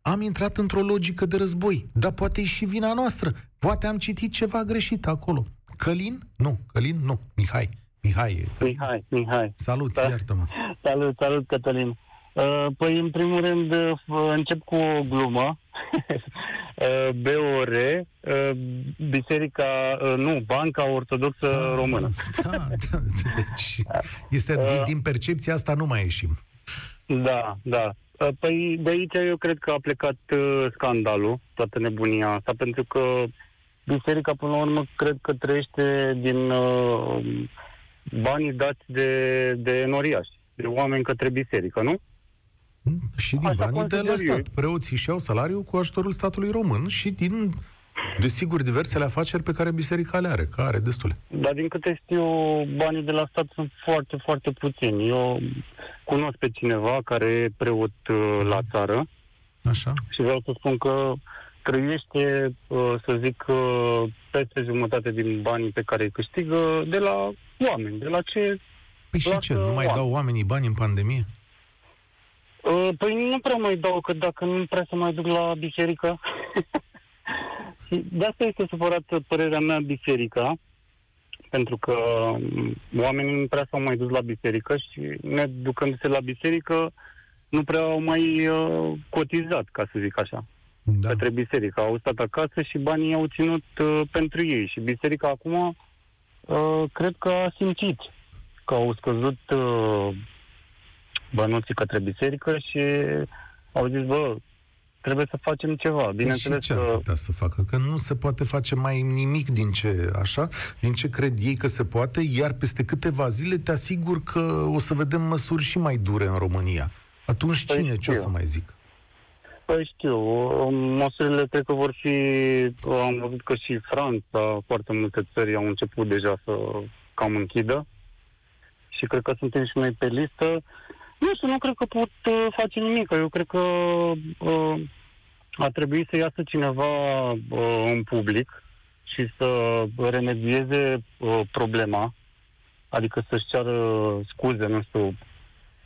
am 0.02 0.22
intrat 0.22 0.58
într-o 0.58 0.82
logică 0.82 1.26
de 1.26 1.38
război. 1.38 1.90
Dar 1.94 2.12
poate 2.12 2.42
e 2.42 2.46
și 2.46 2.66
vina 2.66 2.94
noastră. 2.94 3.32
Poate 3.60 3.88
am 3.88 3.98
citit 3.98 4.32
ceva 4.32 4.64
greșit 4.64 5.08
acolo. 5.08 5.46
Călin? 5.78 6.20
Nu, 6.36 6.60
Călin 6.74 7.00
nu. 7.04 7.20
Mihai. 7.36 7.70
Mihai. 8.02 8.48
Mihai, 8.60 9.06
Mihai. 9.08 9.54
Salut, 9.56 9.94
da. 9.94 10.02
iartă-mă. 10.02 10.46
Salut, 10.82 11.16
salut, 11.20 11.48
Cătălin. 11.48 11.98
Uh, 12.34 12.66
păi, 12.78 13.00
în 13.00 13.10
primul 13.12 13.46
rând, 13.46 13.72
uh, 13.72 14.00
încep 14.36 14.64
cu 14.64 14.76
o 14.76 15.02
glumă. 15.02 15.60
uh, 16.76 17.10
BOR, 17.10 17.68
uh, 18.20 18.58
Biserica, 19.10 19.98
uh, 20.02 20.14
nu, 20.18 20.40
Banca 20.46 20.90
Ortodoxă 20.90 21.74
Română. 21.76 22.10
Da, 22.44 22.50
da, 22.92 23.00
deci 23.36 23.82
este, 24.30 24.56
din, 24.56 24.84
din 24.86 25.02
percepția 25.02 25.54
asta 25.54 25.74
nu 25.74 25.86
mai 25.86 26.02
ieșim. 26.02 26.38
Da, 27.06 27.58
da. 27.62 27.92
Uh, 28.20 28.28
Păi 28.40 28.78
de 28.82 28.90
aici 28.90 29.14
eu 29.14 29.38
cred 29.38 29.58
că 29.58 29.72
a 29.72 29.78
plecat 29.82 30.18
uh, 30.38 30.66
scandalul, 30.74 31.40
toată 31.54 31.80
nebunia 31.80 32.30
asta, 32.30 32.54
pentru 32.58 32.84
că 32.84 33.24
biserica, 33.86 34.34
până 34.34 34.52
la 34.52 34.58
urmă, 34.58 34.86
cred 34.96 35.18
că 35.22 35.34
trăiește 35.34 36.18
din 36.22 36.50
uh, 36.50 37.46
banii 38.22 38.54
dați 38.54 38.84
de, 38.86 39.54
de 39.54 39.78
enoriași, 39.80 40.30
de 40.56 40.68
oameni 40.68 41.04
către 41.04 41.30
biserică, 41.30 41.82
nu? 41.82 41.96
Și 43.18 43.36
din 43.36 43.48
Așa 43.48 43.56
banii 43.56 43.88
de 43.88 43.96
la 43.96 44.02
consider 44.02 44.30
eu. 44.30 44.36
stat. 44.36 44.54
Preoții 44.54 44.98
și-au 44.98 45.18
salariu 45.18 45.64
cu 45.64 45.78
ajutorul 45.78 46.12
statului 46.12 46.52
român 46.52 46.88
și 46.88 47.10
din, 47.10 47.50
desigur, 48.20 48.62
diversele 48.62 49.04
afaceri 49.04 49.44
pe 49.44 49.52
care 49.52 49.72
biserica 49.72 50.20
le 50.20 50.28
are, 50.28 50.48
care 50.56 50.68
are 50.68 50.80
destule. 50.80 51.14
Dar 51.28 51.54
din 51.54 51.68
câte 51.68 52.00
știu, 52.04 52.24
banii 52.76 53.04
de 53.04 53.12
la 53.12 53.26
stat 53.30 53.46
sunt 53.54 53.72
foarte, 53.84 54.18
foarte 54.24 54.52
puțini. 54.52 55.08
Eu 55.08 55.40
cunosc 56.04 56.38
pe 56.38 56.50
cineva 56.50 57.00
care 57.06 57.26
e 57.26 57.50
preot 57.58 57.92
uh, 58.10 58.40
la 58.44 58.60
țară 58.72 59.08
Așa? 59.64 59.94
și 60.10 60.22
vreau 60.22 60.42
să 60.46 60.52
spun 60.58 60.78
că 60.78 61.14
trăiește, 61.62 62.56
uh, 62.68 62.94
să 63.06 63.20
zic, 63.24 63.46
uh, 63.48 64.04
peste 64.32 64.64
jumătate 64.64 65.12
din 65.12 65.42
banii 65.42 65.72
pe 65.72 65.82
care 65.86 66.04
îi 66.04 66.12
câștigă 66.12 66.84
de 66.88 66.98
la 66.98 67.32
oameni, 67.70 68.00
de 68.00 68.08
la 68.08 68.22
ce... 68.22 68.60
Păi 69.10 69.20
și 69.20 69.28
Lasă 69.28 69.40
ce, 69.40 69.54
nu 69.54 69.60
mai 69.60 69.74
oameni. 69.74 69.94
dau 69.94 70.10
oamenii 70.10 70.44
bani 70.44 70.68
în 70.68 70.74
pandemie? 70.74 71.26
Uh, 72.62 72.90
Păi 72.98 73.28
nu 73.30 73.40
prea 73.40 73.56
mai 73.56 73.76
dau, 73.76 74.02
că 74.02 74.14
dacă 74.14 74.46
nu 74.46 74.66
prea 74.66 74.86
să 74.90 74.96
mai 74.96 75.14
duc 75.14 75.26
la 75.28 75.54
biserică... 75.58 76.20
Și 77.96 78.06
de 78.12 78.26
asta 78.26 78.46
este 78.46 78.66
supărată 78.70 79.20
părerea 79.28 79.60
mea 79.60 79.80
biserica, 79.80 80.56
pentru 81.50 81.78
că 81.78 81.96
m, 82.40 82.76
oamenii 82.98 83.40
nu 83.40 83.48
prea 83.48 83.68
s-au 83.70 83.82
mai 83.82 83.98
dus 83.98 84.10
la 84.10 84.22
biserică 84.22 84.76
și 84.78 85.00
ne 85.22 85.46
ducându-se 85.46 86.08
la 86.08 86.20
biserică 86.20 86.94
nu 87.50 87.64
prea 87.64 87.82
au 87.82 88.02
mai 88.02 88.48
uh, 88.48 88.98
cotizat, 89.10 89.66
ca 89.72 89.90
să 89.92 90.00
zic 90.00 90.20
așa, 90.20 90.46
Da. 90.84 91.08
către 91.08 91.30
biserică. 91.30 91.82
Au 91.82 91.98
stat 91.98 92.20
acasă 92.20 92.62
și 92.62 92.78
banii 92.78 93.14
au 93.14 93.26
ținut 93.28 93.64
uh, 93.82 94.02
pentru 94.12 94.46
ei. 94.46 94.68
Și 94.68 94.80
biserica 94.80 95.28
acum 95.28 95.78
uh, 96.42 96.84
cred 96.94 97.16
că 97.18 97.30
a 97.30 97.54
simțit 97.58 98.00
că 98.66 98.74
au 98.74 98.94
scăzut 98.94 99.40
uh, 99.50 100.16
bănuții 101.34 101.74
către 101.74 102.00
biserică 102.00 102.58
și 102.58 102.80
au 103.72 103.88
zis, 103.88 104.06
bă, 104.06 104.36
trebuie 105.06 105.26
să 105.30 105.38
facem 105.42 105.76
ceva. 105.76 106.02
Păi 106.04 106.12
și 106.12 106.16
Bineînțeles 106.16 106.66
ce 106.66 106.74
ar 106.74 106.80
că... 106.80 106.92
putea 106.94 107.16
să 107.16 107.32
facă? 107.32 107.66
Că 107.70 107.78
nu 107.78 107.98
se 107.98 108.16
poate 108.16 108.44
face 108.44 108.76
mai 108.76 109.02
nimic 109.02 109.50
din 109.50 109.72
ce, 109.72 110.10
așa, 110.22 110.48
din 110.80 110.94
ce 110.94 111.10
cred 111.10 111.34
ei 111.42 111.56
că 111.56 111.68
se 111.68 111.86
poate, 111.86 112.22
iar 112.30 112.54
peste 112.54 112.86
câteva 112.86 113.30
zile 113.30 113.58
te 113.58 113.72
asigur 113.72 114.24
că 114.24 114.70
o 114.74 114.80
să 114.80 114.94
vedem 114.94 115.22
măsuri 115.22 115.64
și 115.64 115.78
mai 115.78 115.98
dure 115.98 116.28
în 116.28 116.36
România. 116.36 116.92
Atunci 117.26 117.66
Păi 117.66 117.76
cine 117.76 117.96
ce 117.96 118.12
o 118.12 118.14
știu. 118.14 118.26
să 118.26 118.30
mai 118.30 118.46
zic? 118.46 118.74
Păi 119.66 119.92
știu, 119.96 120.18
uh, 120.18 120.68
măsurile 120.98 121.48
cred 121.50 121.64
că 121.64 121.74
vor 121.74 121.96
fi, 122.02 122.16
uh, 122.86 123.00
am 123.04 123.20
văzut 123.20 123.42
că 123.44 123.56
și 123.56 123.78
Franța, 123.78 124.60
foarte 124.68 124.94
multe 124.94 125.28
țări 125.34 125.56
au 125.56 125.68
început 125.68 126.08
deja 126.08 126.36
să 126.44 126.54
cam 127.14 127.36
închidă 127.36 127.86
și 128.90 129.06
cred 129.06 129.22
că 129.22 129.34
suntem 129.38 129.66
și 129.66 129.78
noi 129.78 129.92
pe 129.92 130.08
listă. 130.08 130.64
Nu 131.18 131.36
știu, 131.36 131.48
nu 131.48 131.58
cred 131.58 131.74
că 131.76 131.86
pot 131.86 132.10
uh, 132.26 132.48
face 132.58 132.80
nimic. 132.80 133.12
Eu 133.12 133.30
cred 133.30 133.46
că 133.48 133.58
uh, 133.58 134.82
ar 135.52 135.72
trebui 135.72 136.08
să 136.10 136.18
iasă 136.18 136.44
cineva 136.46 137.30
uh, 137.32 137.84
în 137.86 138.04
public 138.04 138.64
și 139.04 139.28
să 139.38 139.48
remedieze 140.10 141.04
uh, 141.18 141.42
problema, 141.52 142.14
adică 142.90 143.26
să-și 143.30 143.46
ceară 143.46 144.20
scuze, 144.28 144.66
nu 144.66 144.82
știu, 144.82 145.16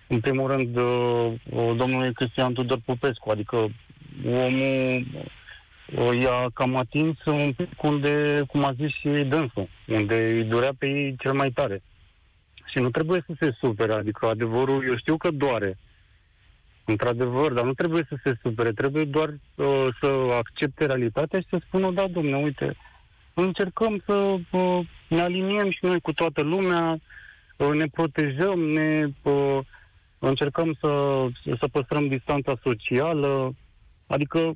în 0.08 0.20
primul 0.20 0.52
rând, 0.52 0.76
uh, 0.76 1.34
uh, 1.50 1.76
domnului 1.76 2.14
Cristian 2.14 2.54
Tudor 2.54 2.80
Popescu, 2.86 3.30
adică 3.30 3.56
omul 4.26 5.06
uh, 5.96 6.22
i-a 6.22 6.50
cam 6.54 6.76
atins 6.76 7.26
un 7.26 7.54
pic 7.54 7.84
unde, 7.84 8.44
cum 8.48 8.64
a 8.64 8.74
zis 8.74 8.92
și 8.92 9.08
dânsul, 9.08 9.70
unde 9.88 10.16
îi 10.16 10.44
durea 10.44 10.72
pe 10.78 10.88
ei 10.88 11.16
cel 11.20 11.34
mai 11.34 11.50
tare. 11.50 11.82
Și 12.70 12.80
nu 12.80 12.90
trebuie 12.90 13.24
să 13.26 13.34
se 13.40 13.56
supere, 13.62 13.94
adică 13.94 14.26
adevărul, 14.26 14.86
eu 14.88 14.98
știu 14.98 15.18
că 15.18 15.32
doare, 15.32 15.78
într-adevăr, 16.86 17.54
dar 17.54 17.64
nu 17.64 17.74
trebuie 17.74 18.06
să 18.10 18.16
se 18.24 18.38
supere, 18.42 18.72
trebuie 18.72 19.04
doar 19.04 19.30
uh, 19.30 19.88
să 20.02 20.08
accepte 20.38 20.86
realitatea 20.86 21.40
și 21.40 21.48
să 21.50 21.62
spună, 21.66 21.92
da, 21.92 22.08
domne, 22.08 22.36
uite, 22.38 22.76
încercăm 23.34 24.02
să 24.06 24.14
uh, 24.52 24.80
ne 25.08 25.22
aliniem 25.22 25.72
și 25.72 25.80
noi 25.86 26.00
cu 26.00 26.14
toată 26.14 26.42
lumea, 26.42 27.00
uh, 27.58 27.68
ne 27.68 27.86
protejăm, 27.86 28.60
ne 28.60 29.08
uh, 29.22 29.60
încercăm 30.20 30.78
să, 30.80 31.26
să 31.60 31.68
păstrăm 31.72 32.08
distanța 32.08 32.54
socială, 32.64 33.56
adică, 34.08 34.54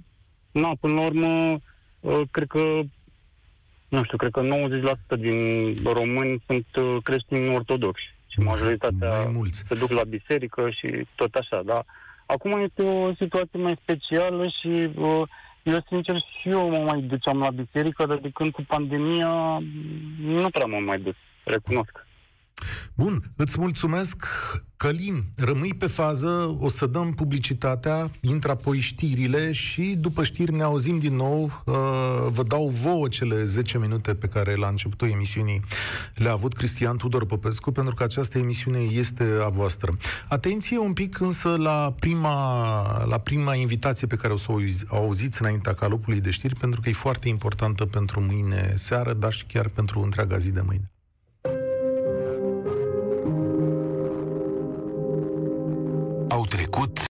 na, 0.51 0.71
până 0.79 0.93
la 0.93 1.05
urmă, 1.05 1.59
uh, 1.99 2.21
cred 2.31 2.47
că, 2.47 2.79
nu 3.93 4.03
știu, 4.03 4.17
cred 4.17 4.31
că 4.31 4.41
90% 5.15 5.19
din 5.19 5.73
români 5.83 6.43
sunt 6.47 6.65
uh, 6.75 6.97
creștini 7.03 7.55
ortodoxi 7.55 8.13
și 8.27 8.39
majoritatea 8.39 9.09
Mai 9.23 9.31
mulți. 9.35 9.63
se 9.67 9.75
duc 9.75 9.91
la 9.91 10.03
biserică 10.03 10.69
și 10.69 11.05
tot 11.15 11.33
așa, 11.35 11.61
da? 11.65 11.83
Acum 12.25 12.51
este 12.51 12.81
o 12.83 13.13
situație 13.13 13.59
mai 13.59 13.79
specială 13.81 14.47
și 14.47 14.89
uh, 14.95 15.21
eu, 15.63 15.79
sincer, 15.87 16.15
și 16.39 16.49
eu 16.49 16.69
mă 16.69 16.77
mai 16.77 17.01
duceam 17.01 17.39
la 17.39 17.49
biserică, 17.49 18.05
dar 18.05 18.17
de 18.17 18.29
când 18.33 18.51
cu 18.51 18.63
pandemia 18.67 19.61
nu 20.19 20.49
prea 20.49 20.65
mă 20.65 20.79
mai 20.85 20.99
dus, 20.99 21.15
recunosc. 21.43 22.07
Bun, 22.93 23.31
îți 23.35 23.59
mulțumesc. 23.59 24.25
Călin, 24.77 25.23
rămâi 25.35 25.73
pe 25.73 25.87
fază, 25.87 26.57
o 26.59 26.69
să 26.69 26.85
dăm 26.85 27.13
publicitatea, 27.13 28.11
intră 28.21 28.51
apoi 28.51 28.79
știrile 28.79 29.51
și 29.51 29.95
după 29.99 30.23
știri 30.23 30.53
ne 30.53 30.63
auzim 30.63 30.99
din 30.99 31.15
nou. 31.15 31.63
Uh, 31.65 31.73
Vă 32.29 32.43
dau 32.43 32.67
vouă 32.67 33.07
cele 33.07 33.45
10 33.45 33.77
minute 33.77 34.15
pe 34.15 34.27
care 34.27 34.55
la 34.55 34.67
începutul 34.67 35.09
emisiunii 35.09 35.61
le-a 36.15 36.31
avut 36.31 36.53
Cristian 36.53 36.97
Tudor 36.97 37.25
Popescu, 37.25 37.71
pentru 37.71 37.93
că 37.93 38.03
această 38.03 38.37
emisiune 38.37 38.79
este 38.79 39.27
a 39.43 39.49
voastră. 39.49 39.93
Atenție 40.27 40.77
un 40.77 40.93
pic 40.93 41.19
însă 41.19 41.55
la 41.57 41.95
prima, 41.99 43.05
la 43.05 43.17
prima 43.17 43.55
invitație 43.55 44.07
pe 44.07 44.15
care 44.15 44.33
o 44.33 44.37
să 44.37 44.51
o 44.51 44.53
auzi- 44.53 44.85
o 44.87 44.95
auziți 44.95 45.41
înaintea 45.41 45.73
calopului 45.73 46.21
de 46.21 46.31
știri, 46.31 46.55
pentru 46.55 46.81
că 46.81 46.89
e 46.89 46.93
foarte 46.93 47.27
importantă 47.27 47.85
pentru 47.85 48.21
mâine 48.21 48.73
seară, 48.75 49.13
dar 49.13 49.33
și 49.33 49.45
chiar 49.45 49.67
pentru 49.69 49.99
întreaga 50.01 50.37
zi 50.37 50.51
de 50.51 50.61
mâine. 50.61 50.92
Trecut 56.53 57.12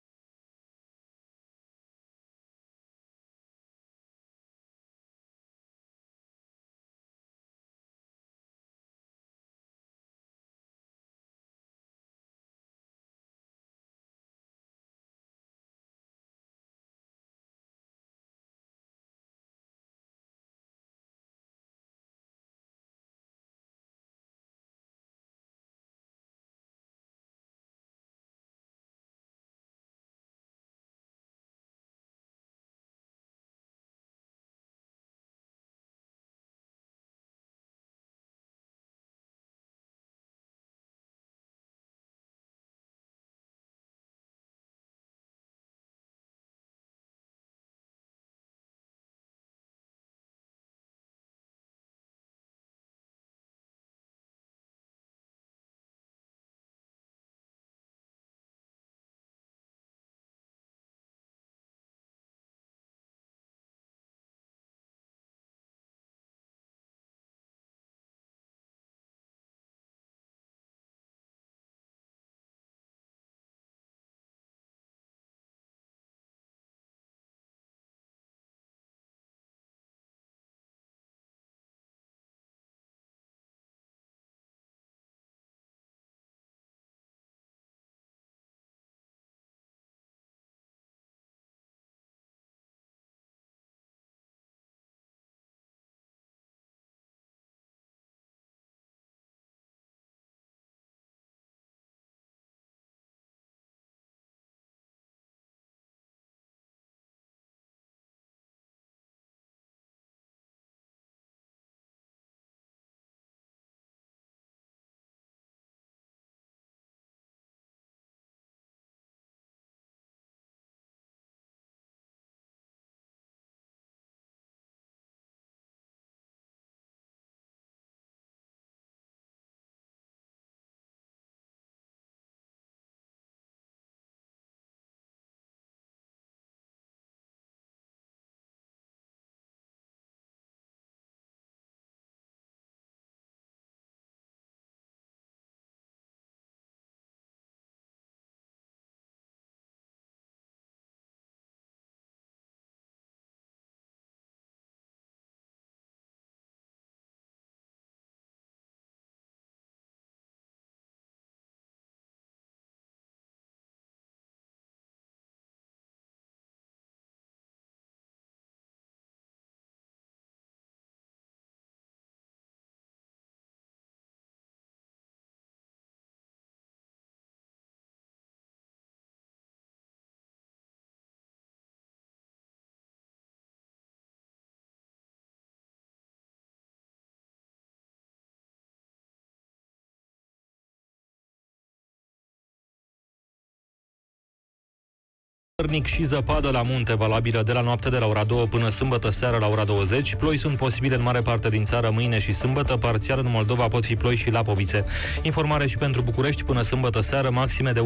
Puternic 195.62 195.86
și 195.86 196.02
zăpadă 196.02 196.50
la 196.50 196.62
munte, 196.62 196.94
valabilă 196.94 197.42
de 197.42 197.52
la 197.52 197.60
noapte 197.60 197.88
de 197.88 197.98
la 197.98 198.06
ora 198.06 198.24
2 198.24 198.46
până 198.46 198.68
sâmbătă 198.68 199.10
seară 199.10 199.36
la 199.40 199.48
ora 199.48 199.64
20. 199.64 200.14
Ploi 200.14 200.36
sunt 200.36 200.56
posibile 200.56 200.94
în 200.94 201.02
mare 201.02 201.20
parte 201.20 201.48
din 201.48 201.64
țară 201.64 201.90
mâine 201.90 202.18
și 202.18 202.32
sâmbătă. 202.32 202.76
Parțial 202.76 203.18
în 203.18 203.30
Moldova 203.30 203.68
pot 203.68 203.84
fi 203.84 203.96
ploi 203.96 204.16
și 204.16 204.30
lapovițe. 204.30 204.84
Informare 205.22 205.66
și 205.66 205.78
pentru 205.78 206.02
București 206.02 206.44
până 206.44 206.62
sâmbătă 206.62 207.00
seară, 207.00 207.30
maxime 207.30 207.72
de 207.72 207.84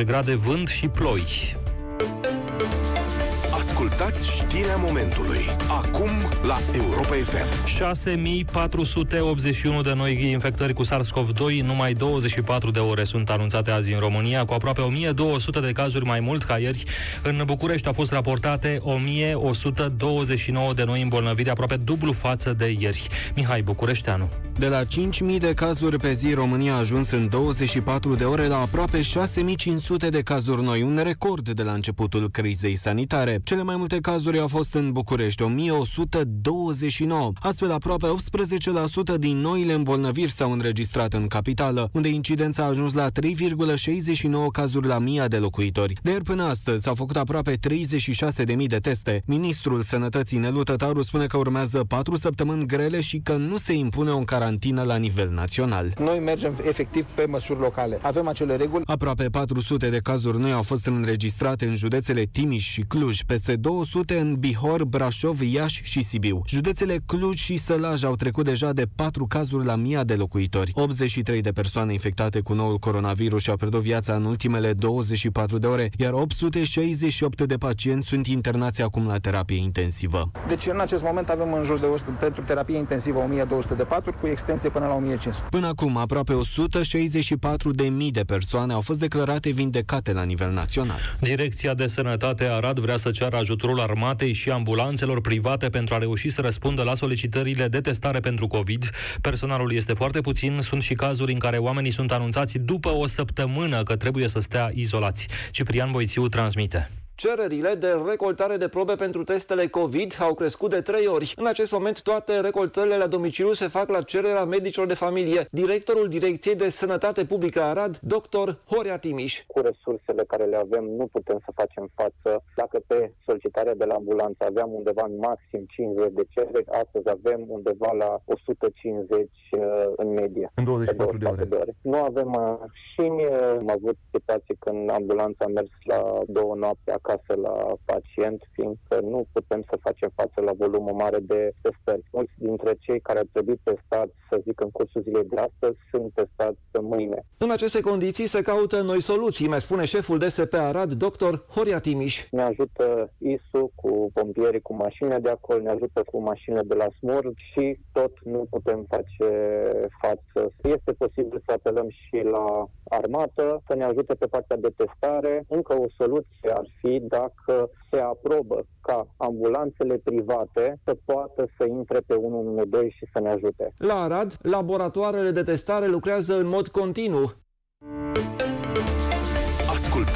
11-12 0.00 0.04
grade, 0.04 0.34
vânt 0.34 0.68
și 0.68 0.88
ploi. 0.88 1.24
Ascultați 3.98 4.36
știrea 4.36 4.76
momentului. 4.76 5.44
Acum 5.68 6.10
la 6.46 6.58
Europa 6.74 7.14
FM. 7.14 7.66
6481 7.66 9.80
de 9.80 9.92
noi 9.94 10.30
infectări 10.30 10.72
cu 10.72 10.84
SARS-CoV-2, 10.84 11.64
numai 11.64 11.94
24 11.94 12.70
de 12.70 12.78
ore 12.78 13.04
sunt 13.04 13.30
anunțate 13.30 13.70
azi 13.70 13.92
în 13.92 13.98
România, 13.98 14.44
cu 14.44 14.52
aproape 14.52 14.80
1200 14.80 15.60
de 15.60 15.72
cazuri 15.72 16.04
mai 16.04 16.20
mult 16.20 16.42
ca 16.42 16.58
ieri. 16.58 16.84
În 17.22 17.42
București 17.46 17.86
au 17.86 17.92
fost 17.92 18.12
raportate 18.12 18.80
1129 18.82 20.74
de 20.74 20.84
noi 20.84 21.02
îmbolnăviri, 21.02 21.50
aproape 21.50 21.76
dublu 21.76 22.12
față 22.12 22.52
de 22.52 22.76
ieri. 22.78 23.08
Mihai 23.36 23.62
Bucureșteanu. 23.62 24.30
De 24.58 24.66
la 24.66 24.82
5.000 24.84 25.38
de 25.38 25.54
cazuri 25.54 25.98
pe 25.98 26.12
zi, 26.12 26.32
România 26.32 26.74
a 26.74 26.78
ajuns 26.78 27.10
în 27.10 27.28
24 27.28 28.14
de 28.14 28.24
ore 28.24 28.46
la 28.46 28.58
aproape 28.58 29.00
6.500 29.00 30.08
de 30.10 30.22
cazuri 30.22 30.62
noi, 30.62 30.82
un 30.82 31.00
record 31.02 31.48
de 31.48 31.62
la 31.62 31.72
începutul 31.72 32.30
crizei 32.30 32.76
sanitare. 32.76 33.40
Cele 33.44 33.62
mai 33.62 33.76
multe 33.76 33.87
cazuri 33.96 34.38
au 34.38 34.46
fost 34.46 34.74
în 34.74 34.92
București, 34.92 35.42
1129. 35.42 37.32
Astfel, 37.40 37.72
aproape 37.72 38.06
18% 39.14 39.18
din 39.18 39.36
noile 39.36 39.72
îmbolnăviri 39.72 40.30
s-au 40.30 40.52
înregistrat 40.52 41.12
în 41.12 41.26
capitală, 41.26 41.88
unde 41.92 42.08
incidența 42.08 42.62
a 42.62 42.66
ajuns 42.66 42.92
la 42.92 43.06
3,69 43.10 44.30
cazuri 44.52 44.86
la 44.86 44.98
mii 44.98 45.20
de 45.28 45.36
locuitori. 45.36 45.96
De 46.02 46.10
ieri 46.10 46.24
până 46.24 46.42
astăzi 46.42 46.82
s-au 46.82 46.94
făcut 46.94 47.16
aproape 47.16 47.56
36.000 48.56 48.66
de 48.66 48.76
teste. 48.76 49.22
Ministrul 49.26 49.82
Sănătății 49.82 50.38
Nelu 50.38 50.62
Tătaru 50.62 51.02
spune 51.02 51.26
că 51.26 51.36
urmează 51.36 51.84
4 51.88 52.16
săptămâni 52.16 52.66
grele 52.66 53.00
și 53.00 53.18
că 53.18 53.32
nu 53.36 53.56
se 53.56 53.72
impune 53.72 54.10
o 54.10 54.18
carantină 54.18 54.82
la 54.82 54.96
nivel 54.96 55.30
național. 55.30 55.94
Noi 55.98 56.18
mergem 56.18 56.54
efectiv 56.66 57.04
pe 57.04 57.24
măsuri 57.24 57.58
locale. 57.58 57.98
Avem 58.02 58.28
acele 58.28 58.56
reguli. 58.56 58.82
Aproape 58.86 59.24
400 59.24 59.88
de 59.88 59.98
cazuri 59.98 60.38
noi 60.38 60.52
au 60.52 60.62
fost 60.62 60.86
înregistrate 60.86 61.66
în 61.66 61.74
județele 61.74 62.22
Timiș 62.22 62.64
și 62.64 62.80
Cluj, 62.80 63.20
peste 63.26 63.56
200 63.78 64.18
în 64.18 64.34
Bihor, 64.34 64.84
Brașov, 64.84 65.40
Iași 65.40 65.80
și 65.84 66.02
Sibiu. 66.02 66.42
Județele 66.46 66.98
Cluj 67.06 67.38
și 67.38 67.56
Sălaj 67.56 68.04
au 68.04 68.16
trecut 68.16 68.44
deja 68.44 68.72
de 68.72 68.86
4 68.94 69.26
cazuri 69.26 69.64
la 69.64 69.74
mii 69.74 70.00
de 70.04 70.14
locuitori. 70.14 70.72
83 70.74 71.40
de 71.40 71.50
persoane 71.50 71.92
infectate 71.92 72.40
cu 72.40 72.52
noul 72.52 72.78
coronavirus 72.78 73.42
și-au 73.42 73.56
pierdut 73.56 73.80
viața 73.80 74.14
în 74.14 74.24
ultimele 74.24 74.72
24 74.72 75.58
de 75.58 75.66
ore, 75.66 75.90
iar 75.96 76.12
868 76.12 77.42
de 77.42 77.56
pacienți 77.56 78.08
sunt 78.08 78.26
internați 78.26 78.82
acum 78.82 79.06
la 79.06 79.18
terapie 79.18 79.56
intensivă. 79.56 80.30
Deci 80.48 80.66
în 80.66 80.80
acest 80.80 81.02
moment 81.02 81.28
avem 81.28 81.52
în 81.52 81.64
jur 81.64 81.78
de 81.78 81.86
100, 81.86 82.10
pentru 82.10 82.42
terapie 82.42 82.76
intensivă 82.76 83.18
1200 83.18 83.74
de 83.74 83.82
paturi 83.82 84.20
cu 84.20 84.26
extensie 84.26 84.68
până 84.68 84.86
la 84.86 84.94
1500. 84.94 85.46
Până 85.50 85.66
acum, 85.66 85.96
aproape 85.96 86.32
164 86.32 87.70
de 87.70 87.84
mii 87.84 88.10
de 88.10 88.22
persoane 88.22 88.72
au 88.72 88.80
fost 88.80 89.00
declarate 89.00 89.50
vindecate 89.50 90.12
la 90.12 90.22
nivel 90.22 90.52
național. 90.52 90.98
Direcția 91.20 91.74
de 91.74 91.86
Sănătate 91.86 92.44
Arad 92.44 92.78
vrea 92.78 92.96
să 92.96 93.10
ceară 93.10 93.36
ajutorul 93.68 93.96
armatei 93.96 94.32
și 94.32 94.50
ambulanțelor 94.50 95.20
private 95.20 95.68
pentru 95.68 95.94
a 95.94 95.98
reuși 95.98 96.28
să 96.28 96.40
răspundă 96.40 96.82
la 96.82 96.94
solicitările 96.94 97.68
de 97.68 97.80
testare 97.80 98.20
pentru 98.20 98.46
COVID. 98.46 98.90
Personalul 99.20 99.72
este 99.72 99.92
foarte 99.92 100.20
puțin, 100.20 100.58
sunt 100.60 100.82
și 100.82 100.94
cazuri 100.94 101.32
în 101.32 101.38
care 101.38 101.56
oamenii 101.56 101.90
sunt 101.90 102.12
anunțați 102.12 102.58
după 102.58 102.88
o 102.88 103.06
săptămână 103.06 103.82
că 103.82 103.96
trebuie 103.96 104.28
să 104.28 104.38
stea 104.38 104.70
izolați. 104.74 105.28
Ciprian 105.50 105.90
Voițiu 105.90 106.28
transmite. 106.28 106.90
Cererile 107.24 107.74
de 107.74 108.02
recoltare 108.06 108.56
de 108.56 108.68
probe 108.68 108.94
pentru 108.94 109.24
testele 109.24 109.66
COVID 109.66 110.16
au 110.20 110.34
crescut 110.34 110.70
de 110.70 110.80
trei 110.80 111.06
ori. 111.06 111.34
În 111.36 111.46
acest 111.46 111.72
moment, 111.72 112.02
toate 112.02 112.40
recoltările 112.40 112.96
la 112.96 113.06
domiciliu 113.06 113.52
se 113.52 113.66
fac 113.66 113.88
la 113.88 114.02
cererea 114.02 114.44
medicilor 114.44 114.86
de 114.86 114.94
familie. 114.94 115.48
Directorul 115.50 116.08
Direcției 116.08 116.54
de 116.54 116.68
Sănătate 116.68 117.24
Publică 117.24 117.62
Arad, 117.62 117.98
dr. 117.98 118.48
Horia 118.70 118.98
Timiș. 118.98 119.42
Cu 119.46 119.60
resursele 119.60 120.24
care 120.26 120.44
le 120.44 120.56
avem, 120.56 120.84
nu 120.84 121.06
putem 121.06 121.38
să 121.44 121.50
facem 121.54 121.90
față. 121.94 122.44
Dacă 122.56 122.80
pe 122.86 123.12
solicitarea 123.26 123.74
de 123.74 123.84
la 123.84 123.94
ambulanță 123.94 124.44
aveam 124.44 124.70
undeva 124.72 125.04
în 125.06 125.16
maxim 125.16 125.66
50 125.68 126.12
de 126.12 126.22
cereri, 126.28 126.70
astăzi 126.82 127.08
avem 127.08 127.44
undeva 127.48 127.92
la 127.92 128.20
150 128.24 129.20
uh, 129.20 129.60
în 129.96 130.08
medie. 130.12 130.50
În 130.54 130.64
24 130.64 131.18
de 131.18 131.26
ore. 131.26 131.44
de 131.44 131.56
ore. 131.56 131.74
Nu 131.82 131.98
avem 132.02 132.28
mașini, 132.28 133.26
am 133.58 133.70
avut 133.70 133.96
situații 134.12 134.56
când 134.58 134.90
ambulanța 134.90 135.44
a 135.44 135.48
mers 135.48 135.70
la 135.84 136.20
două 136.26 136.54
noapte 136.54 136.90
acasă 136.90 137.06
la 137.16 137.74
pacient, 137.84 138.42
fiindcă 138.52 139.00
nu 139.00 139.26
putem 139.32 139.62
să 139.70 139.78
facem 139.80 140.10
față 140.14 140.40
la 140.40 140.52
volumul 140.52 140.92
mare 140.92 141.18
de 141.18 141.52
testări. 141.60 142.02
Mulți 142.12 142.32
dintre 142.36 142.74
cei 142.78 143.00
care 143.00 143.18
ar 143.18 143.26
trebui 143.32 143.60
testați, 143.62 144.12
să 144.30 144.40
zic, 144.44 144.60
în 144.60 144.70
cursul 144.70 145.02
zilei 145.02 145.24
de 145.24 145.36
astăzi, 145.36 145.78
sunt 145.90 146.12
testați 146.14 146.58
mâine. 146.80 147.24
În 147.38 147.50
aceste 147.50 147.80
condiții 147.80 148.26
se 148.26 148.42
caută 148.42 148.80
noi 148.80 149.00
soluții, 149.02 149.48
mai 149.48 149.60
spune 149.60 149.84
șeful 149.84 150.18
DSP 150.18 150.54
Arad, 150.54 150.92
dr. 150.92 151.34
Horia 151.54 151.78
Timiș. 151.78 152.26
Ne 152.30 152.42
ajută 152.42 153.12
ISU 153.18 153.72
cu 153.74 154.10
pompierii 154.12 154.60
cu 154.60 154.74
mașinile 154.74 155.18
de 155.18 155.28
acolo, 155.28 155.60
ne 155.62 155.70
ajută 155.70 156.02
cu 156.02 156.18
mașinile 156.20 156.62
de 156.62 156.74
la 156.74 156.86
SMUR 156.98 157.32
și 157.52 157.78
tot 157.92 158.12
nu 158.24 158.46
putem 158.50 158.86
face 158.88 159.30
față. 160.00 160.52
Este 160.62 160.92
posibil 160.92 161.42
să 161.46 161.52
apelăm 161.52 161.88
și 161.88 162.22
la 162.22 162.68
armată 162.88 163.62
să 163.66 163.74
ne 163.74 163.84
ajute 163.84 164.14
pe 164.14 164.26
partea 164.26 164.56
de 164.56 164.72
testare. 164.76 165.44
Încă 165.48 165.78
o 165.78 165.86
soluție 165.96 166.50
ar 166.54 166.66
fi 166.80 166.97
dacă 167.00 167.70
se 167.90 167.98
aprobă 168.00 168.64
ca 168.80 169.06
ambulanțele 169.16 170.00
private 170.04 170.80
să 170.84 170.96
poată 171.04 171.48
să 171.58 171.66
intre 171.66 171.98
pe 172.06 172.14
112 172.14 172.96
și 172.96 173.06
să 173.12 173.20
ne 173.20 173.28
ajute. 173.28 173.74
La 173.78 174.02
Arad, 174.02 174.36
laboratoarele 174.42 175.30
de 175.30 175.42
testare 175.42 175.86
lucrează 175.86 176.34
în 176.34 176.46
mod 176.46 176.68
continuu. 176.68 177.32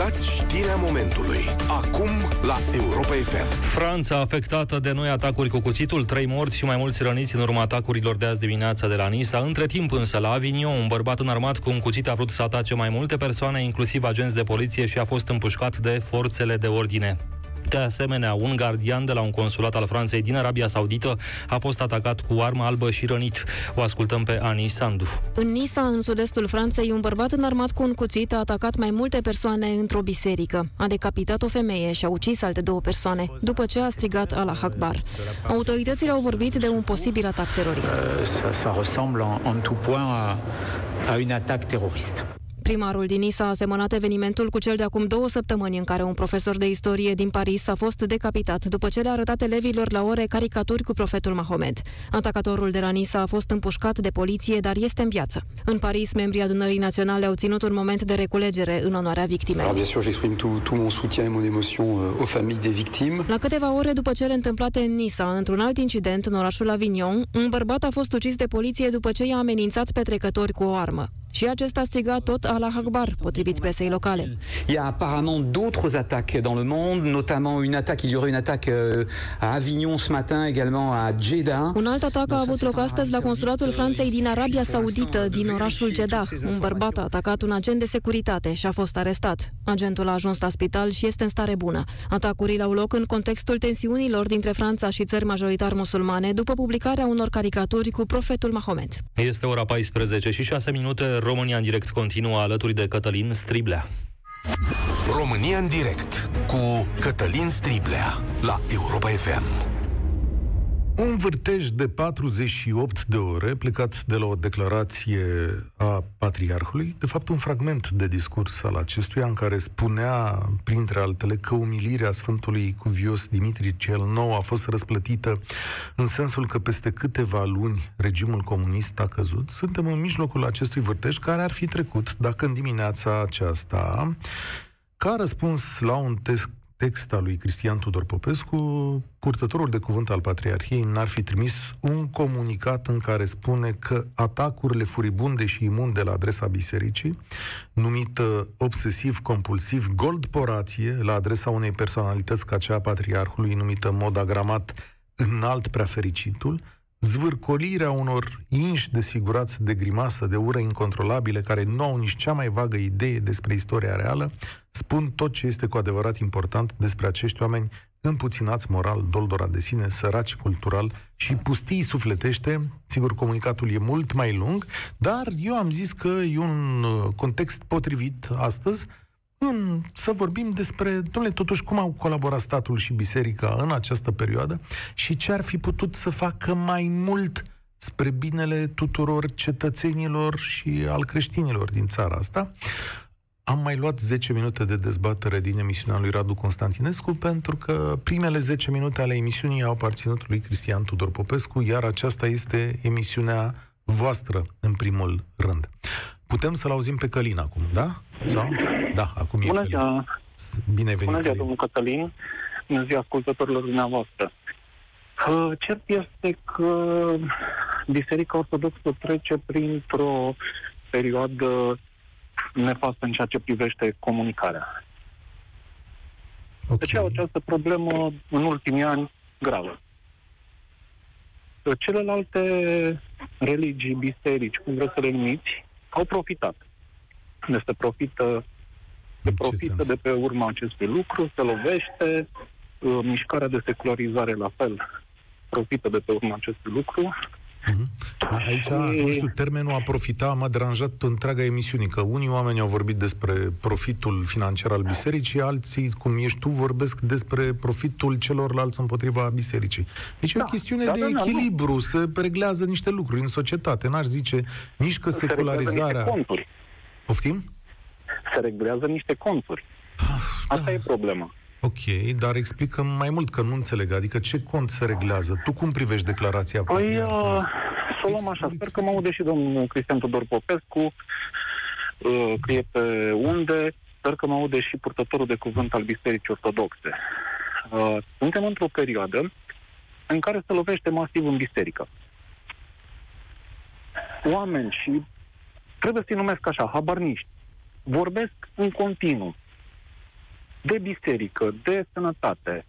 Ascultați 0.02 0.34
știrea 0.34 0.76
momentului. 0.76 1.38
Acum 1.68 2.08
la 2.46 2.58
Europa 2.74 3.12
FM. 3.12 3.60
Franța 3.60 4.18
afectată 4.18 4.78
de 4.78 4.92
noi 4.92 5.08
atacuri 5.08 5.48
cu 5.48 5.60
cuțitul, 5.60 6.04
trei 6.04 6.26
morți 6.26 6.56
și 6.56 6.64
mai 6.64 6.76
mulți 6.76 7.02
răniți 7.02 7.34
în 7.34 7.40
urma 7.40 7.60
atacurilor 7.60 8.16
de 8.16 8.26
azi 8.26 8.38
dimineața 8.38 8.88
de 8.88 8.94
la 8.94 9.08
Nisa. 9.08 9.38
Între 9.38 9.66
timp 9.66 9.92
însă, 9.92 10.18
la 10.18 10.30
Avignon, 10.30 10.80
un 10.80 10.86
bărbat 10.86 11.20
înarmat 11.20 11.58
cu 11.58 11.70
un 11.70 11.78
cuțit 11.78 12.08
a 12.08 12.14
vrut 12.14 12.30
să 12.30 12.42
atace 12.42 12.74
mai 12.74 12.88
multe 12.88 13.16
persoane, 13.16 13.62
inclusiv 13.62 14.04
agenți 14.04 14.34
de 14.34 14.42
poliție 14.42 14.86
și 14.86 14.98
a 14.98 15.04
fost 15.04 15.28
împușcat 15.28 15.76
de 15.76 16.00
forțele 16.04 16.56
de 16.56 16.66
ordine. 16.66 17.16
De 17.72 17.78
asemenea, 17.78 18.34
un 18.34 18.56
gardian 18.56 19.04
de 19.04 19.12
la 19.12 19.20
un 19.20 19.30
consulat 19.30 19.74
al 19.74 19.86
Franței 19.86 20.22
din 20.22 20.36
Arabia 20.36 20.66
Saudită 20.66 21.16
a 21.48 21.58
fost 21.58 21.80
atacat 21.80 22.20
cu 22.20 22.40
armă 22.40 22.64
albă 22.64 22.90
și 22.90 23.06
rănit. 23.06 23.44
O 23.74 23.82
ascultăm 23.82 24.22
pe 24.22 24.38
Ani 24.42 24.68
Sandu. 24.68 25.04
În 25.34 25.52
Nisa, 25.52 25.80
în 25.80 26.02
sud-estul 26.02 26.46
Franței, 26.46 26.90
un 26.90 27.00
bărbat 27.00 27.32
înarmat 27.32 27.70
cu 27.70 27.82
un 27.82 27.92
cuțit 27.92 28.32
a 28.32 28.38
atacat 28.38 28.76
mai 28.76 28.90
multe 28.90 29.20
persoane 29.20 29.66
într-o 29.66 30.00
biserică. 30.00 30.68
A 30.76 30.86
decapitat 30.86 31.42
o 31.42 31.48
femeie 31.48 31.92
și 31.92 32.04
a 32.04 32.08
ucis 32.08 32.42
alte 32.42 32.60
două 32.60 32.80
persoane, 32.80 33.30
după 33.40 33.66
ce 33.66 33.80
a 33.80 33.88
strigat 33.88 34.32
Allah 34.32 34.58
Akbar. 34.62 35.02
Autoritățile 35.48 36.10
au 36.10 36.20
vorbit 36.20 36.54
de 36.54 36.68
un 36.68 36.82
posibil 36.82 37.26
atac 37.26 37.54
terorist. 37.54 37.92
Uh, 37.92 37.98
ça, 38.22 38.62
ça 38.62 38.76
ressemble 38.76 39.20
en, 39.22 39.40
en 39.44 39.60
tout 39.62 39.76
point 39.80 40.04
à, 40.04 40.36
à 41.12 41.18
une 41.18 41.32
attaque 41.32 41.64
terroriste. 41.66 42.24
Primarul 42.62 43.06
din 43.06 43.20
Nisa 43.20 43.48
a 43.48 43.52
semănat 43.52 43.92
evenimentul 43.92 44.50
cu 44.50 44.58
cel 44.58 44.76
de 44.76 44.82
acum 44.82 45.06
două 45.06 45.28
săptămâni 45.28 45.78
în 45.78 45.84
care 45.84 46.02
un 46.02 46.14
profesor 46.14 46.56
de 46.56 46.68
istorie 46.68 47.14
din 47.14 47.30
Paris 47.30 47.68
a 47.68 47.74
fost 47.74 47.98
decapitat 48.02 48.64
după 48.64 48.88
ce 48.88 49.00
le-a 49.00 49.12
arătat 49.12 49.42
elevilor 49.42 49.92
la 49.92 50.02
ore 50.02 50.24
caricaturi 50.24 50.82
cu 50.82 50.92
profetul 50.92 51.34
Mahomed. 51.34 51.80
Atacatorul 52.10 52.70
de 52.70 52.80
la 52.80 52.90
Nisa 52.90 53.20
a 53.20 53.26
fost 53.26 53.50
împușcat 53.50 53.98
de 53.98 54.10
poliție, 54.10 54.60
dar 54.60 54.76
este 54.76 55.02
în 55.02 55.08
viață. 55.08 55.40
În 55.64 55.78
Paris, 55.78 56.12
membrii 56.12 56.42
adunării 56.42 56.78
naționale 56.78 57.26
au 57.26 57.34
ținut 57.34 57.62
un 57.62 57.74
moment 57.74 58.02
de 58.02 58.14
reculegere 58.14 58.82
în 58.84 58.94
onoarea 58.94 59.24
victimei. 59.24 59.64
Alors, 59.64 59.76
bien 59.76 59.86
sûr, 59.86 60.10
j'exprime 60.10 60.36
tout, 60.36 60.62
tout 60.62 60.78
mon 60.78 60.88
soutien 60.88 61.24
et 61.24 61.30
mon 61.30 61.44
émotion 61.44 61.84
euh, 61.84 62.20
aux 62.20 62.30
familles 62.30 62.60
des 62.60 62.74
victimes. 62.74 63.24
La 63.28 63.36
câteva 63.36 63.76
ore 63.76 63.92
după 63.92 64.12
cele 64.12 64.32
întâmplate 64.32 64.80
în 64.80 64.94
Nisa, 64.94 65.36
într-un 65.36 65.60
alt 65.60 65.78
incident 65.78 66.26
în 66.26 66.34
orașul 66.34 66.70
Avignon, 66.70 67.24
un 67.34 67.46
bărbat 67.48 67.82
a 67.82 67.88
fost 67.90 68.12
ucis 68.12 68.36
de 68.36 68.44
poliție 68.44 68.88
după 68.88 69.12
ce 69.12 69.24
i-a 69.24 69.36
amenințat 69.36 69.90
pe 69.92 70.02
trecători 70.02 70.52
cu 70.52 70.64
o 70.64 70.74
armă. 70.74 71.08
Și 71.34 71.46
acesta 71.46 71.80
a 71.80 71.84
strigat 71.84 72.22
tot 72.22 72.44
Allah 72.44 72.74
Akbar, 72.76 73.08
potrivit 73.22 73.58
presei 73.58 73.88
locale. 73.88 74.36
Il 74.68 74.74
y 74.74 74.78
a 74.78 74.84
apparemment 74.84 75.40
d'autres 75.50 75.96
attaques 75.96 76.40
dans 76.40 76.56
le 76.58 76.64
monde, 76.64 77.02
notamment 77.04 77.64
une 77.64 77.74
attaque, 77.74 78.02
il 78.02 78.10
y 78.10 78.16
aurait 78.16 78.28
une 78.28 78.36
attaque 78.44 78.68
euh, 78.68 79.04
à 79.40 79.54
Avignon 79.54 79.96
ce 79.96 80.12
matin, 80.12 80.46
également 80.46 80.92
à 80.92 81.10
Jeddah. 81.18 81.72
Un 81.74 81.86
alt 81.86 82.02
atac 82.02 82.32
a 82.32 82.38
avut 82.38 82.60
loc 82.62 82.78
astăzi 82.78 83.12
la 83.12 83.20
consulatul 83.20 83.72
Franței 83.72 84.10
din 84.10 84.26
Arabia 84.26 84.62
Saudită, 84.62 85.28
din 85.28 85.48
orașul 85.48 85.94
Jeddah. 85.94 86.28
Un 86.44 86.58
bărbat 86.58 86.96
a 86.96 87.02
atacat 87.02 87.42
un 87.42 87.52
agent 87.52 87.78
de 87.78 87.84
securitate 87.84 88.54
și 88.54 88.66
a 88.66 88.72
fost 88.72 88.96
arestat. 88.96 89.52
Agentul 89.64 90.08
a 90.08 90.12
ajuns 90.12 90.40
la 90.40 90.48
spital 90.48 90.90
și 90.90 91.06
este 91.06 91.22
în 91.22 91.28
stare 91.28 91.54
bună. 91.54 91.84
Atacurile 92.10 92.62
au 92.62 92.72
loc 92.72 92.92
în 92.92 93.04
contextul 93.04 93.58
tensiunilor 93.58 94.26
dintre 94.26 94.50
Franța 94.52 94.90
și 94.90 95.04
țări 95.04 95.24
majoritar 95.24 95.72
musulmane, 95.72 96.32
după 96.32 96.52
publicarea 96.52 97.06
unor 97.06 97.28
caricaturi 97.28 97.90
cu 97.90 98.06
profetul 98.06 98.52
Mahomet. 98.52 98.92
Este 99.14 99.46
ora 99.46 99.64
14 99.64 100.30
și 100.30 100.42
6 100.42 100.70
minute. 100.70 101.18
România 101.24 101.56
în 101.56 101.62
direct 101.62 101.90
continuă 101.90 102.38
alături 102.38 102.74
de 102.74 102.88
Cătălin 102.88 103.32
Striblea. 103.32 103.86
România 105.12 105.58
în 105.58 105.68
direct 105.68 106.30
cu 106.46 106.88
Cătălin 107.00 107.48
Striblea 107.48 108.22
la 108.40 108.60
Europa 108.72 109.08
FM. 109.08 109.71
Un 110.96 111.16
vârtej 111.16 111.68
de 111.68 111.88
48 111.88 113.04
de 113.04 113.16
ore 113.16 113.54
plecat 113.54 114.04
de 114.04 114.16
la 114.16 114.26
o 114.26 114.34
declarație 114.34 115.24
a 115.76 116.04
patriarhului, 116.18 116.96
de 116.98 117.06
fapt 117.06 117.28
un 117.28 117.36
fragment 117.36 117.90
de 117.90 118.06
discurs 118.06 118.62
al 118.62 118.74
acestuia 118.74 119.26
în 119.26 119.34
care 119.34 119.58
spunea, 119.58 120.42
printre 120.64 121.00
altele, 121.00 121.36
că 121.36 121.54
umilirea 121.54 122.10
Sfântului 122.10 122.74
Cuvios 122.78 123.26
Dimitri 123.26 123.76
cel 123.76 123.98
Nou 124.12 124.34
a 124.34 124.40
fost 124.40 124.66
răsplătită 124.66 125.40
în 125.96 126.06
sensul 126.06 126.46
că 126.46 126.58
peste 126.58 126.90
câteva 126.90 127.44
luni 127.44 127.92
regimul 127.96 128.40
comunist 128.40 128.98
a 128.98 129.06
căzut. 129.06 129.50
Suntem 129.50 129.86
în 129.86 130.00
mijlocul 130.00 130.44
acestui 130.44 130.80
vârtej 130.80 131.18
care 131.18 131.42
ar 131.42 131.50
fi 131.50 131.66
trecut 131.66 132.16
dacă 132.16 132.46
în 132.46 132.52
dimineața 132.52 133.20
aceasta 133.20 134.14
ca 134.96 135.14
răspuns 135.18 135.80
la 135.80 135.94
un 135.94 136.16
test 136.22 136.48
text 136.82 137.12
al 137.12 137.22
lui 137.22 137.36
Cristian 137.36 137.78
Tudor 137.78 138.04
Popescu, 138.04 138.56
purtătorul 139.18 139.68
de 139.68 139.78
cuvânt 139.78 140.10
al 140.10 140.20
Patriarhiei 140.20 140.82
n-ar 140.82 141.08
fi 141.08 141.22
trimis 141.22 141.54
un 141.80 142.10
comunicat 142.10 142.86
în 142.86 142.98
care 142.98 143.24
spune 143.24 143.70
că 143.70 144.04
atacurile 144.14 144.84
furibunde 144.84 145.46
și 145.46 145.64
imunde 145.64 146.02
la 146.02 146.12
adresa 146.12 146.46
bisericii, 146.46 147.18
numită 147.72 148.48
obsesiv-compulsiv 148.58 149.88
goldporație 149.94 150.98
la 151.02 151.14
adresa 151.14 151.50
unei 151.50 151.72
personalități 151.72 152.46
ca 152.46 152.58
cea 152.58 152.74
a 152.74 152.80
Patriarhului, 152.80 153.54
numită 153.54 153.88
în 153.88 153.96
mod 153.96 154.16
agramat 154.16 154.72
înalt 155.14 155.66
preafericitul, 155.68 156.60
zvârcolirea 157.04 157.90
unor 157.90 158.44
inși 158.48 158.90
desfigurați 158.90 159.62
de 159.62 159.74
grimasă, 159.74 160.26
de 160.26 160.36
ură 160.36 160.58
incontrolabile, 160.58 161.40
care 161.40 161.62
nu 161.62 161.84
au 161.84 161.96
nici 161.96 162.16
cea 162.16 162.32
mai 162.32 162.48
vagă 162.48 162.76
idee 162.76 163.18
despre 163.18 163.54
istoria 163.54 163.96
reală, 163.96 164.30
spun 164.70 165.10
tot 165.10 165.32
ce 165.32 165.46
este 165.46 165.66
cu 165.66 165.76
adevărat 165.76 166.16
important 166.16 166.72
despre 166.76 167.06
acești 167.06 167.42
oameni 167.42 167.70
împuținați 168.00 168.70
moral, 168.70 169.06
doldora 169.10 169.46
de 169.46 169.60
sine, 169.60 169.88
săraci 169.88 170.34
cultural 170.34 170.92
și 171.16 171.34
pustii 171.34 171.82
sufletește. 171.82 172.70
Sigur, 172.86 173.14
comunicatul 173.14 173.70
e 173.70 173.78
mult 173.78 174.12
mai 174.12 174.36
lung, 174.36 174.66
dar 174.96 175.26
eu 175.36 175.56
am 175.56 175.70
zis 175.70 175.92
că 175.92 176.08
e 176.08 176.38
un 176.38 176.82
uh, 176.82 177.08
context 177.16 177.62
potrivit 177.62 178.28
astăzi 178.36 178.86
în, 179.48 179.80
să 179.92 180.12
vorbim 180.12 180.50
despre, 180.50 180.90
domnule, 180.90 181.34
totuși 181.34 181.62
cum 181.62 181.78
au 181.78 181.90
colaborat 181.90 182.40
statul 182.40 182.76
și 182.76 182.92
biserica 182.92 183.56
în 183.58 183.72
această 183.72 184.10
perioadă 184.10 184.60
și 184.94 185.16
ce 185.16 185.32
ar 185.32 185.40
fi 185.40 185.58
putut 185.58 185.94
să 185.94 186.10
facă 186.10 186.54
mai 186.54 186.88
mult 186.90 187.42
spre 187.76 188.10
binele 188.10 188.66
tuturor 188.66 189.34
cetățenilor 189.34 190.38
și 190.38 190.84
al 190.88 191.04
creștinilor 191.04 191.70
din 191.70 191.86
țara 191.86 192.16
asta. 192.16 192.52
Am 193.44 193.58
mai 193.58 193.76
luat 193.76 193.98
10 193.98 194.32
minute 194.32 194.64
de 194.64 194.76
dezbatere 194.76 195.40
din 195.40 195.58
emisiunea 195.58 196.00
lui 196.00 196.10
Radu 196.10 196.34
Constantinescu 196.34 197.14
pentru 197.14 197.56
că 197.56 197.98
primele 198.02 198.38
10 198.38 198.70
minute 198.70 199.02
ale 199.02 199.14
emisiunii 199.14 199.62
au 199.62 199.70
aparținut 199.70 200.28
lui 200.28 200.40
Cristian 200.40 200.84
Tudor 200.84 201.10
Popescu, 201.10 201.62
iar 201.62 201.84
aceasta 201.84 202.26
este 202.26 202.78
emisiunea 202.82 203.54
voastră 203.84 204.46
în 204.60 204.74
primul 204.74 205.24
rând. 205.36 205.68
Putem 206.32 206.54
să-l 206.54 206.70
auzim 206.70 206.96
pe 206.96 207.08
Călin 207.08 207.38
acum, 207.38 207.62
da? 207.72 207.86
Sau? 208.24 208.48
Da, 208.94 209.12
acum 209.16 209.40
Bună 209.46 209.60
e 209.60 209.64
ziua! 209.64 210.04
Bine 210.74 210.94
venit, 210.94 211.04
Bună 211.04 211.20
ziua, 211.20 211.22
Călin. 211.22 211.36
domnul 211.36 211.56
Cătălin! 211.56 212.12
Bună 212.68 212.84
ziua, 212.84 213.00
ascultătorilor 213.00 213.62
dumneavoastră! 213.62 214.32
Uh, 215.28 215.50
Cert 215.58 215.82
este 215.86 216.38
că 216.44 217.14
Biserica 217.86 218.38
Ortodoxă 218.38 218.96
trece 218.98 219.38
printr-o 219.46 220.34
perioadă 220.90 221.78
nefastă 222.54 223.04
în 223.06 223.12
ceea 223.12 223.26
ce 223.26 223.38
privește 223.38 223.96
comunicarea. 223.98 224.84
Okay. 226.64 226.76
Deci 226.78 226.94
au 226.94 227.06
această 227.06 227.40
problemă 227.40 228.12
în 228.30 228.44
ultimii 228.44 228.82
ani 228.82 229.10
gravă. 229.38 229.80
Celelalte 231.78 232.40
religii, 233.38 233.94
biserici, 233.94 234.56
cum 234.56 234.74
vreți 234.74 234.92
să 234.94 235.00
le 235.00 235.10
numiți, 235.10 235.64
au 235.94 236.04
profitat. 236.04 236.54
Este 237.48 237.72
profită, 237.72 238.44
se 239.24 239.32
profită 239.32 239.84
de 239.84 239.96
pe 239.96 240.10
urma 240.10 240.48
acestui 240.48 240.86
lucru, 240.86 241.30
se 241.34 241.42
lovește, 241.42 242.28
uh, 242.78 242.98
mișcarea 243.02 243.48
de 243.48 243.62
secularizare 243.64 244.34
la 244.34 244.50
fel 244.56 244.88
profită 245.48 245.88
de 245.88 245.98
pe 245.98 246.12
urma 246.12 246.34
acestui 246.34 246.72
lucru. 246.72 247.14
Aici, 248.46 248.68
nu 249.04 249.10
știu, 249.10 249.28
termenul 249.34 249.72
a 249.72 249.80
profita 249.84 250.32
m-a 250.32 250.48
deranjat 250.48 250.90
întreaga 250.98 251.44
emisiune, 251.44 251.84
că 251.84 252.00
unii 252.00 252.28
oameni 252.28 252.60
au 252.60 252.66
vorbit 252.66 252.96
despre 252.96 253.32
profitul 253.60 254.24
financiar 254.24 254.72
al 254.72 254.82
bisericii, 254.82 255.40
alții, 255.40 255.90
cum 255.98 256.18
ești 256.18 256.38
tu, 256.38 256.48
vorbesc 256.48 257.00
despre 257.00 257.52
profitul 257.52 258.14
celorlalți 258.14 258.80
împotriva 258.80 259.30
bisericii. 259.34 259.86
Deci 260.20 260.32
da, 260.32 260.40
e 260.40 260.42
o 260.42 260.50
chestiune 260.50 260.84
da, 260.84 260.92
de 260.92 261.00
da, 261.00 261.06
da, 261.06 261.22
echilibru, 261.22 261.78
se 261.78 262.10
reglează 262.14 262.64
niște 262.64 262.90
lucruri 262.90 263.20
în 263.20 263.26
societate. 263.26 263.88
N-aș 263.88 264.04
zice 264.04 264.44
nici 264.76 264.98
că 264.98 265.10
Se 265.10 265.26
reglează 265.26 265.60
secularizarea... 265.60 265.86
niște 265.86 266.10
conturi. 266.10 266.48
Poftim? 267.06 267.44
Se 268.34 268.40
reglează 268.40 268.86
niște 268.86 269.14
conturi. 269.14 269.64
Asta 270.48 270.64
da. 270.64 270.72
e 270.72 270.78
problema. 270.78 271.34
Ok, 271.64 272.12
dar 272.18 272.34
explică 272.36 272.82
mai 272.82 273.10
mult 273.10 273.28
că 273.30 273.42
nu 273.42 273.54
înțeleg. 273.54 273.92
Adică 273.92 274.18
ce 274.18 274.42
cont 274.42 274.70
se 274.70 274.84
reglează? 274.84 275.40
Tu 275.44 275.52
cum 275.52 275.70
privești 275.70 276.06
declarația 276.06 276.62
Păi, 276.62 276.76
patriarhului? 276.76 277.38
uh, 277.38 277.44
să 278.00 278.02
o 278.06 278.08
luăm 278.10 278.28
așa. 278.28 278.48
Sper 278.52 278.68
că 278.72 278.82
mă 278.82 278.90
aude 278.90 279.12
și 279.12 279.22
domnul 279.22 279.66
Cristian 279.66 279.98
Tudor 279.98 280.24
Popescu, 280.28 280.92
uh, 281.98 282.34
că 282.40 282.52
e 282.52 282.62
pe 282.70 283.12
unde. 283.12 283.74
Sper 283.98 284.14
că 284.14 284.26
mă 284.26 284.34
aude 284.34 284.60
și 284.60 284.76
purtătorul 284.76 285.26
de 285.26 285.34
cuvânt 285.34 285.74
al 285.74 285.82
Bisericii 285.82 286.34
Ortodoxe. 286.34 286.90
Uh, 287.70 287.96
suntem 288.18 288.44
într-o 288.44 288.68
perioadă 288.72 289.32
în 290.06 290.20
care 290.20 290.42
se 290.46 290.52
lovește 290.52 290.90
masiv 290.90 291.26
în 291.26 291.36
biserică. 291.36 291.88
Oameni 294.24 294.78
și 294.82 295.02
trebuie 295.78 296.02
să-i 296.06 296.16
numesc 296.16 296.46
așa, 296.46 296.70
habarniști, 296.72 297.26
vorbesc 297.82 298.32
în 298.54 298.70
continuu 298.70 299.34
de 300.62 300.78
biserică, 300.78 301.54
de 301.62 301.86
sănătate, 301.92 302.64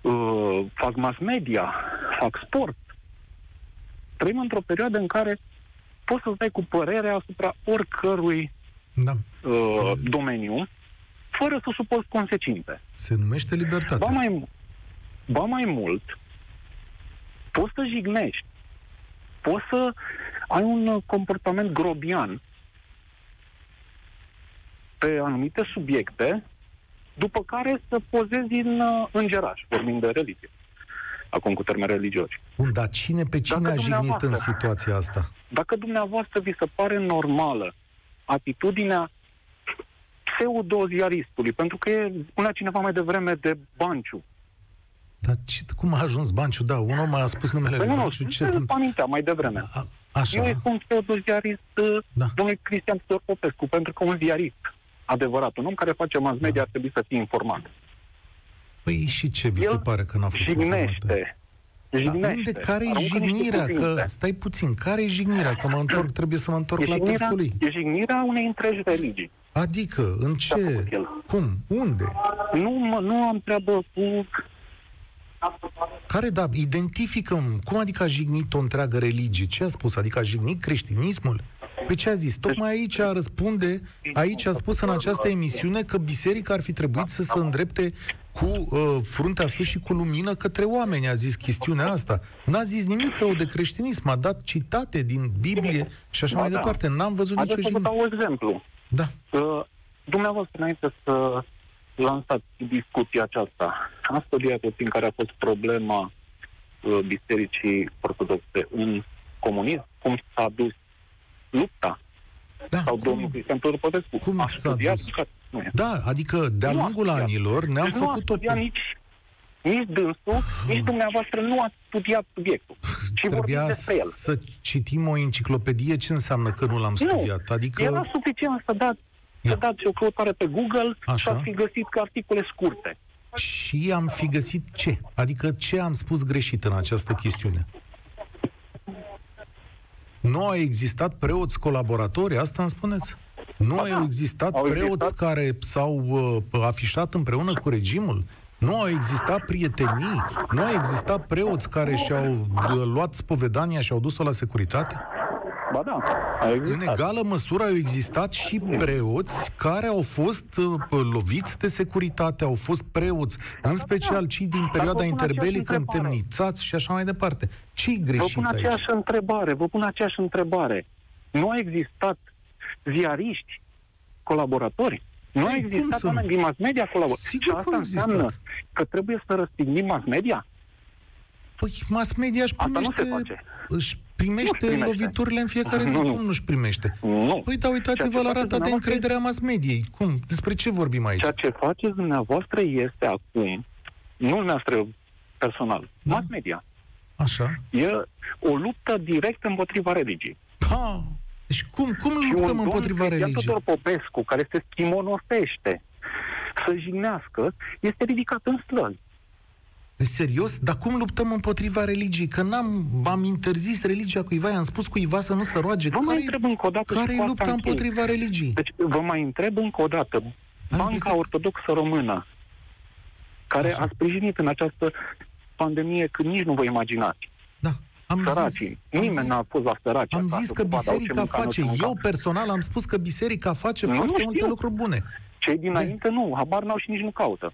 uh, 0.00 0.66
fac 0.74 0.94
mass 0.94 1.18
media, 1.18 1.74
fac 2.18 2.40
sport. 2.46 2.76
Trăim 4.16 4.38
într-o 4.38 4.60
perioadă 4.60 4.98
în 4.98 5.06
care 5.06 5.38
poți 6.04 6.22
să 6.22 6.32
dai 6.38 6.50
cu 6.50 6.64
părere 6.64 7.08
asupra 7.08 7.54
oricărui 7.64 8.52
da. 8.94 9.12
uh, 9.42 9.92
domeniu, 10.02 10.68
fără 11.30 11.60
să 11.62 11.70
suporți 11.74 12.08
consecințe. 12.08 12.80
Se 12.94 13.14
numește 13.14 13.54
libertate. 13.54 14.04
Ba 14.04 14.10
mai, 14.10 14.48
ba 15.26 15.44
mai 15.44 15.64
mult, 15.66 16.18
poți 17.50 17.72
să 17.74 17.84
jignești, 17.88 18.44
poți 19.40 19.64
să 19.70 19.92
ai 20.48 20.62
un 20.62 20.86
uh, 20.86 21.02
comportament 21.06 21.72
grobian 21.72 22.40
pe 24.98 25.20
anumite 25.22 25.62
subiecte, 25.72 26.44
după 27.14 27.42
care 27.42 27.80
să 27.88 27.96
pozezi 28.10 28.54
în 28.54 28.80
uh, 28.80 29.08
îngeraș, 29.12 29.60
vorbind 29.68 30.00
de 30.00 30.06
religie. 30.06 30.50
Acum 31.28 31.54
cu 31.54 31.62
termeni 31.62 31.92
religioși. 31.92 32.40
Bun, 32.56 32.72
dar 32.72 32.88
cine 32.88 33.22
pe 33.22 33.40
cine 33.40 33.58
Dacă 33.60 33.72
a 33.72 33.76
jignit 33.76 34.00
în 34.00 34.06
dumneavoastră- 34.18 34.52
situația 34.52 34.96
asta? 34.96 35.30
Dacă 35.48 35.76
dumneavoastră 35.76 36.40
vi 36.40 36.54
se 36.58 36.66
pare 36.74 36.98
normală 36.98 37.74
atitudinea 38.24 39.10
pseudo-ziaristului, 40.24 41.52
pentru 41.52 41.76
că 41.76 41.90
e, 41.90 42.12
spunea 42.30 42.52
cineva 42.52 42.80
mai 42.80 42.92
devreme 42.92 43.34
de 43.34 43.58
Banciu. 43.76 44.24
Dar 45.18 45.34
ce, 45.44 45.62
cum 45.76 45.94
a 45.94 46.00
ajuns 46.02 46.30
Banciu? 46.30 46.64
Da, 46.64 46.78
un 46.78 46.98
om 46.98 47.14
a 47.14 47.26
spus 47.26 47.52
numele 47.52 47.76
Păi 47.76 47.86
lui 47.86 47.94
nu, 47.94 48.00
nu, 48.00 48.00
Banciu. 48.08 48.24
Ce, 48.28 48.48
ce 48.48 48.58
amintea 48.68 49.04
mai 49.04 49.22
devreme. 49.22 49.62
așa. 50.12 50.36
Eu 50.38 50.44
îi 50.44 50.54
spun 50.58 50.78
pseudo-ziarist 50.86 51.60
da. 52.12 52.26
domnului 52.34 52.60
Cristian 52.62 53.00
Tudor 53.06 53.22
Popescu, 53.24 53.66
pentru 53.68 53.92
că 53.92 54.04
un 54.04 54.16
ziarist 54.16 54.74
adevărat, 55.04 55.56
un 55.56 55.66
om 55.66 55.74
care 55.74 55.92
face 55.92 56.18
mass 56.18 56.40
media 56.40 56.60
ar 56.62 56.68
trebui 56.70 56.90
să 56.94 57.04
fie 57.08 57.18
informat. 57.18 57.60
Păi 58.82 59.06
și 59.06 59.30
ce 59.30 59.48
vi 59.48 59.60
se 59.60 59.66
El 59.72 59.78
pare 59.78 60.02
că 60.04 60.18
n-a 60.18 60.28
fost 60.28 60.42
Jignește. 60.42 61.36
Dar 61.90 62.02
Jignește. 62.02 62.26
unde, 62.36 62.52
care 62.52 62.84
e 62.84 62.90
Aruncă 62.90 63.00
niște 63.18 63.24
jignirea? 63.26 63.64
Că, 63.66 63.72
cuvinte. 63.72 64.04
stai 64.06 64.32
puțin, 64.32 64.74
care 64.74 65.02
e 65.02 65.08
jignirea? 65.08 65.54
Că 65.54 65.68
mă 65.68 65.78
întorc, 65.78 66.10
trebuie 66.10 66.38
să 66.38 66.50
mă 66.50 66.56
întorc 66.56 66.82
E 66.82 66.86
la 66.86 66.94
jignirea, 66.94 67.16
textul 67.16 67.36
lui. 67.36 67.52
e 67.60 67.70
jignirea 67.70 68.24
unei 68.26 68.46
întregi 68.46 68.80
religii. 68.84 69.30
Adică, 69.52 70.16
în 70.18 70.34
ce? 70.34 70.84
Cum? 71.26 71.56
Unde? 71.66 72.04
Nu, 72.52 72.70
mă, 72.70 72.98
nu 73.00 73.14
am 73.28 73.40
treabă 73.44 73.72
cu... 73.94 74.26
Care, 76.06 76.28
da, 76.28 76.46
identificăm. 76.52 77.60
Cum 77.64 77.78
adică 77.78 78.02
a 78.02 78.06
jignit 78.06 78.54
o 78.54 78.58
întreagă 78.58 78.98
religie? 78.98 79.46
Ce 79.46 79.64
a 79.64 79.68
spus? 79.68 79.96
Adică 79.96 80.18
a 80.18 80.22
jignit 80.22 80.60
creștinismul? 80.60 81.40
Păi 81.86 81.94
ce 81.96 82.10
a 82.10 82.14
zis? 82.14 82.36
Tocmai 82.38 82.70
aici 82.70 82.98
a 82.98 83.12
răspunde, 83.12 83.80
aici 84.12 84.46
a 84.46 84.52
spus 84.52 84.80
în 84.80 84.90
această 84.90 85.28
emisiune 85.28 85.82
că 85.82 85.98
biserica 85.98 86.54
ar 86.54 86.60
fi 86.60 86.72
trebuit 86.72 87.06
să 87.06 87.22
se 87.22 87.38
îndrepte 87.38 87.92
cu 88.32 88.46
uh, 88.46 88.98
fruntea 89.02 89.46
sus 89.46 89.66
și 89.66 89.78
cu 89.78 89.92
lumină 89.92 90.34
către 90.34 90.64
oameni, 90.64 91.08
a 91.08 91.14
zis 91.14 91.34
chestiunea 91.34 91.90
asta. 91.90 92.20
N-a 92.46 92.62
zis 92.62 92.86
nimic 92.86 93.18
rău 93.18 93.34
de 93.34 93.46
creștinism, 93.46 94.08
a 94.08 94.16
dat 94.16 94.42
citate 94.42 95.02
din 95.02 95.30
Biblie 95.40 95.86
și 96.10 96.24
așa 96.24 96.34
Ba 96.34 96.40
mai 96.40 96.50
da. 96.50 96.56
departe. 96.56 96.88
N-am 96.88 97.14
văzut 97.14 97.36
nicio 97.36 97.54
Haideți 97.54 97.66
să 97.66 97.72
vă 97.72 97.78
jignire. 97.78 97.82
dau 97.82 97.98
un 97.98 98.10
exemplu. 98.12 98.62
Da. 98.88 99.06
Uh, 99.38 99.64
dumneavoastră, 100.04 100.58
înainte 100.58 100.92
să 101.04 101.42
lansați 101.94 102.44
discuția 102.56 103.22
aceasta, 103.22 103.90
a 104.02 104.22
studiat 104.26 104.58
puțin 104.58 104.88
care 104.88 105.06
a 105.06 105.10
fost 105.16 105.30
problema 105.38 106.12
uh, 106.82 106.98
Bisericii 106.98 107.90
Ortodoxe 108.00 108.68
în 108.70 109.02
comunism, 109.38 109.86
cum 109.98 110.20
s-a 110.34 110.48
dus 110.54 110.72
lupta 111.54 111.98
da, 112.68 112.82
sau 112.84 112.96
cum, 112.96 113.02
domnul 113.02 113.28
Cristian 113.28 113.58
Tudor 113.58 113.78
Popescu. 113.78 114.18
Cum 114.18 114.40
a 114.40 114.48
s-a 114.48 114.56
studiat, 114.56 114.96
dus? 114.96 115.26
Nu 115.50 115.60
e. 115.60 115.70
Da, 115.72 116.00
adică 116.04 116.48
de-a 116.52 116.72
Nu 116.72 116.80
a 116.80 116.82
lungul 116.82 117.04
studiat. 117.04 117.22
anilor 117.22 117.64
ne-am 117.66 117.84
Deci 117.90 117.94
nu 117.94 118.08
a 118.08 118.12
făcut 118.12 118.28
o... 118.30 118.32
studiat 118.32 118.56
nici, 118.56 118.96
nici 119.62 119.88
dânsul, 119.88 120.42
nici 120.68 120.84
dumneavoastră 120.84 121.40
nu 121.40 121.60
ați 121.60 121.74
studiat 121.86 122.24
subiectul. 122.34 122.76
Și 123.16 123.26
Trebuia 123.28 123.38
vorbiți 123.60 123.66
despre 123.66 123.94
el. 123.94 124.08
să 124.08 124.38
citim 124.60 125.08
o 125.08 125.16
enciclopedie, 125.16 125.96
ce 125.96 126.12
înseamnă 126.12 126.52
că 126.52 126.66
nu 126.66 126.78
l-am 126.78 126.94
studiat? 126.94 127.42
Adică... 127.48 127.82
Era 127.82 128.08
suficient 128.12 128.62
să 128.66 128.72
dați, 128.72 129.00
să 129.42 129.56
dați 129.58 129.86
o 129.86 129.92
căutare 129.92 130.32
pe 130.32 130.46
Google 130.46 130.96
Așa. 131.06 131.16
și 131.16 131.28
ați 131.28 131.42
fi 131.42 131.50
găsit 131.50 131.88
că 131.90 132.00
articole 132.00 132.46
scurte. 132.52 132.96
Și 133.34 133.92
am 133.94 134.06
fi 134.06 134.28
găsit 134.28 134.64
ce? 134.74 134.98
Adică 135.14 135.50
ce 135.50 135.80
am 135.80 135.92
spus 135.92 136.22
greșit 136.22 136.64
în 136.64 136.72
această 136.72 137.12
chestiune? 137.12 137.66
Nu 140.30 140.46
au 140.46 140.54
existat 140.54 141.14
preoți 141.14 141.58
colaboratori, 141.58 142.38
asta 142.38 142.62
îmi 142.62 142.70
spuneți? 142.70 143.14
Nu 143.56 143.78
au 143.78 144.02
existat 144.04 144.54
Au 144.54 144.62
preoți 144.62 144.92
existat. 144.92 145.12
care 145.12 145.56
s-au 145.60 146.04
uh, 146.52 146.62
afișat 146.62 147.14
împreună 147.14 147.52
cu 147.52 147.68
regimul? 147.68 148.24
Nu 148.58 148.80
au 148.80 148.88
existat 148.88 149.44
prietenii? 149.44 150.24
Nu 150.50 150.62
au 150.62 150.72
existat 150.78 151.26
preoți 151.26 151.68
care 151.68 151.94
și-au 151.96 152.24
uh, 152.32 152.82
luat 152.84 153.14
spovedania 153.14 153.80
și 153.80 153.92
au 153.92 154.00
dus-o 154.00 154.22
la 154.22 154.32
securitate? 154.32 155.00
Ba 155.74 155.82
da, 155.84 155.98
a 156.40 156.48
În 156.48 156.54
existat. 156.58 156.98
egală 156.98 157.20
măsură 157.24 157.62
au 157.64 157.74
existat 157.74 158.32
și 158.32 158.58
preoți 158.78 159.50
care 159.56 159.86
au 159.86 160.02
fost 160.02 160.56
uh, 160.56 160.74
loviți 161.12 161.58
de 161.58 161.68
securitate, 161.68 162.44
au 162.44 162.54
fost 162.54 162.82
preoți, 162.92 163.38
în 163.62 163.74
special 163.76 164.26
cei 164.26 164.46
din 164.46 164.66
perioada 164.72 164.92
vă 165.02 165.04
pun 165.08 165.12
aceeași 165.12 165.22
interbelică 165.32 165.74
întrebare. 165.74 165.98
întemnițați 166.04 166.64
și 166.64 166.74
așa 166.74 166.92
mai 166.92 167.04
departe. 167.04 167.48
Ce-i 167.72 167.98
Vă 168.04 168.04
greșit 168.12 168.34
pun 168.34 168.44
aici? 168.44 168.54
aceeași 168.56 168.84
întrebare, 168.86 169.54
vă 169.54 169.66
pun 169.68 169.82
aceeași 169.82 170.20
întrebare. 170.20 170.86
Nu 171.30 171.50
au 171.50 171.56
existat 171.56 172.18
ziariști 172.92 173.60
colaboratori? 174.22 175.02
Nu 175.32 175.40
au 175.46 175.52
Ei, 175.52 175.62
cum 175.62 175.64
existat 175.70 175.98
să 175.98 176.06
nu? 176.06 176.12
oameni 176.12 176.28
din 176.28 176.40
mass 176.40 176.58
media 176.58 176.84
colaboratori? 176.92 177.28
Sigur 177.28 177.44
Și 177.44 177.50
că 177.50 177.56
asta 177.58 177.70
au 177.72 177.78
înseamnă 177.78 178.22
existat. 178.22 178.42
că 178.72 178.84
trebuie 178.84 179.22
să 179.26 179.34
răstignim 179.34 179.86
mass 179.86 180.04
media? 180.06 180.46
Păi 181.58 181.72
mass 181.88 182.12
media 182.14 182.42
își 182.42 182.54
Asta 182.56 182.80
nu 182.80 182.88
primește, 182.88 183.02
se 183.02 183.08
face. 183.08 183.44
își 183.68 183.98
primește, 184.16 184.50
Nu-și 184.52 184.66
primește. 184.66 184.84
loviturile 185.02 185.40
în 185.40 185.46
fiecare 185.46 185.82
zi. 185.82 185.96
Nu, 185.96 186.02
nu. 186.02 186.12
Cum 186.14 186.24
nu-și 186.24 186.42
primește? 186.44 186.96
Nu. 187.02 187.42
Păi 187.44 187.56
da, 187.56 187.68
uitați-vă 187.68 188.08
Ceea 188.08 188.22
ce 188.22 188.28
la 188.28 188.32
faceți 188.32 188.40
rata 188.42 188.46
de 188.46 188.46
dumneavoastră- 188.46 188.72
încredere 188.74 189.12
a 189.14 189.18
mass 189.18 189.38
mediei. 189.38 189.84
Cum? 189.90 190.20
Despre 190.26 190.54
ce 190.54 190.70
vorbim 190.70 191.06
aici? 191.06 191.20
Ceea 191.20 191.32
ce 191.32 191.48
faceți 191.48 191.94
dumneavoastră 191.94 192.60
este 192.60 193.06
acum, 193.06 193.64
nu 194.16 194.28
dumneavoastră 194.28 194.86
personal, 195.38 195.88
Da. 196.02 196.14
mass 196.14 196.26
media. 196.28 196.64
Așa. 197.16 197.54
E 197.70 197.86
o 198.38 198.54
luptă 198.56 198.96
directă 198.98 199.48
împotriva 199.48 199.92
religiei. 199.92 200.36
Ha! 200.70 201.02
Deci 201.46 201.64
cum, 201.70 201.84
cum 202.02 202.10
Și 202.10 202.16
un 202.16 202.28
luptăm 202.30 202.46
domn 202.46 202.58
împotriva 202.62 203.04
Cristian 203.04 203.18
religiei? 203.20 203.44
Tudor 203.44 203.60
Popescu, 203.64 204.22
care 204.24 204.48
se 204.50 204.64
schimonosește 204.70 205.82
să 206.66 206.74
jignească, 206.78 207.54
este 207.80 208.04
ridicat 208.04 208.40
în 208.42 208.58
slăvi. 208.66 208.96
Serios? 209.96 210.58
Dar 210.58 210.78
cum 210.78 210.96
luptăm 210.96 211.32
împotriva 211.32 211.84
religiei? 211.84 212.28
Că 212.28 212.42
n-am, 212.42 212.90
am 213.04 213.24
interzis 213.24 213.82
religia 213.82 214.22
cuiva, 214.22 214.50
i-am 214.50 214.64
spus 214.64 214.86
cuiva 214.86 215.20
să 215.20 215.34
nu 215.34 215.42
se 215.42 215.58
roage. 215.58 215.88
Vă 215.88 215.96
mai 215.96 216.06
Care, 216.06 216.20
întreb 216.20 216.44
încă 216.44 216.66
o 216.66 216.70
dată 216.70 216.92
și 216.94 216.98
care 217.00 217.12
cu 217.12 217.18
e 217.18 217.20
asta 217.20 217.26
lupta 217.26 217.50
închei. 217.50 217.70
împotriva 217.70 218.04
religiei? 218.04 218.52
Deci 218.52 218.70
vă 218.76 219.00
mai 219.00 219.22
întreb 219.22 219.56
încă 219.56 219.82
o 219.82 219.86
dată. 219.86 220.22
Banca 220.70 220.84
impresia- 220.84 221.16
Ortodoxă 221.16 221.64
Română, 221.72 222.26
care 223.46 223.68
Așa. 223.68 223.82
a 223.82 223.88
sprijinit 223.92 224.38
în 224.38 224.48
această 224.48 224.92
pandemie 225.56 226.08
când 226.10 226.28
nici 226.28 226.44
nu 226.44 226.54
vă 226.54 226.64
imaginați. 226.64 227.30
Da, 227.58 227.70
am 228.06 228.24
Săracii. 228.28 228.66
zis, 228.66 228.76
am 228.92 229.00
Nimeni 229.00 229.20
zis, 229.20 229.28
n-a 229.28 229.44
fost 229.48 229.64
la 229.64 229.74
săraci. 229.82 230.14
am 230.14 230.20
acasă 230.20 230.36
zis 230.40 230.50
că 230.50 230.62
cu 230.62 230.68
bada, 230.68 230.90
au 230.90 230.96
ce 230.98 230.98
biserica 230.98 231.20
mânca, 231.20 231.36
nu 231.36 231.42
face. 231.42 231.60
ce 231.60 231.66
mânca. 231.66 231.86
Eu 231.86 231.98
personal 232.02 232.48
am 232.50 232.60
spus 232.60 232.84
că 232.84 232.96
biserica 232.96 233.52
face 233.52 233.86
Nu, 233.86 233.92
foarte 233.92 234.12
nu 234.16 234.22
multe 234.24 234.38
știu. 234.38 234.48
lucruri 234.50 234.72
bune. 234.74 235.02
Cei 235.38 235.58
dinainte 235.58 236.08
nu, 236.08 236.32
habar 236.36 236.62
n-au 236.62 236.76
și 236.78 236.90
nici 236.90 237.00
nu 237.00 237.10
caută. 237.10 237.52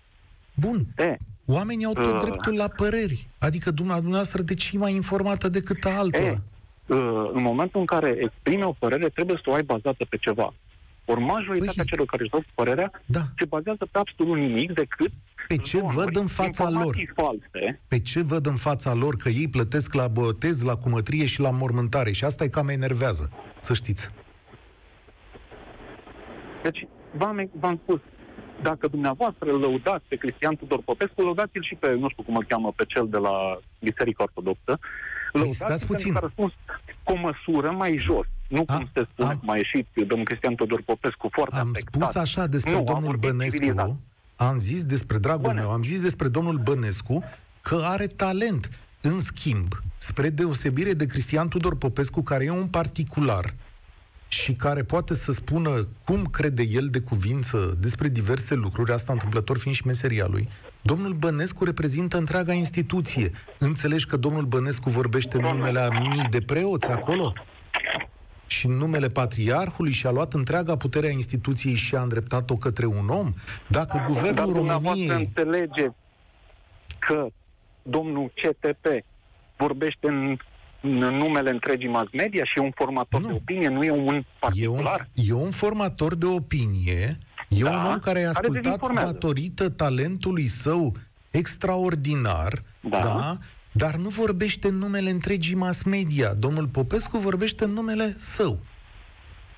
Bun. 0.54 0.86
De. 0.94 1.16
Oamenii 1.50 1.84
au 1.84 1.92
tot 1.92 2.12
Uh. 2.12 2.20
dreptul 2.22 2.56
la 2.56 2.68
păreri. 2.68 3.26
Adică 3.38 3.70
dumneavoastră 3.70 4.42
de 4.42 4.54
ce 4.54 4.70
e 4.74 4.78
mai 4.78 4.94
informată 4.94 5.48
decât 5.48 5.84
a 5.84 5.98
altora? 5.98 6.22
E, 6.24 6.38
uh, 6.86 7.30
în 7.32 7.42
momentul 7.42 7.80
în 7.80 7.86
care 7.86 8.16
exprime 8.20 8.64
o 8.64 8.72
părere, 8.78 9.08
trebuie 9.08 9.40
să 9.44 9.50
o 9.50 9.54
ai 9.54 9.62
bazată 9.62 10.04
pe 10.08 10.16
ceva. 10.16 10.54
Ori 11.04 11.20
majoritatea 11.20 11.84
Păi- 11.84 11.86
celor 11.86 12.06
care 12.06 12.22
își 12.22 12.30
dau 12.30 12.44
părerea 12.54 12.90
Da. 13.06 13.20
se 13.38 13.44
bazează 13.44 13.88
pe 13.90 13.98
absolut 13.98 14.36
nimic 14.38 14.72
decât 14.72 15.10
Pe 15.48 15.56
ce 15.56 15.76
zvonuri, 15.78 15.96
văd 15.96 16.16
în 16.16 16.26
fața 16.26 16.64
lor? 16.70 16.74
informații 16.96 17.08
false. 17.14 17.80
Pe 17.88 18.00
ce 18.00 18.22
văd 18.22 18.46
în 18.46 18.56
fața 18.56 18.94
lor 18.94 19.16
că 19.16 19.28
ei 19.28 19.48
plătesc 19.48 19.94
la 19.94 20.08
botez, 20.08 20.62
la 20.62 20.76
cumătrie 20.76 21.24
și 21.26 21.40
la 21.40 21.50
mormântare? 21.50 22.12
Și 22.12 22.24
asta 22.24 22.44
e 22.44 22.48
cam 22.48 22.68
enervează, 22.68 23.30
să 23.60 23.74
știți. 23.74 24.10
Deci, 26.62 26.86
v-am, 27.16 27.50
v-am 27.60 27.80
spus, 27.82 28.00
dacă 28.62 28.86
dumneavoastră 28.88 29.50
îl 29.50 29.58
lăudați 29.60 30.04
pe 30.08 30.16
Cristian 30.16 30.56
Tudor 30.56 30.80
Popescu, 30.84 31.22
lăudați-l 31.22 31.62
și 31.62 31.74
pe, 31.74 31.94
nu 31.94 32.08
știu 32.08 32.22
cum 32.22 32.36
îl 32.36 32.44
cheamă, 32.44 32.72
pe 32.76 32.84
cel 32.88 33.08
de 33.08 33.16
la 33.16 33.58
Biserica 33.78 34.22
Ortodoxă. 34.22 34.78
Lăudați-l 35.32 35.42
Păi 35.42 35.52
stați 35.52 35.86
puțin. 35.86 36.12
pentru 36.12 36.20
că 36.20 36.24
a 36.24 36.28
răspuns 36.28 36.52
cu 37.02 37.12
o 37.12 37.16
măsură 37.16 37.70
mai 37.70 37.96
jos. 37.96 38.26
Nu 38.48 38.64
cum 38.64 38.90
se 38.94 39.02
spune, 39.02 39.34
cum 39.40 39.50
a 39.50 39.56
ieșit 39.56 39.86
domnul 39.94 40.24
Cristian 40.24 40.54
Tudor 40.54 40.82
Popescu 40.82 41.28
foarte 41.32 41.54
Am 41.58 41.68
afectat. 41.68 42.08
spus 42.08 42.14
așa 42.22 42.46
despre 42.46 42.72
nu, 42.72 42.78
am 42.78 42.84
domnul 42.84 43.16
vorbit 43.16 43.50
civilizat. 43.50 43.74
Bănescu, 43.74 44.00
am 44.36 44.58
zis 44.58 44.84
despre 44.84 45.18
dragul 45.18 45.52
meu, 45.52 45.70
am 45.70 45.82
zis 45.82 46.00
despre 46.00 46.28
domnul 46.28 46.58
Bănescu 46.58 47.24
că 47.60 47.80
are 47.84 48.06
talent. 48.06 48.70
În 49.02 49.20
schimb, 49.20 49.72
spre 49.96 50.28
deosebire 50.28 50.92
de 50.92 51.06
Cristian 51.06 51.48
Tudor 51.48 51.76
Popescu, 51.76 52.22
care 52.22 52.44
e 52.44 52.50
un 52.50 52.66
particular 52.66 53.54
și 54.32 54.52
care 54.52 54.82
poate 54.82 55.14
să 55.14 55.32
spună 55.32 55.88
cum 56.04 56.24
crede 56.24 56.62
el 56.62 56.88
de 56.88 57.00
cuvință 57.00 57.76
despre 57.80 58.08
diverse 58.08 58.54
lucruri, 58.54 58.92
asta 58.92 59.12
întâmplător 59.12 59.58
fiind 59.58 59.76
și 59.76 59.86
meseria 59.86 60.26
lui, 60.26 60.48
domnul 60.82 61.12
Bănescu 61.12 61.64
reprezintă 61.64 62.16
întreaga 62.16 62.52
instituție. 62.52 63.30
Înțelegi 63.58 64.06
că 64.06 64.16
domnul 64.16 64.44
Bănescu 64.44 64.90
vorbește 64.90 65.36
în 65.36 65.42
numele 65.42 65.80
a 65.80 65.88
mii 65.88 66.26
de 66.30 66.40
preoți 66.40 66.90
acolo? 66.90 67.32
și 68.46 68.66
în 68.66 68.72
numele 68.72 69.08
patriarhului 69.08 69.92
și 69.92 70.06
a 70.06 70.10
luat 70.10 70.32
întreaga 70.32 70.76
putere 70.76 71.06
a 71.06 71.10
instituției 71.10 71.74
și 71.74 71.94
a 71.94 72.02
îndreptat-o 72.02 72.56
către 72.56 72.86
un 72.86 73.08
om? 73.08 73.32
Dacă 73.68 73.96
Dar 73.96 74.06
guvernul 74.06 74.52
dumneavoastră 74.52 75.06
României... 75.06 75.30
înțelege 75.34 75.88
că 76.98 77.26
domnul 77.82 78.32
CTP 78.34 78.86
vorbește 79.56 80.06
în, 80.06 80.36
în 80.80 80.98
numele 80.98 81.50
întregii 81.50 81.88
mass 81.88 82.08
media 82.12 82.44
și 82.44 82.58
e 82.58 82.60
un 82.60 82.70
formator 82.74 83.20
de 83.26 83.32
opinie, 83.32 83.68
nu 83.68 83.82
e 83.82 83.90
un 83.90 83.98
E 83.98 84.02
un, 84.08 84.24
particular? 84.38 85.08
e 85.14 85.32
un 85.32 85.50
formator 85.50 86.14
de 86.14 86.26
opinie, 86.26 87.18
e 87.48 87.62
Da, 87.62 87.70
un 87.70 87.76
om 87.76 87.82
care 87.82 87.90
a 87.92 88.00
care 88.00 88.26
ascultat 88.28 88.62
dezinformează. 88.62 89.12
datorită 89.12 89.68
talentului 89.68 90.46
său 90.46 90.94
extraordinar, 91.30 92.62
Da. 92.80 92.98
da, 92.98 93.36
dar 93.72 93.94
nu 93.94 94.08
vorbește 94.08 94.68
în 94.68 94.74
numele 94.78 95.10
întregii 95.10 95.54
mass 95.54 95.82
media. 95.82 96.34
Domnul 96.34 96.66
Popescu 96.66 97.16
vorbește 97.18 97.64
în 97.64 97.70
numele 97.70 98.14
său. 98.16 98.58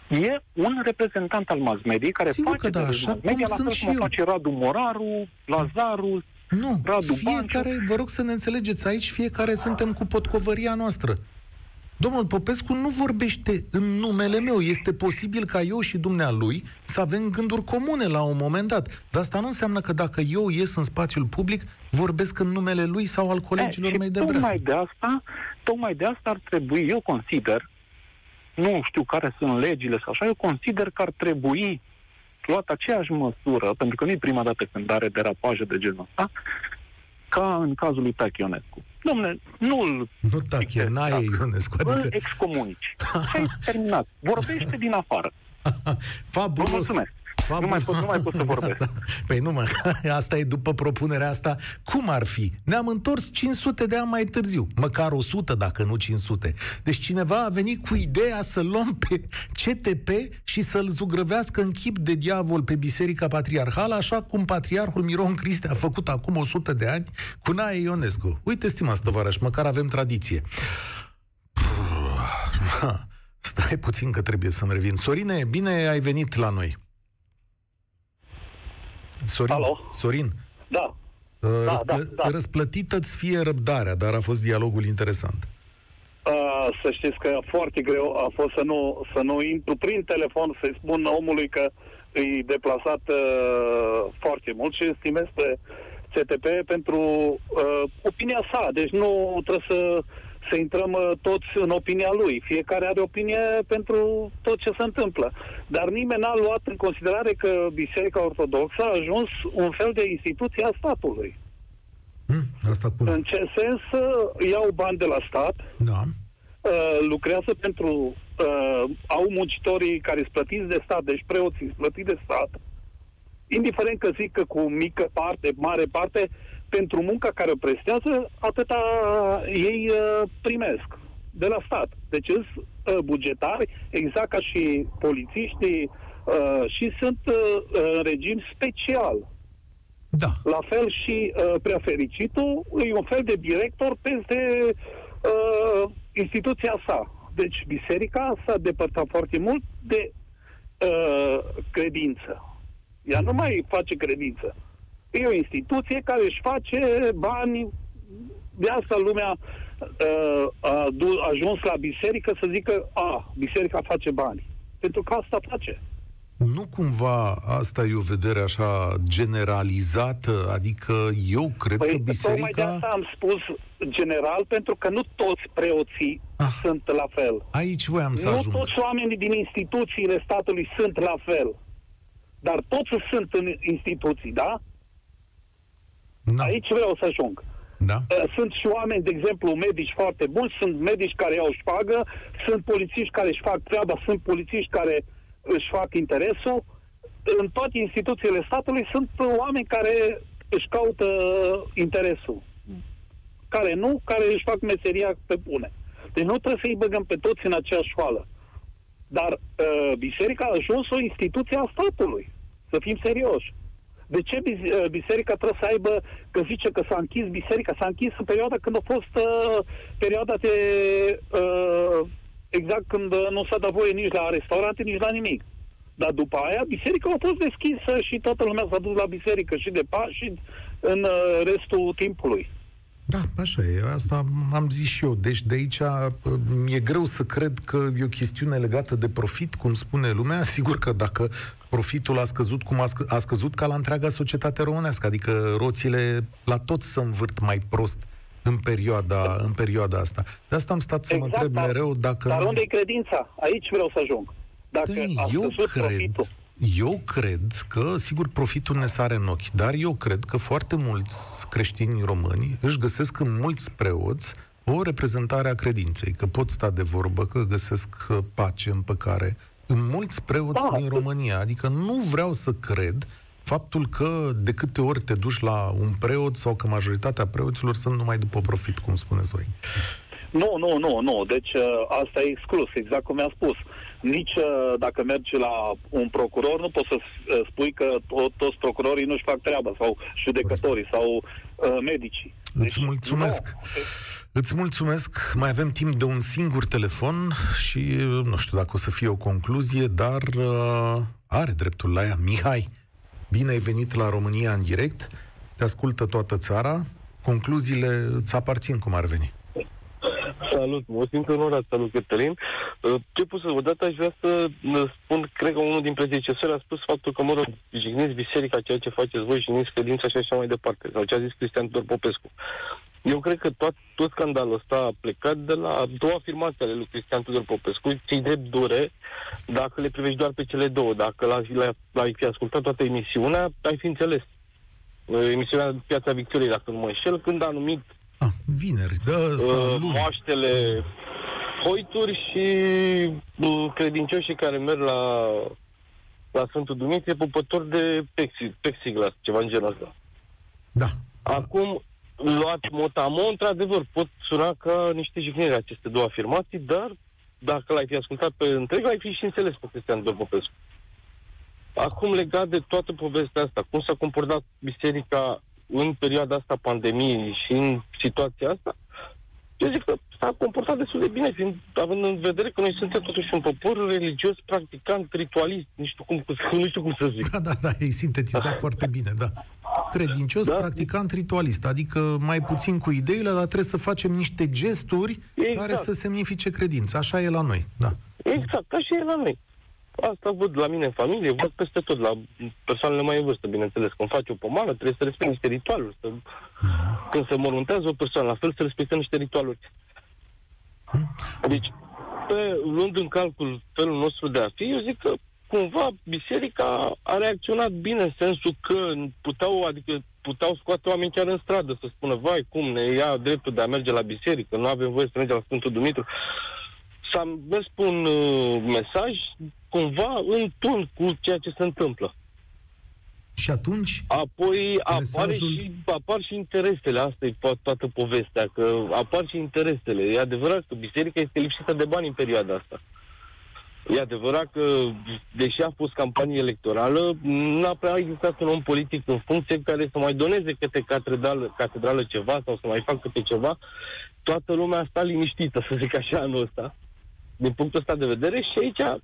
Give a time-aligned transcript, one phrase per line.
[0.09, 3.47] E un reprezentant al mass media care Sigur face că da, de așa mass media,
[3.47, 4.01] cum la sunt fel și cum o eu.
[4.01, 6.23] face Radu Moraru, Lazaru,
[6.59, 11.18] Nu, Radu fiecare, vă rog să ne înțelegeți aici, fiecare suntem cu potcovăria noastră.
[11.96, 14.61] Domnul Popescu nu vorbește în numele meu.
[14.61, 19.05] Este posibil ca eu și dumnealui să avem gânduri comune la un moment dat.
[19.11, 23.07] Dar asta nu înseamnă că dacă eu ies în spațiul public, vorbesc în numele lui
[23.07, 24.59] sau al colegilor E, și mei de tocmai breasă.
[24.64, 25.22] de asta,
[25.62, 27.70] tocmai de asta ar trebui, eu consider,
[28.55, 31.80] nu știu care sunt legile sau așa, eu consider că ar trebui
[32.47, 36.30] luat aceeași măsură, pentru că nu e prima dată când are derapaje de genul ăsta,
[37.28, 38.84] ca în cazul lui Tachi Ionescu.
[39.03, 41.76] Domne, nu-l Nu tache, n-ai Ionescu.
[41.78, 42.97] îl Adică, excomunici.
[43.30, 44.07] Și ai terminat.
[44.18, 45.32] Vorbește din afară.
[46.34, 47.12] fabulos, mulțumesc.
[47.47, 47.64] Fabul...
[47.64, 48.90] Nu, mai pot, nu mai pot să vorbesc.
[49.26, 49.64] păi nu mă,
[50.18, 51.57] asta e după propunerea asta.
[51.84, 52.53] Cum ar fi?
[52.64, 56.55] Ne-am întors 500 de ani mai târziu, măcar 100 dacă nu 500.
[56.82, 60.09] Deci cineva a venit cu ideea să luăm pe CTP
[60.45, 65.68] și să-l zugrăvească în chip de diavol pe Biserica Patriarhală, așa cum Patriarhul Miron Criste
[65.68, 67.05] a făcut acum 100 de ani
[67.43, 68.40] cu Nae Ionescu.
[68.43, 70.43] Uite, stimați tovarăși, măcar avem tradiție.
[73.40, 74.97] Stai puțin că trebuie să-mi revin.
[74.97, 76.76] Sorine, bine ai venit la noi.
[79.25, 79.81] Sorin, Alo?
[79.93, 80.31] Sorin.
[80.68, 80.95] Da.
[81.41, 81.83] Răsplă-
[82.16, 82.29] da, da.
[82.31, 85.47] Răsplătită-ți fie răbdarea, dar a fost dialogul interesant.
[86.27, 90.59] Uh, să știți că foarte greu a fost să nu, să nu intru prin telefon
[90.61, 91.70] să-i spun omului că
[92.12, 95.59] e deplasat uh, foarte mult și estimez pe
[96.14, 96.99] CTP pentru
[97.49, 98.68] uh, opinia sa.
[98.73, 100.03] Deci nu trebuie să,
[100.51, 102.43] să intrăm uh, toți în opinia lui.
[102.45, 105.32] Fiecare are opinie pentru tot ce se întâmplă.
[105.66, 110.64] Dar nimeni n-a luat în considerare că Biserica Ortodoxă a ajuns un fel de instituție
[110.64, 111.38] a statului.
[112.68, 113.07] Asta cum?
[113.07, 116.03] În ce sens uh, iau bani de la stat, Da.
[116.61, 118.14] uh, lucrează pentru...
[118.38, 122.51] Uh, au muncitorii care sunt plătiți de stat, deci preoții sunt plătiți de stat,
[123.47, 126.28] indiferent că zic că cu mică parte, mare parte,
[126.77, 128.81] pentru munca care o prestează, atâta
[129.47, 130.89] ei uh, primesc
[131.31, 131.89] de la stat.
[132.09, 135.91] Deci sunt uh, bugetari, exact ca și polițiștii,
[136.25, 137.35] uh, și sunt uh,
[137.97, 139.16] în regim special.
[140.11, 140.33] Da.
[140.45, 147.29] La fel și uh, prea fericitul e un fel de director peste uh, instituția sa.
[147.35, 151.39] Deci biserica s-a depărtat foarte mult de uh,
[151.70, 152.33] credință.
[153.03, 154.57] Ea nu mai face credință.
[155.12, 157.68] E o instituție care își face bani.
[158.56, 164.10] De asta lumea uh, a, du- a ajuns la biserică să zică, a, biserica face
[164.10, 164.46] bani.
[164.78, 165.80] Pentru că asta face.
[166.36, 170.50] Nu cumva asta e o vedere așa generalizată?
[170.52, 170.94] Adică
[171.28, 172.72] eu cred că Păi, tocmai de biserica...
[172.72, 173.40] asta am spus
[173.88, 176.46] general, pentru că nu toți preoții ah.
[176.62, 177.42] sunt la fel.
[177.50, 178.54] Aici voiam să nu ajung.
[178.54, 181.54] toți oamenii din instituțiile statului sunt la fel.
[182.40, 184.60] Dar toți sunt în instituții, da?
[186.25, 186.43] Da.
[186.45, 187.43] Aici vreau să ajung.
[187.77, 187.97] Da.
[187.97, 192.07] Uh, Sunt și oameni, de exemplu, medici foarte buni, sunt medici care au șpagă,
[192.47, 195.05] sunt polițiști care își fac treaba, sunt polițiști care
[195.43, 196.64] își fac interesul.
[197.39, 201.07] În toate instituțiile statului sunt oameni care își caută
[201.75, 202.43] interesul.
[203.49, 205.73] Care nu, care își fac meseria pe bune.
[206.12, 208.27] Deci nu trebuie să-i băgăm pe toți în aceeași școală.
[209.09, 212.33] Dar uh, biserica a ajuns o instituție a statului.
[212.70, 213.55] Să fim serioși.
[214.14, 215.92] De ce bis- uh, biserica trebuie să aibă,
[216.30, 219.58] că zice că s-a închis biserica, s-a închis în perioada când a fost uh,
[219.98, 220.54] perioada de,
[221.40, 222.00] uh,
[222.48, 225.40] exact când uh, nu s-a dat voie nici la restaurante, nici la nimic.
[225.94, 229.70] Dar după aia, biserica a fost deschisă și toată lumea s-a dus la biserică și
[229.70, 230.26] de Paști și
[230.80, 232.50] în uh, restul timpului.
[233.04, 233.92] Da, așa e.
[233.94, 235.14] Asta am zis și eu.
[235.14, 235.80] Deci de aici
[236.64, 240.42] mi-e greu să cred că e o chestiune legată de profit, cum spune lumea.
[240.56, 241.30] Sigur că dacă
[241.77, 246.25] profitul a scăzut cum a, scă- a scăzut ca la întreaga societate românească, adică roțile
[246.45, 247.97] la toți să învârt mai prost
[248.43, 250.25] în perioada, în perioada asta.
[250.49, 252.29] De asta am stat să mă întreb dar, mereu dacă...
[252.29, 253.29] Dar nu- unde e credința?
[253.41, 254.33] Aici vreau să ajung.
[254.70, 256.27] Dacă Dă-i, a eu scăzut cred, profitul.
[256.77, 261.47] eu cred că, sigur, profitul ne sare în ochi, dar eu cred că foarte mulți
[261.51, 266.83] creștini români își găsesc în mulți preoți o reprezentare a credinței, că pot sta de
[266.83, 269.37] vorbă, că găsesc uh, pace, împăcare.
[269.73, 270.77] În mulți preoți Da.
[270.77, 271.39] din România.
[271.39, 273.07] Adică nu vreau să cred
[273.43, 277.97] faptul că de câte ori te duci la un preot sau că majoritatea preoților sunt
[277.97, 279.47] numai după profit, cum spuneți voi.
[280.31, 281.25] Nu, nu, nu, nu.
[281.25, 281.62] Deci uh,
[282.03, 283.57] asta e exclus, exact cum mi-a spus.
[284.01, 288.57] Nici uh, dacă mergi la un procuror, nu poți să uh, spui că to- toți
[288.59, 291.07] procurorii nu-și fac treaba, sau judecătorii, sau
[291.57, 292.35] uh, medicii.
[292.55, 293.43] Îți mulțumesc.
[294.35, 295.35] Îți mulțumesc.
[295.35, 297.80] Mai avem timp de un singur telefon și
[298.24, 302.14] nu știu dacă o să fie o concluzie, dar uh, are dreptul la ea.
[302.24, 302.68] Mihai,
[303.30, 305.09] bine ai venit la România în direct.
[305.57, 306.85] Te ascultă toată țara.
[307.22, 309.33] Concluziile îți aparțin cum ar veni.
[310.51, 312.35] Salut, mă simt onorat, salut Cătălin.
[312.80, 315.95] Uh, Ce pot să vă dat, aș vrea să uh, spun, cred că unul din
[315.95, 320.09] predecesori a spus faptul că, mă rog, jigniți biserica, ceea ce faceți voi, jigniți credința
[320.09, 322.30] și așa mai departe, sau ce a zis Cristian Tudor Popescu.
[323.03, 326.88] Eu cred că tot, tot scandalul ăsta a plecat de la două afirmații ale lui
[326.90, 328.92] Cristian Tudor Popescu, ți drept dure
[329.46, 330.94] dacă le privești doar pe cele două.
[330.94, 334.22] Dacă l-ai, l-ai, l-ai fi ascultat toată emisiunea, ai fi înțeles.
[335.05, 337.80] Uh, Emisiunea Piața Victoriei, dacă nu mă înșel, când a numit
[338.44, 339.92] Vineri, dă asta, uh, luni.
[339.92, 340.84] moaștele
[341.64, 342.46] hoituri și
[343.38, 345.30] uh, credincioșii care merg la
[346.32, 349.94] la Sfântul Dumitru pupători de plexi, plexiglas, ceva în genul ăsta.
[350.72, 350.86] Da.
[351.22, 351.82] Acum,
[352.23, 356.97] luat motamo, într-adevăr, pot suna ca niște jigniri aceste două afirmații, dar
[357.39, 360.53] dacă l-ai fi ascultat pe întreg, ai fi și înțeles pe Cristian Dobopescu.
[361.75, 367.53] Acum, legat de toată povestea asta, cum s-a comportat biserica în perioada asta pandemiei și
[367.53, 368.77] în situația asta,
[369.62, 373.00] eu zic că s-a comportat destul de bine, fiind, având în vedere că noi suntem
[373.00, 377.30] totuși un popor religios, practicant, ritualist, nu știu cum, nu știu cum să zic.
[377.30, 379.32] Da, da, da, ai sintetizat foarte bine, da.
[379.90, 380.54] Credincios, da.
[380.54, 385.58] practicant, ritualist, adică mai puțin cu ideile, dar trebuie să facem niște gesturi exact.
[385.58, 386.96] care să semnifice credință.
[386.96, 387.96] Așa e la noi, da.
[388.16, 389.38] Exact, așa e la noi.
[390.11, 392.12] Asta văd la mine în familie, văd peste tot, la
[392.64, 393.90] persoanele mai în vârstă, bineînțeles.
[393.96, 395.96] Când faci o pomană, trebuie să respecti niște ritualuri.
[396.00, 396.09] Să...
[397.11, 399.59] Când se moruntează o persoană, la fel să respectăm niște ritualuri.
[401.48, 401.72] Deci,
[402.28, 405.12] pe, luând în calcul felul nostru de a fi, eu zic că
[405.46, 411.40] cumva biserica a reacționat bine în sensul că puteau, adică puteau scoate oameni chiar în
[411.42, 414.90] stradă să spună, vai, cum ne ia dreptul de a merge la biserică, nu avem
[414.90, 416.05] voie să mergem la Sfântul Dumitru.
[417.12, 419.12] S-a mers un uh, mesaj
[419.68, 422.14] cumva în ton cu ceea ce se întâmplă.
[423.34, 424.02] Și atunci?
[424.06, 430.02] Apoi apare și, apar și interesele, asta e to- toată povestea, că apar și interesele.
[430.02, 432.80] E adevărat că biserica este lipsită de bani în perioada asta.
[433.96, 434.66] E adevărat că,
[435.36, 439.98] deși a fost campanie electorală, n-a prea existat un om politic în funcție care să
[439.98, 443.58] mai doneze câte catedrală, catedrală ceva sau să mai facă câte ceva.
[444.22, 446.74] Toată lumea a stat liniștită, să zic așa, anul ăsta,
[447.43, 449.01] din punctul ăsta de vedere și aici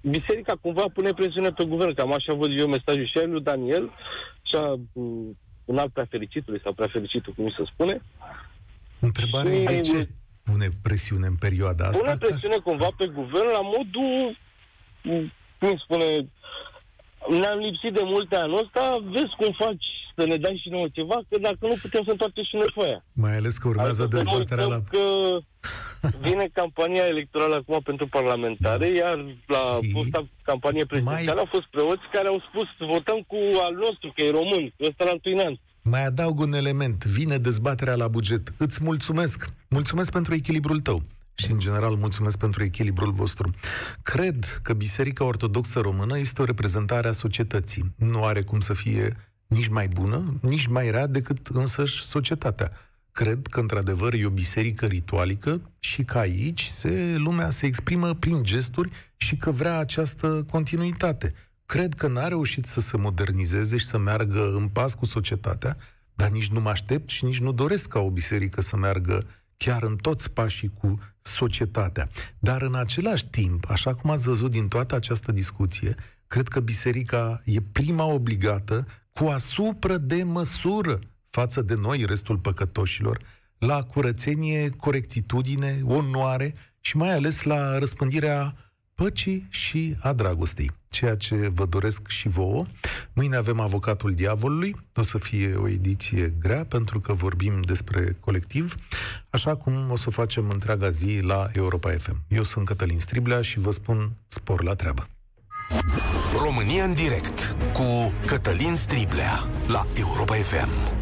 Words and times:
biserica 0.00 0.54
cumva 0.60 0.84
pune 0.94 1.12
presiune 1.12 1.50
pe 1.50 1.64
guvern, 1.64 1.94
cam 1.94 2.12
așa 2.12 2.32
văd 2.32 2.58
eu 2.58 2.66
mesajul 2.66 3.06
și 3.06 3.18
al 3.18 3.30
lui 3.30 3.42
Daniel 3.42 3.90
și 4.42 4.54
a 4.54 4.80
un 5.64 5.78
alt 5.78 5.92
prefericitului 5.92 6.60
sau 6.62 6.72
prefericitul, 6.72 7.32
cum 7.32 7.54
se 7.56 7.62
spune. 7.72 8.02
Întrebarea 9.00 9.52
și... 9.52 9.60
e 9.60 9.64
de 9.64 9.80
ce 9.80 10.08
pune 10.42 10.68
presiune 10.82 11.26
în 11.26 11.36
perioada 11.36 11.84
asta? 11.86 12.02
Pune 12.02 12.16
presiune 12.16 12.56
cumva 12.56 12.88
pe 12.96 13.06
guvern 13.06 13.46
la 13.46 13.60
modul, 13.62 14.38
cum 15.58 15.76
spune, 15.84 16.28
ne-am 17.28 17.58
lipsit 17.58 17.92
de 17.92 18.04
multe 18.04 18.36
anul 18.36 18.62
ăsta, 18.64 19.04
vezi 19.14 19.34
cum 19.38 19.54
faci 19.58 19.86
să 20.16 20.26
ne 20.26 20.36
dai 20.36 20.60
și 20.62 20.68
nouă 20.68 20.88
ceva, 20.92 21.18
că 21.28 21.38
dacă 21.38 21.58
nu 21.60 21.76
putem 21.82 22.02
să 22.04 22.10
întoarcem 22.10 22.44
și 22.44 22.56
noi 22.56 22.70
foaia. 22.74 23.04
Mai 23.12 23.36
ales 23.36 23.56
că 23.58 23.68
urmează 23.68 24.02
adică 24.02 24.16
dezbaterea 24.16 24.66
la... 24.66 24.80
că 24.90 25.04
vine 26.20 26.48
campania 26.52 27.06
electorală 27.06 27.54
acum 27.54 27.80
pentru 27.84 28.06
parlamentare, 28.06 28.88
iar 28.88 29.16
la 29.46 29.78
și... 29.82 29.90
fosta 29.90 30.26
campanie 30.42 30.84
prezidențială 30.84 31.40
mai... 31.40 31.44
au 31.44 31.50
fost 31.56 31.66
preoți 31.70 32.02
care 32.12 32.28
au 32.28 32.42
spus 32.48 32.88
votăm 32.92 33.18
cu 33.26 33.36
al 33.64 33.74
nostru, 33.74 34.12
că 34.14 34.22
e 34.22 34.30
român, 34.30 34.72
că 34.76 34.86
ăsta 34.88 35.04
la 35.04 35.44
an. 35.46 35.54
Mai 35.82 36.04
adaug 36.04 36.40
un 36.40 36.52
element. 36.52 37.04
Vine 37.04 37.36
dezbaterea 37.36 37.94
la 37.94 38.08
buget. 38.08 38.48
Îți 38.58 38.78
mulțumesc. 38.82 39.44
Mulțumesc 39.68 40.10
pentru 40.10 40.34
echilibrul 40.34 40.80
tău 40.80 41.02
și, 41.38 41.50
în 41.50 41.58
general, 41.58 41.94
mulțumesc 41.94 42.38
pentru 42.38 42.64
echilibrul 42.64 43.12
vostru. 43.12 43.50
Cred 44.02 44.60
că 44.62 44.72
Biserica 44.72 45.24
Ortodoxă 45.24 45.80
Română 45.80 46.18
este 46.18 46.42
o 46.42 46.44
reprezentare 46.44 47.08
a 47.08 47.12
societății. 47.12 47.94
Nu 47.96 48.24
are 48.24 48.42
cum 48.42 48.60
să 48.60 48.72
fie 48.72 49.16
nici 49.46 49.68
mai 49.68 49.88
bună, 49.88 50.38
nici 50.40 50.66
mai 50.66 50.90
rea 50.90 51.06
decât 51.06 51.46
însăși 51.46 52.04
societatea. 52.04 52.70
Cred 53.12 53.46
că, 53.46 53.60
într-adevăr, 53.60 54.12
e 54.12 54.26
o 54.26 54.30
biserică 54.30 54.86
ritualică 54.86 55.60
și 55.78 56.02
că 56.02 56.18
aici 56.18 56.66
se, 56.66 57.14
lumea 57.16 57.50
se 57.50 57.66
exprimă 57.66 58.14
prin 58.14 58.42
gesturi 58.42 58.90
și 59.16 59.36
că 59.36 59.50
vrea 59.50 59.78
această 59.78 60.44
continuitate. 60.50 61.34
Cred 61.66 61.94
că 61.94 62.08
n-a 62.08 62.28
reușit 62.28 62.66
să 62.66 62.80
se 62.80 62.96
modernizeze 62.96 63.76
și 63.76 63.86
să 63.86 63.98
meargă 63.98 64.52
în 64.54 64.68
pas 64.68 64.94
cu 64.94 65.04
societatea, 65.04 65.76
dar 66.14 66.28
nici 66.28 66.50
nu 66.50 66.60
mă 66.60 66.68
aștept 66.68 67.08
și 67.08 67.24
nici 67.24 67.40
nu 67.40 67.52
doresc 67.52 67.88
ca 67.88 67.98
o 67.98 68.10
biserică 68.10 68.60
să 68.60 68.76
meargă 68.76 69.26
chiar 69.56 69.82
în 69.82 69.96
toți 69.96 70.30
pașii 70.30 70.72
cu 70.80 70.98
societatea. 71.20 72.08
Dar 72.38 72.62
în 72.62 72.74
același 72.74 73.26
timp, 73.26 73.70
așa 73.70 73.94
cum 73.94 74.10
ați 74.10 74.26
văzut 74.26 74.50
din 74.50 74.68
toată 74.68 74.94
această 74.94 75.32
discuție, 75.32 75.94
cred 76.26 76.48
că 76.48 76.60
biserica 76.60 77.42
e 77.44 77.60
prima 77.72 78.04
obligată 78.04 78.86
cu 79.12 79.24
asupra 79.26 79.98
de 79.98 80.22
măsură 80.22 80.98
față 81.30 81.62
de 81.62 81.74
noi, 81.74 82.04
restul 82.04 82.38
păcătoșilor, 82.38 83.20
la 83.58 83.82
curățenie, 83.82 84.70
corectitudine, 84.70 85.80
onoare 85.84 86.54
și 86.80 86.96
mai 86.96 87.12
ales 87.12 87.42
la 87.42 87.78
răspândirea 87.78 88.56
păcii 88.96 89.46
și 89.50 89.96
a 90.00 90.12
dragostei, 90.12 90.70
ceea 90.90 91.16
ce 91.16 91.34
vă 91.54 91.66
doresc 91.66 92.08
și 92.08 92.28
vouă. 92.28 92.66
Mâine 93.12 93.36
avem 93.36 93.60
Avocatul 93.60 94.14
Diavolului, 94.14 94.76
o 94.94 95.02
să 95.02 95.18
fie 95.18 95.54
o 95.54 95.68
ediție 95.68 96.34
grea 96.40 96.64
pentru 96.64 97.00
că 97.00 97.12
vorbim 97.12 97.60
despre 97.60 98.16
colectiv, 98.20 98.74
așa 99.30 99.56
cum 99.56 99.90
o 99.90 99.96
să 99.96 100.10
facem 100.10 100.48
întreaga 100.48 100.90
zi 100.90 101.18
la 101.22 101.48
Europa 101.52 101.90
FM. 101.90 102.22
Eu 102.28 102.42
sunt 102.42 102.66
Cătălin 102.66 102.98
Striblea 102.98 103.42
și 103.42 103.58
vă 103.58 103.70
spun 103.70 104.12
spor 104.28 104.62
la 104.62 104.74
treabă. 104.74 105.08
România 106.42 106.84
în 106.84 106.94
direct 106.94 107.56
cu 107.72 108.12
Cătălin 108.26 108.74
Striblea 108.74 109.48
la 109.66 109.86
Europa 109.98 110.34
FM. 110.34 110.95